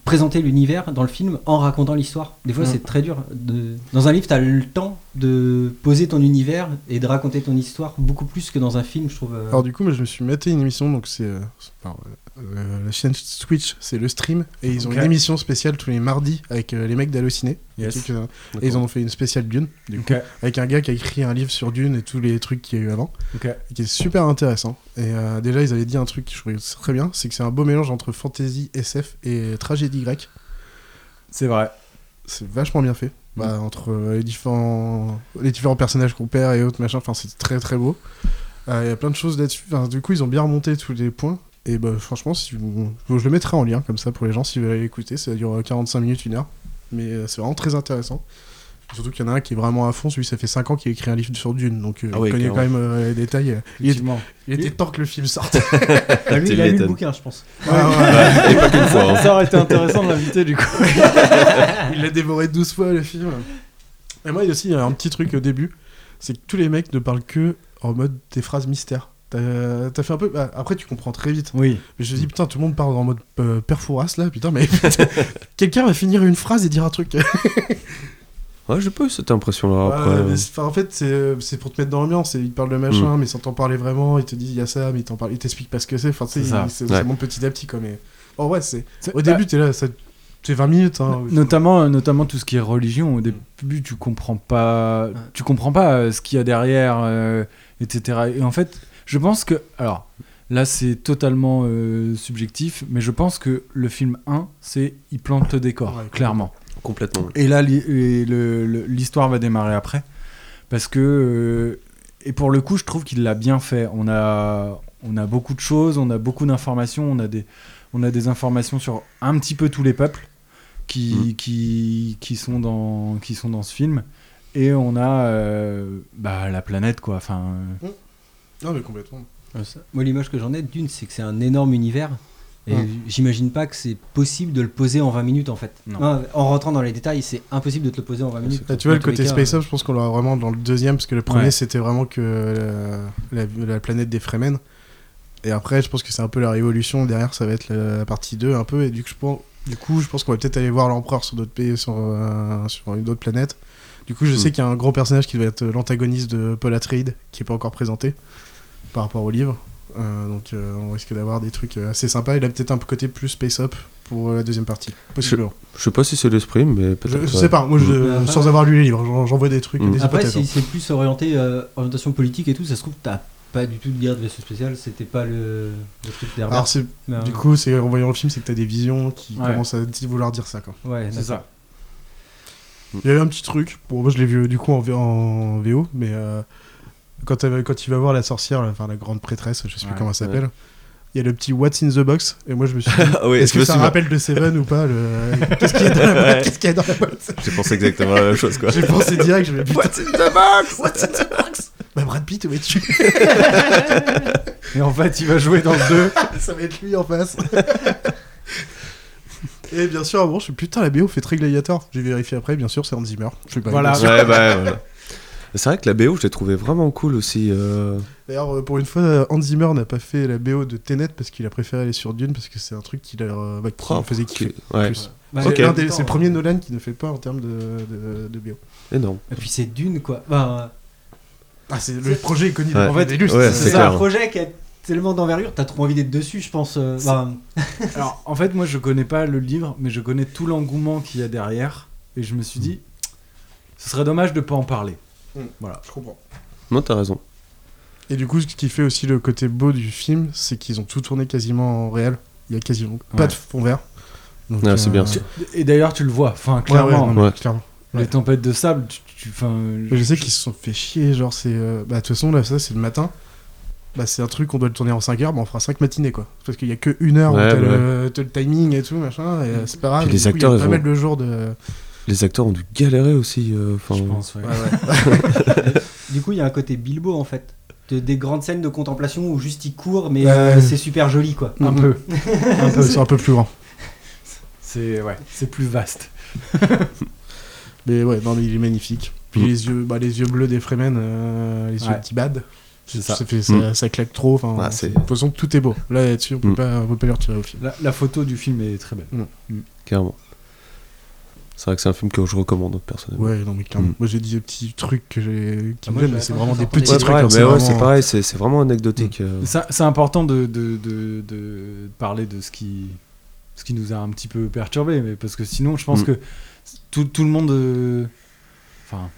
[0.07, 2.37] présenter l'univers dans le film en racontant l'histoire.
[2.47, 2.69] Des fois, Mm.
[2.73, 3.19] c'est très dur.
[3.31, 3.77] De...
[3.93, 7.57] Dans un livre, tu as le temps de poser ton univers et de raconter ton
[7.57, 9.35] histoire beaucoup plus que dans un film, je trouve.
[9.35, 9.49] euh.
[9.49, 11.41] Alors du coup, moi, je me suis maté une émission, donc c'est euh,
[12.39, 16.01] euh, la chaîne Twitch, c'est le stream, et ils ont une émission spéciale tous les
[16.01, 17.59] mardis avec euh, les mecs d'Hallociné.
[17.79, 18.09] Yes.
[18.61, 20.95] Et ils en ont fait une spéciale Dune, du coup, avec un gars qui a
[20.95, 23.13] écrit un livre sur Dune et tous les trucs qu'il y a eu avant,
[23.71, 24.77] et qui est super intéressant.
[24.97, 27.35] Et euh, déjà, ils avaient dit un truc que je trouvais très bien, c'est que
[27.35, 30.29] c'est un beau mélange entre fantasy, SF et tragédie grecque.
[31.31, 31.71] C'est vrai.
[32.27, 33.13] C'est vachement bien fait.
[33.37, 37.37] Bah, entre euh, les différents, les différents personnages qu'on perd et autres machin, enfin c'est
[37.37, 37.97] très très beau.
[38.69, 39.65] Euh, Il y a plein de choses là-dessus.
[39.71, 41.39] Enfin, du coup, ils ont bien remonté tous les points.
[41.67, 44.45] Et bah, franchement, si vous- je le mettrai en lien comme ça pour les gens
[44.45, 45.17] s'ils veulent aller l'écouter.
[45.17, 46.47] Ça dure 45 minutes, une heure.
[46.93, 48.25] Mais euh, c'est vraiment très intéressant.
[48.95, 50.09] Surtout qu'il y en a un qui est vraiment à fond.
[50.11, 51.83] Celui, ça fait 5 ans qu'il a écrit un livre sur Dune.
[51.83, 53.61] Donc, euh, Ah ouais, il connaît quand même euh, les détails.
[53.81, 54.03] Il, est-
[54.49, 55.57] il était temps que le film sorte.
[56.29, 57.45] Ah, lui, il a lu le bouquin, je pense.
[57.67, 57.87] Ouais, ouais, ouais.
[57.97, 59.13] Ouais, et pas qu'une fois.
[59.13, 59.17] hein.
[59.23, 60.65] Ça aurait été intéressant de l'inviter du coup.
[61.95, 63.31] il l'a dévoré 12 fois le film.
[64.27, 65.73] Et moi, il y a aussi un petit truc au début
[66.19, 69.11] c'est que tous les mecs ne parlent que en mode des phrases mystères.
[69.31, 70.29] T'as fait un peu.
[70.31, 71.51] bah, après, tu comprends très vite.
[71.55, 71.79] Oui.
[71.99, 73.61] Mais je me dis, putain, tout le monde parle en mode euh,
[74.17, 74.67] là, putain, mais
[75.59, 77.17] quelqu'un va finir une phrase et dire un truc.
[78.69, 80.11] Ouais, j'ai pas eu cette impression-là après.
[80.11, 82.35] Ouais, mais en fait, c'est c'est pour te mettre dans l'ambiance.
[82.35, 84.19] Ils te parlent de machin, mais sans t'en parler vraiment.
[84.19, 85.01] Ils te disent, il y a ça, mais
[85.31, 86.09] ils t'expliquent pas ce que c'est.
[86.09, 87.05] Enfin, C'est Ouais.
[87.17, 87.79] petit à petit, quoi.
[87.81, 87.99] Mais
[88.39, 88.85] en vrai, c'est.
[89.13, 89.87] Au bah, début, t'es là, ça...
[90.43, 91.01] c'est 20 minutes.
[91.01, 91.23] Hein.
[91.31, 93.17] Notamment, notamment tout ce qui est religion.
[93.17, 97.45] Au début, tu comprends pas, tu comprends pas euh, ce qu'il y a derrière, euh,
[97.81, 98.33] etc.
[98.37, 100.07] Et en fait, je pense que, alors,
[100.51, 105.53] là, c'est totalement euh, subjectif, mais je pense que le film 1, c'est il plante
[105.53, 106.53] le décor, Ouais, clairement.
[106.87, 107.27] Complètement.
[107.35, 110.05] Et là, l'histoire va démarrer après,
[110.69, 111.81] parce que, euh,
[112.25, 113.89] et pour le coup, je trouve qu'il l'a bien fait.
[113.93, 117.45] On a, on a beaucoup de choses, on a beaucoup d'informations, on a des,
[117.93, 120.29] on a des informations sur un petit peu tous les peuples
[120.87, 124.05] qui, qui, qui sont dans, qui sont dans ce film,
[124.55, 127.17] et on a euh, bah, la planète, quoi.
[127.17, 127.89] Enfin, euh,
[128.63, 129.25] Non, mais complètement.
[129.93, 132.11] Moi, l'image que j'en ai d'une, c'est que c'est un énorme univers.
[132.69, 132.75] Et
[133.07, 135.71] j'imagine pas que c'est possible de le poser en 20 minutes en fait.
[135.87, 136.01] Non.
[136.01, 138.65] Non, en rentrant dans les détails, c'est impossible de te le poser en 20 minutes.
[138.69, 140.57] Là, tu vois, le côté cas, Space Up, je pense qu'on l'aura vraiment dans le
[140.57, 141.51] deuxième, parce que le premier, Ouais.
[141.53, 144.59] c'était vraiment que euh, la, la planète des Fremen.
[145.45, 147.07] Et après, je pense que c'est un peu la révolution.
[147.07, 148.83] Derrière, ça va être la, la partie 2, un peu.
[148.83, 149.39] Et du coup, je pense,
[149.69, 152.67] du coup, je pense qu'on va peut-être aller voir l'empereur sur d'autres pays, sur, euh,
[152.67, 153.57] sur une autre planète.
[154.09, 154.39] Du coup, je Mm.
[154.39, 157.43] sais qu'il y a un gros personnage qui va être l'antagoniste de Paul Atreides, qui
[157.43, 158.15] est pas encore présenté
[158.93, 159.57] par rapport au livre.
[159.99, 162.37] Euh, donc, euh, on risque d'avoir des trucs euh, assez sympas.
[162.37, 163.75] Il a peut-être un côté plus Space Up
[164.05, 164.95] pour la deuxième partie.
[165.15, 165.53] Possiblement.
[165.77, 167.27] Je sais pas si c'est l'esprit, mais Je, peut-être.
[167.27, 167.41] je ouais.
[167.41, 168.13] sais pas, moi, je- Mm.
[168.23, 169.91] Après- sans avoir lu les livres, j'en j'en vois des trucs, Mm.
[169.93, 170.43] des Après, si hein.
[170.47, 173.21] c'est plus orienté euh, orientation politique et tout, ça se trouve, t'as
[173.53, 175.71] pas du tout de guerre de vaisseau spécial, c'était pas le,
[176.05, 176.53] le truc d'Herbert.
[176.55, 176.85] Alors, c'est
[177.25, 179.47] Du coup, c'est en voyant le film, c'est que t'as des visions qui Ouais.
[179.47, 180.61] commencent à vouloir dire ça.
[180.61, 180.75] Quoi.
[180.85, 181.47] ouais, c'est ça.
[183.05, 183.79] Il y avait un petit truc.
[183.91, 186.43] Bon, moi, je l'ai vu du coup en, VO, mais euh,
[187.25, 189.95] quand, elle- quand il va voir la sorcière, enfin la grande prêtresse, je sais plus
[189.97, 190.49] comment elle s'appelle.
[191.15, 192.97] Il y a le petit What's in the box, et moi je me suis dit,
[193.23, 193.87] Ah est-ce que me ça souviens.
[193.87, 195.33] rappelle de Seven ou pas le...
[195.59, 196.43] Qu'est-ce qu'il y a dans la boîte Ouais.
[196.43, 197.35] Qu'est-ce qu'il y a dans la boîte?
[197.43, 198.69] J'ai pensé exactement la même chose, quoi.
[198.71, 200.79] J'ai pensé direct, je putain, What's in the box?
[200.79, 201.73] What's in the box?
[201.95, 202.83] Bah Brad Pitt, où es-tu?
[204.75, 206.11] Et en fait, il va jouer dans le 2.
[206.39, 207.39] Ça va être lui en face.
[209.73, 211.89] Et bien sûr, bon, je suis putain, la BO fait très gladiator.
[211.93, 213.29] J'ai vérifié après, bien sûr, c'est Hans Zimmer.
[213.49, 213.71] Je sais pas.
[213.71, 213.93] Voilà.
[213.93, 214.11] bien sûr.
[214.11, 214.81] Ouais, bah, voilà.
[215.55, 217.49] C'est vrai que la BO, je l'ai trouvé vraiment cool aussi.
[217.51, 221.09] euh, D'ailleurs, euh, pour une fois, Hans Zimmer n'a pas fait la BO de Tenet
[221.09, 223.61] parce qu'il a préféré aller sur Dune parce que c'est un truc qu'il a, euh,
[223.61, 224.53] bah, qui faisait kiffer.
[224.53, 224.93] qui- Ouais.
[225.33, 228.57] Bah, C'est le premier Nolan qui ne fait pas en termes de, de, de BO.
[228.93, 229.19] énorme.
[229.31, 230.23] Et puis c'est Dune quoi.
[230.29, 230.73] Bah,
[231.71, 232.73] Ah, c'est le projet est connu.
[232.75, 232.87] Ouais.
[232.87, 233.09] En fait,
[233.53, 234.47] c'est ouais, un projet qui a
[234.85, 236.77] tellement d'envergure, t'as trop envie d'être dessus, je pense.
[236.77, 237.29] euh, bah,
[237.97, 241.21] Alors, en fait, moi, je connais pas le livre, mais je connais tout l'engouement qu'il
[241.21, 241.89] y a derrière.
[242.17, 242.81] Et je me suis dit,
[243.79, 244.97] ce serait dommage de pas en parler.
[245.37, 245.41] Mm.
[245.61, 245.81] Voilà.
[245.87, 246.19] Je comprends.
[246.71, 247.19] Non, t'as raison.
[248.11, 250.85] Et du coup, ce qui fait aussi le côté beau du film, c'est qu'ils ont
[250.85, 252.19] tout tourné quasiment en réel.
[252.51, 253.81] Il y a quasiment pas de fond vert.
[254.49, 255.19] Donc, Ah, c'est bien ça.
[255.55, 256.89] Et d'ailleurs, tu le vois, enfin, clairement.
[256.89, 257.33] ouais, non, mais Ouais.
[257.33, 257.63] clairement.
[257.95, 259.01] Les tempêtes de sable, tu.
[259.17, 259.33] tu-
[259.91, 261.49] je sais qu'ils se sont fait chier, genre c'est...
[261.53, 263.11] euh, Bah de toute façon là ça c'est le matin,
[263.97, 265.81] bah c'est un truc on doit le tourner en 5 heures, bah on fera 5
[265.81, 266.27] matinées quoi.
[266.45, 268.75] Parce qu'il y a que une heure Ouais, où t'as bah le, t'as le timing
[268.75, 270.09] et tout machin, et euh, c'est pas grave.
[270.11, 271.49] Les du coup, acteurs, y a ils pas ont- mal de jours de...
[272.09, 273.53] Les acteurs ont dû galérer aussi.
[273.55, 274.43] euh, Enfin, je pense, ouais.
[274.43, 275.73] Ouais, ouais.
[276.13, 277.55] Du coup, il y a un côté Bilbo en fait.
[277.89, 280.31] De- des grandes scènes de contemplation où juste il court, mais Ouais.
[280.31, 281.55] euh, c'est super joli quoi.
[281.61, 281.81] Un Mhm.
[281.81, 281.97] peu.
[282.63, 283.49] un peu, c'est un peu plus grand.
[284.61, 286.11] C'est ouais, c'est plus vaste.
[287.87, 289.13] Mais ouais, non mais il est magnifique.
[289.31, 289.47] Puis Mm.
[289.47, 291.99] les yeux bah, les yeux bleus des Fremen, euh, les yeux Ouais.
[291.99, 292.43] de Tibad,
[292.87, 293.15] C'est ça.
[293.17, 293.75] fait, ça, Mm.
[293.75, 294.35] ça claque trop.
[294.35, 295.75] Enfin, Ah, de toute façon tout est beau.
[295.91, 296.55] Là là-dessus on peut, Mm.
[296.57, 297.63] pas, on peut pas lui retirer au film.
[297.63, 299.07] La, la photo du film est très belle.
[299.85, 300.17] clairement.
[301.57, 303.25] C'est vrai que c'est un film que je recommande personnellement.
[303.27, 303.89] Ouais, non mais clairement.
[303.89, 303.95] Mm.
[303.99, 306.67] Moi j'ai dit des petits trucs que j'ai qui Ah, me mais c'est vraiment des
[306.67, 306.93] petits.
[306.93, 307.09] Ouais, trucs.
[307.11, 309.21] pareil, hein, mais c'est ouais, vraiment- c'est pareil, c'est c'est vraiment anecdotique.
[309.23, 309.41] euh.
[309.71, 312.89] C'est important de, de, de, de parler de ce qui,
[313.55, 316.05] ce qui nous a un petit peu perturbé, mais parce que sinon, je pense Mm.
[316.05, 316.19] que
[316.91, 317.51] tout, tout le monde.
[317.51, 318.05] euh,
[318.89, 319.09] Enfin.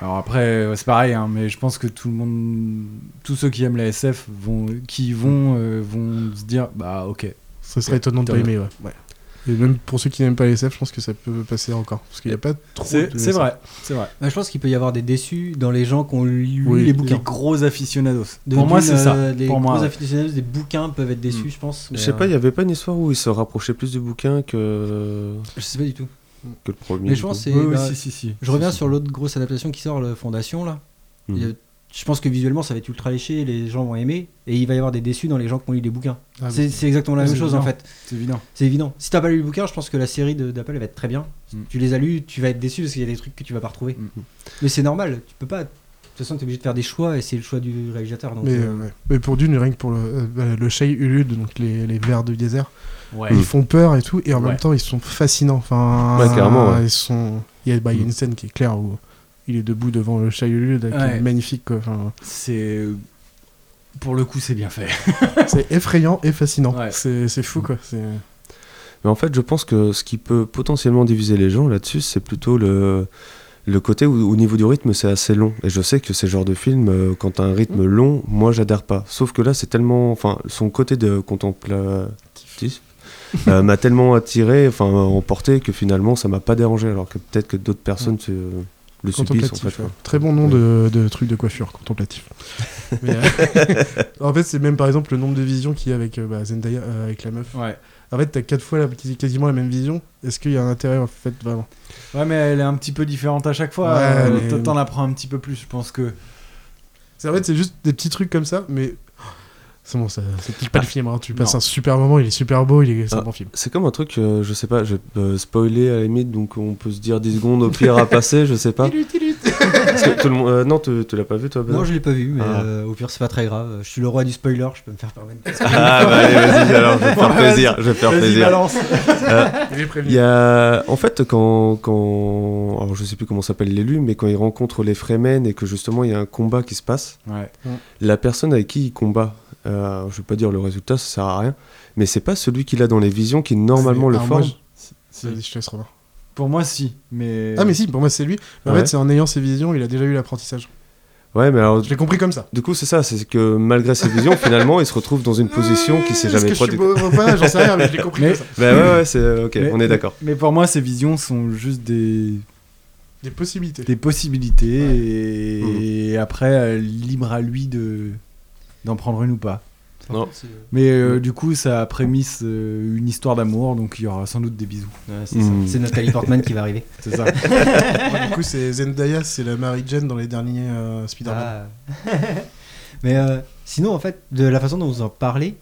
[0.00, 2.84] alors après, ouais, c'est pareil, hein, mais je pense que tout le monde.
[3.24, 7.26] Tous ceux qui aiment la SF vont, qui vont, euh, vont se dire bah ok.
[7.62, 8.68] Ce serait étonnant de pas aimer, ouais.
[8.84, 8.92] ouais.
[9.48, 11.72] Et même pour ceux qui n'aiment pas les SF, je pense que ça peut passer
[11.72, 12.00] encore.
[12.00, 13.34] Parce qu'il n'y a pas trop C'est de c'est SF.
[13.36, 14.08] vrai, c'est vrai.
[14.20, 16.64] Bah, je pense qu'il peut y avoir des déçus dans les gens qui ont lu
[16.66, 17.16] Oui, les Les bouquins.
[17.24, 18.24] gros aficionados.
[18.46, 19.32] De- Pour moi, c'est ça.
[19.32, 21.50] Les Pour gros moi, aficionados des bouquins peuvent être déçus, Mm.
[21.50, 21.88] je pense.
[21.92, 23.92] Je sais pas, euh, il y avait pas une histoire où il se rapprochait plus
[23.92, 26.06] du bouquin que, Je sais pas du tout.
[26.64, 27.10] que le premier.
[27.10, 27.52] Mais je pense c'est.
[27.52, 28.34] Oui, oui, bah, si, si, si.
[28.42, 28.76] Je reviens si.
[28.76, 30.78] sur l'autre grosse adaptation qui sort, le Fondation là.
[31.28, 31.36] Mhm.
[31.36, 31.54] Il y a-
[31.92, 34.66] Je pense que visuellement ça va être ultra léché, les gens vont aimer, et il
[34.66, 36.18] va y avoir des déçus dans les gens qui ont lu les bouquins.
[36.42, 37.82] Ah, c'est exactement la même chose en fait.
[38.06, 38.40] C'est évident.
[38.54, 38.92] C'est évident.
[38.98, 40.94] Si t'as pas lu le bouquin, je pense que la série d'Apple elle va être
[40.94, 41.24] très bien.
[41.52, 41.58] Mm.
[41.70, 43.42] Tu les as lus, tu vas être déçu parce qu'il y a des trucs que
[43.42, 43.96] tu vas pas retrouver.
[43.98, 44.20] Mm.
[44.62, 45.64] Mais c'est normal, tu peux pas.
[45.64, 45.68] De
[46.24, 48.34] toute façon, t'es obligé de faire des choix et c'est le choix du réalisateur.
[48.34, 48.92] Donc, Mais, euh, euh, ouais.
[49.08, 52.24] Mais pour Dune, rien que pour le, euh, le Shai Ulud, donc les, les vers
[52.24, 52.70] du désert,
[53.14, 53.28] Ouais.
[53.32, 54.48] ils font peur et tout, et en Ouais.
[54.50, 55.54] même temps ils sont fascinants.
[55.54, 56.82] Enfin, Ouais, carrément, ouais.
[56.84, 57.40] Ils sont...
[57.64, 58.98] il, y a, bah, il y a une scène qui est claire où
[59.48, 61.16] il est debout devant le Shai Ulud, qui Ouais.
[61.16, 61.70] est magnifique.
[61.72, 62.84] Enfin, C'est.
[64.00, 64.86] Pour le coup, c'est bien fait.
[65.48, 66.72] c'est effrayant et fascinant.
[66.78, 66.90] Ouais.
[66.92, 67.76] C'est c'est fou quoi.
[67.82, 67.96] C'est-
[69.04, 72.20] Mais en fait, je pense que ce qui peut potentiellement diviser les gens là-dessus, c'est
[72.20, 73.06] plutôt le,
[73.66, 75.52] le côté où, au niveau du rythme, c'est assez long.
[75.64, 78.52] Et je sais que ces genres de films, euh, quand t'as un rythme long, moi,
[78.52, 79.04] j'adhère pas.
[79.08, 80.12] Sauf que là, c'est tellement.
[80.12, 82.82] Enfin, son côté de contemplatif
[83.48, 86.88] euh, m'a tellement attiré, enfin, emporté, que finalement, ça m'a pas dérangé.
[86.88, 88.32] Alors que peut-être que d'autres personnes se-
[89.04, 89.66] le en Contemplatif, fait.
[89.66, 89.72] ouais.
[89.76, 89.90] quoi.
[90.02, 92.28] Très bon nom de, de truc de coiffure, contemplatif.
[93.02, 93.82] Mais, euh,
[94.20, 96.26] en fait, c'est même par exemple le nombre de visions qu'il y a avec euh,
[96.26, 97.54] bah, Zendaya, euh, avec la meuf.
[97.54, 97.76] Ouais.
[98.10, 100.00] En fait, t'as quatre fois la- quasiment la même vision.
[100.26, 101.68] Est-ce qu'il y a un intérêt en fait vraiment?
[102.14, 104.00] Ouais, mais elle est un petit peu différente à chaque fois.
[104.64, 106.12] T'en apprends un petit peu plus, je pense que.
[107.24, 108.94] En fait, c'est juste des petits trucs comme ça, mais
[109.90, 110.20] c'est bon, ça,
[110.58, 111.06] pique pas Ah, le film.
[111.08, 111.18] hein.
[111.20, 111.58] Tu passes non.
[111.58, 113.22] un super moment, il est super beau, il est, c'est un Ah.
[113.22, 113.48] bon film.
[113.54, 116.56] C'est comme un truc, euh, je sais pas, je peux spoiler à la limite, donc
[116.58, 118.90] on peut se dire 10 secondes au pire à passer, je sais pas.
[119.88, 121.84] Parce que tout le monde, euh, non, tu tu l'as pas vu toi Benoît Non,
[121.84, 122.60] je l'ai pas vu, mais Ah.
[122.62, 123.78] euh, au pire, c'est pas très grave.
[123.82, 125.40] Je suis le roi du spoiler, je peux me faire permettre.
[125.64, 128.44] Ah bah allez, vas-y, alors je vais te faire plaisir, je vais te faire plaisir.
[128.46, 128.74] balance.
[129.28, 129.46] Euh,
[129.78, 130.12] Il prévenu.
[130.14, 134.26] Y a, en fait, quand, quand, alors je sais plus comment s'appelle l'élu, mais quand
[134.26, 137.18] il rencontre les Fremen et que justement il y a un combat qui se passe,
[137.26, 137.50] Ouais.
[138.00, 139.34] la personne avec qui il combat,
[139.66, 141.54] euh, je vais pas dire le résultat, ça sert à rien,
[141.96, 144.24] mais c'est pas celui qu'il a dans les visions qui normalement le je te
[145.54, 145.92] laisse revoir.
[146.34, 146.94] Pour moi, si.
[147.10, 147.54] Mais.
[147.58, 148.36] Ah, mais si, pour moi, c'est lui.
[148.64, 148.80] En Ouais.
[148.80, 150.68] fait, c'est en ayant ses visions, il a déjà eu l'apprentissage.
[151.34, 152.48] Ouais, mais alors Je l'ai compris comme ça.
[152.54, 155.48] du coup c'est ça, c'est que malgré ses visions, finalement, il se retrouve dans une
[155.50, 157.02] position qui s'est Est-ce jamais que je suis produite.
[157.02, 158.44] beau ou pas J'en sais rien, mais je l'ai compris Mais- comme ça.
[158.56, 160.14] Bah ouais, ouais, c'est ok, Mais- on est d'accord.
[160.22, 162.32] Mais pour moi, ces visions sont juste des,
[163.22, 163.82] Des possibilités.
[163.82, 168.10] des possibilités et, après, euh, libre à lui de
[168.88, 169.62] d'en prendre une ou pas.
[170.10, 170.26] Non.
[170.72, 174.40] Mais euh, du coup, ça prémisse euh, une histoire d'amour, donc il y aura sans
[174.40, 174.88] doute des bisous.
[175.08, 175.66] Ouais, c'est Mm.
[175.68, 176.82] C'est Nathalie Portman qui va arriver.
[177.00, 177.24] C'est ça.
[177.24, 181.66] Ouais, du coup, c'est Zendaya, c'est la Mary Jane dans les derniers euh, Spider-Man.
[182.06, 182.10] Ah.
[183.02, 185.56] Mais euh, sinon, en fait, de la façon dont vous en parlez,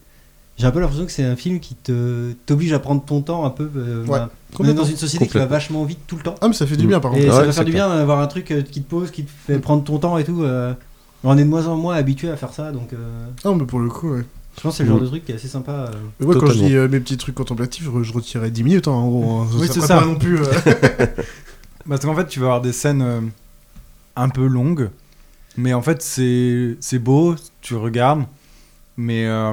[0.59, 3.45] j'ai un peu l'impression que c'est un film qui te t'oblige à prendre ton temps
[3.45, 3.69] un peu.
[3.77, 6.37] euh, Ouais, bah, on est dans une société qui va vachement vite tout le temps.
[6.41, 7.33] Ah, mais ça fait du bien par Et contre.
[7.35, 9.59] ça Ouais, va faire du bien d'avoir un truc qui te pose, qui te fait
[9.59, 10.45] prendre ton temps et tout.
[11.29, 13.81] On est de moins en moins habitué à faire ça, donc euh, Ah, mais pour
[13.81, 14.25] le coup, ouais.
[14.57, 15.03] je pense que c'est le genre Mm.
[15.03, 15.73] de truc qui est assez sympa.
[15.73, 15.89] euh.
[16.21, 16.69] Mais moi, quand je Totalement.
[16.69, 19.41] dis euh, mes petits trucs contemplatifs, je, retirais 10 minutes hein, en gros.
[19.41, 19.47] hein.
[19.59, 19.99] Oui, c'est ça.
[19.99, 20.39] Pas non plus.
[20.41, 20.45] euh,
[21.89, 23.21] Parce qu'en fait, tu vas avoir des scènes euh,
[24.17, 24.91] un peu longues,
[25.57, 28.25] mais en fait, c'est c'est beau, tu regardes,
[28.97, 29.53] mais euh,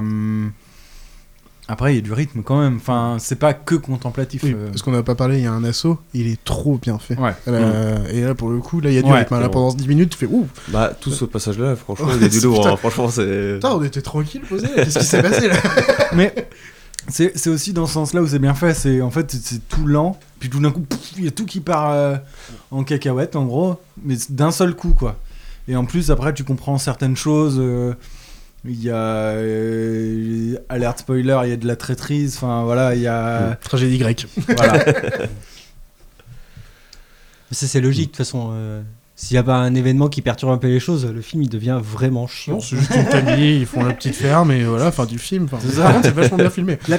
[1.69, 2.75] Après, il y a du rythme quand même.
[2.75, 4.43] Enfin, c'est pas que contemplatif.
[4.43, 4.67] Oui, euh.
[4.67, 7.17] parce qu'on n'a pas parlé, il y a un assaut, il est trop bien fait.
[7.17, 7.33] Ouais.
[7.47, 9.19] Là, Et là, pour le coup, là, il y a du Ouais.
[9.19, 9.35] rythme.
[9.35, 9.39] hein.
[9.39, 12.29] Là, pendant 10 minutes, tu fais ouh, Bah, tout ce passage-là, franchement, Ouais, il est
[12.29, 12.57] du c'est- lourd.
[12.59, 12.73] putain.
[12.73, 12.77] hein.
[12.77, 13.53] Franchement, c'est.
[13.53, 14.67] putain, on était tranquille posé.
[14.75, 15.55] Qu'est-ce qui s'est passé là?
[16.13, 16.33] Mais
[17.07, 18.73] c'est aussi dans ce sens-là où c'est bien fait.
[18.73, 20.83] C'est en fait c'est- tout lent, puis tout d'un coup
[21.17, 22.15] il y a tout qui part euh,
[22.71, 25.17] en cacahuète en gros, mais d'un seul coup quoi.
[25.67, 27.55] Et en plus après tu comprends certaines choses.
[27.59, 27.93] euh,
[28.65, 32.35] il y a euh, alerte spoiler, il y a de la traîtrise.
[32.37, 34.27] Enfin voilà, il y a Tragédie grecque.
[34.55, 34.79] voilà.
[37.51, 38.51] Ça, c'est logique, de toute façon.
[38.53, 38.81] euh,
[39.15, 41.49] S'il n'y a pas un événement qui perturbe un peu les choses, le film il
[41.49, 42.55] devient vraiment chiant.
[42.55, 45.45] Non, c'est juste une famille, ils font la petite ferme et voilà, fin du film.
[45.45, 45.93] Enfin, C'est ça.
[46.03, 46.79] c'est vachement bien filmé.
[46.87, 46.97] La,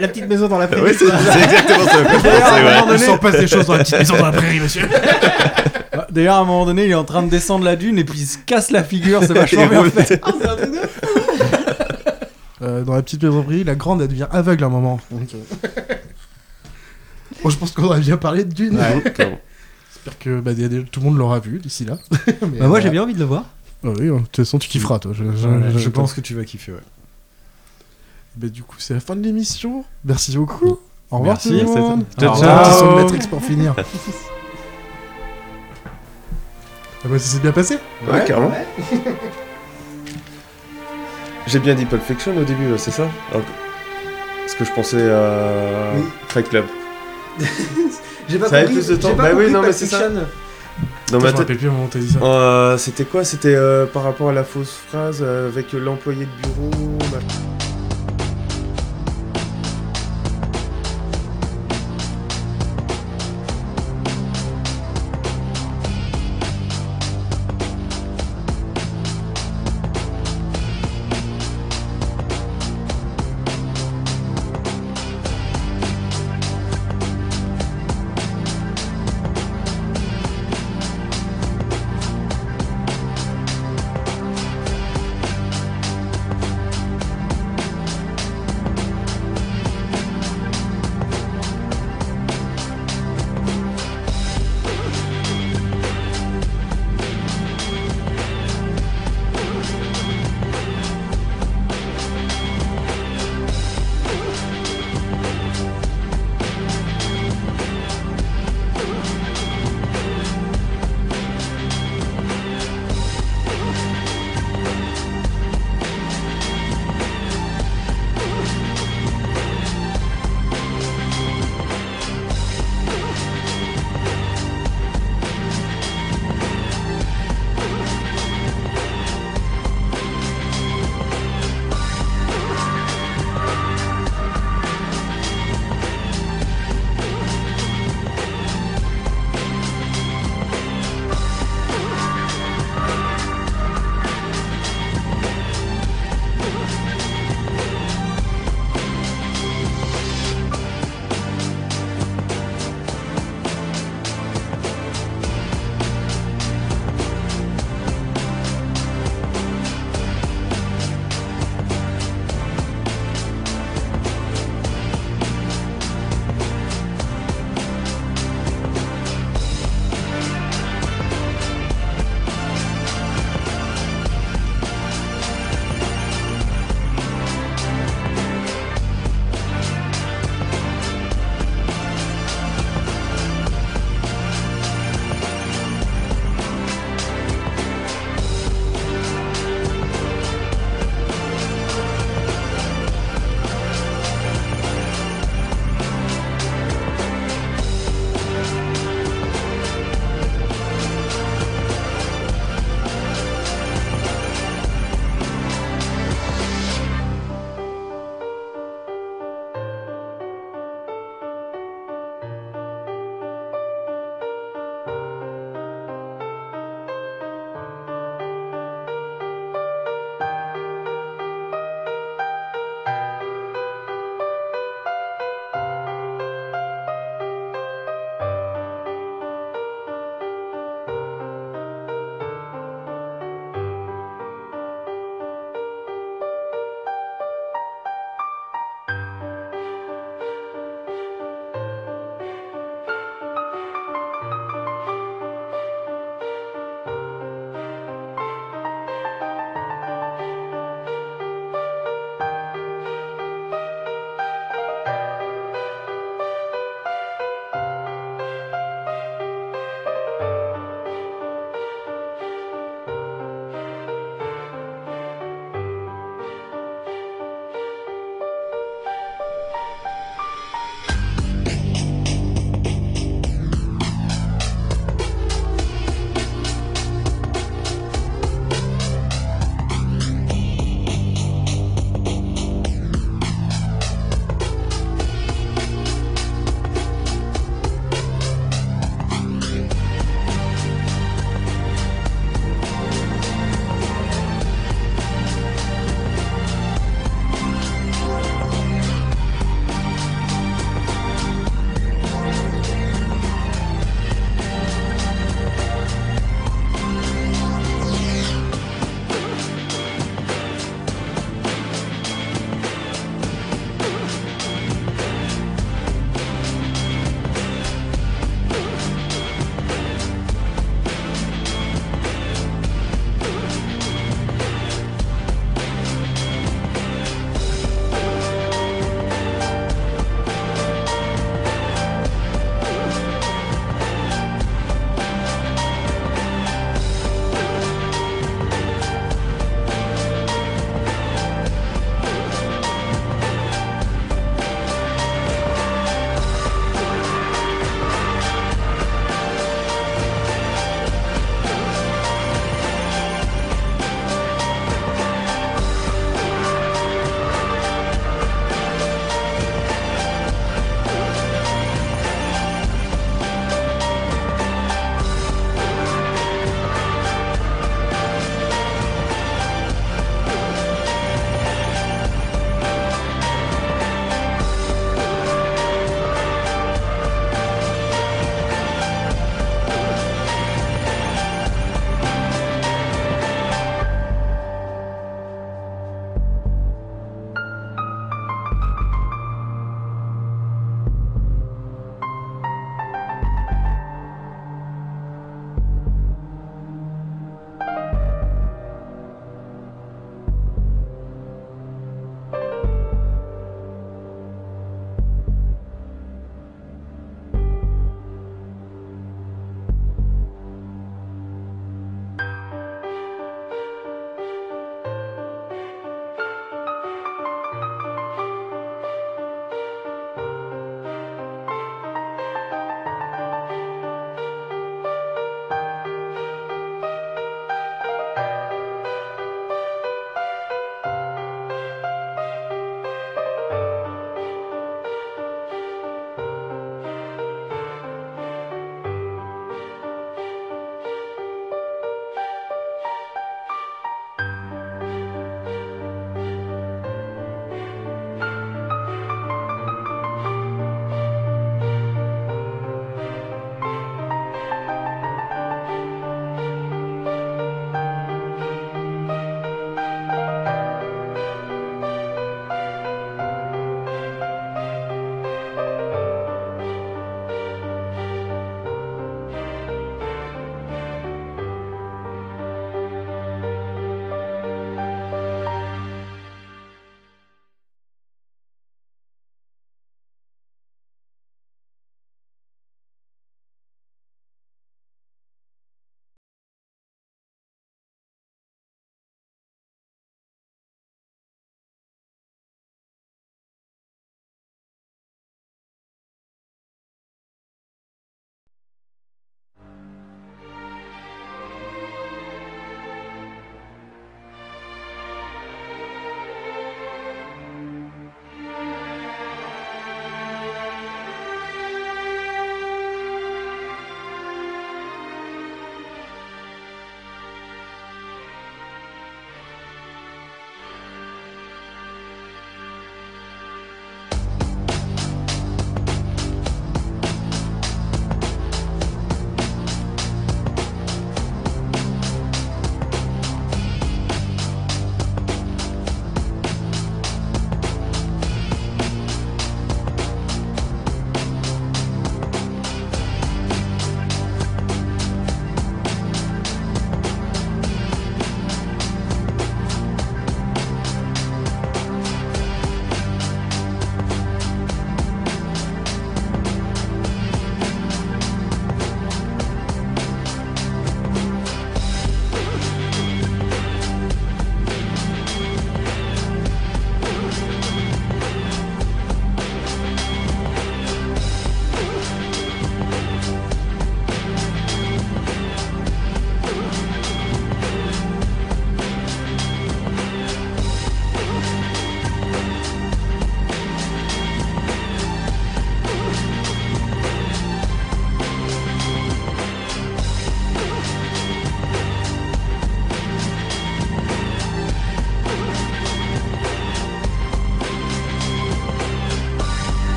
[0.00, 0.90] la petite maison dans la prairie.
[0.90, 2.02] Oui, c'est c'est exactement ça.
[2.20, 2.92] D'ailleurs, à un C'est moment.
[2.94, 4.82] Il s'en passe des choses dans la petite maison dans la prairie, monsieur.
[5.92, 8.04] Ah, D'ailleurs à un moment donné il est en train de descendre la dune et
[8.04, 9.20] puis il se casse la figure.
[9.24, 10.22] C'est vachement bien fait.
[12.62, 15.00] Euh, dans la petite maison de prairie, la grande, elle devient aveugle à un moment.
[15.10, 15.78] Donc, euh,
[17.42, 18.78] Bon, je pense qu'on aurait bien parlé de Dune.
[20.04, 21.98] J'espère que bah, y a des- tout le monde l'aura vu d'ici là.
[22.26, 22.84] Bah, moi voilà.
[22.84, 23.44] j'ai bien envie de le voir.
[23.84, 25.12] Ah oui, de toute façon, tu kifferas, toi.
[25.14, 26.72] Je, je- Ouais, je- je pense que tu vas kiffer.
[26.72, 26.78] Ouais.
[28.36, 29.84] Bah, du coup, c'est la fin de l'émission.
[30.04, 30.78] Merci beaucoup.
[31.10, 31.48] Au revoir Merci.
[31.48, 32.04] tout le monde.
[32.18, 32.50] Ciao, J'ai ciao.
[32.58, 33.74] un petit son de Matrix pour finir.
[37.04, 37.78] ah bah, ça s'est bien passé
[38.10, 38.52] Ouais, carrément.
[41.46, 43.50] J'ai bien dit Pulp Fiction au début, c'est ça Alors que-
[44.42, 46.02] Parce que je pensais à Oui.
[46.28, 46.64] Fight Club.
[48.28, 49.08] J'ai pas Ça avait compris- plus de temps.
[49.08, 50.08] j'ai pas Bah oui, non, mais c'est ça.
[51.10, 51.48] Dans ma tête.
[52.22, 53.24] Euh, C'était quoi?
[53.24, 56.70] C'était euh, par rapport à la fausse phrase euh, avec l'employé de bureau.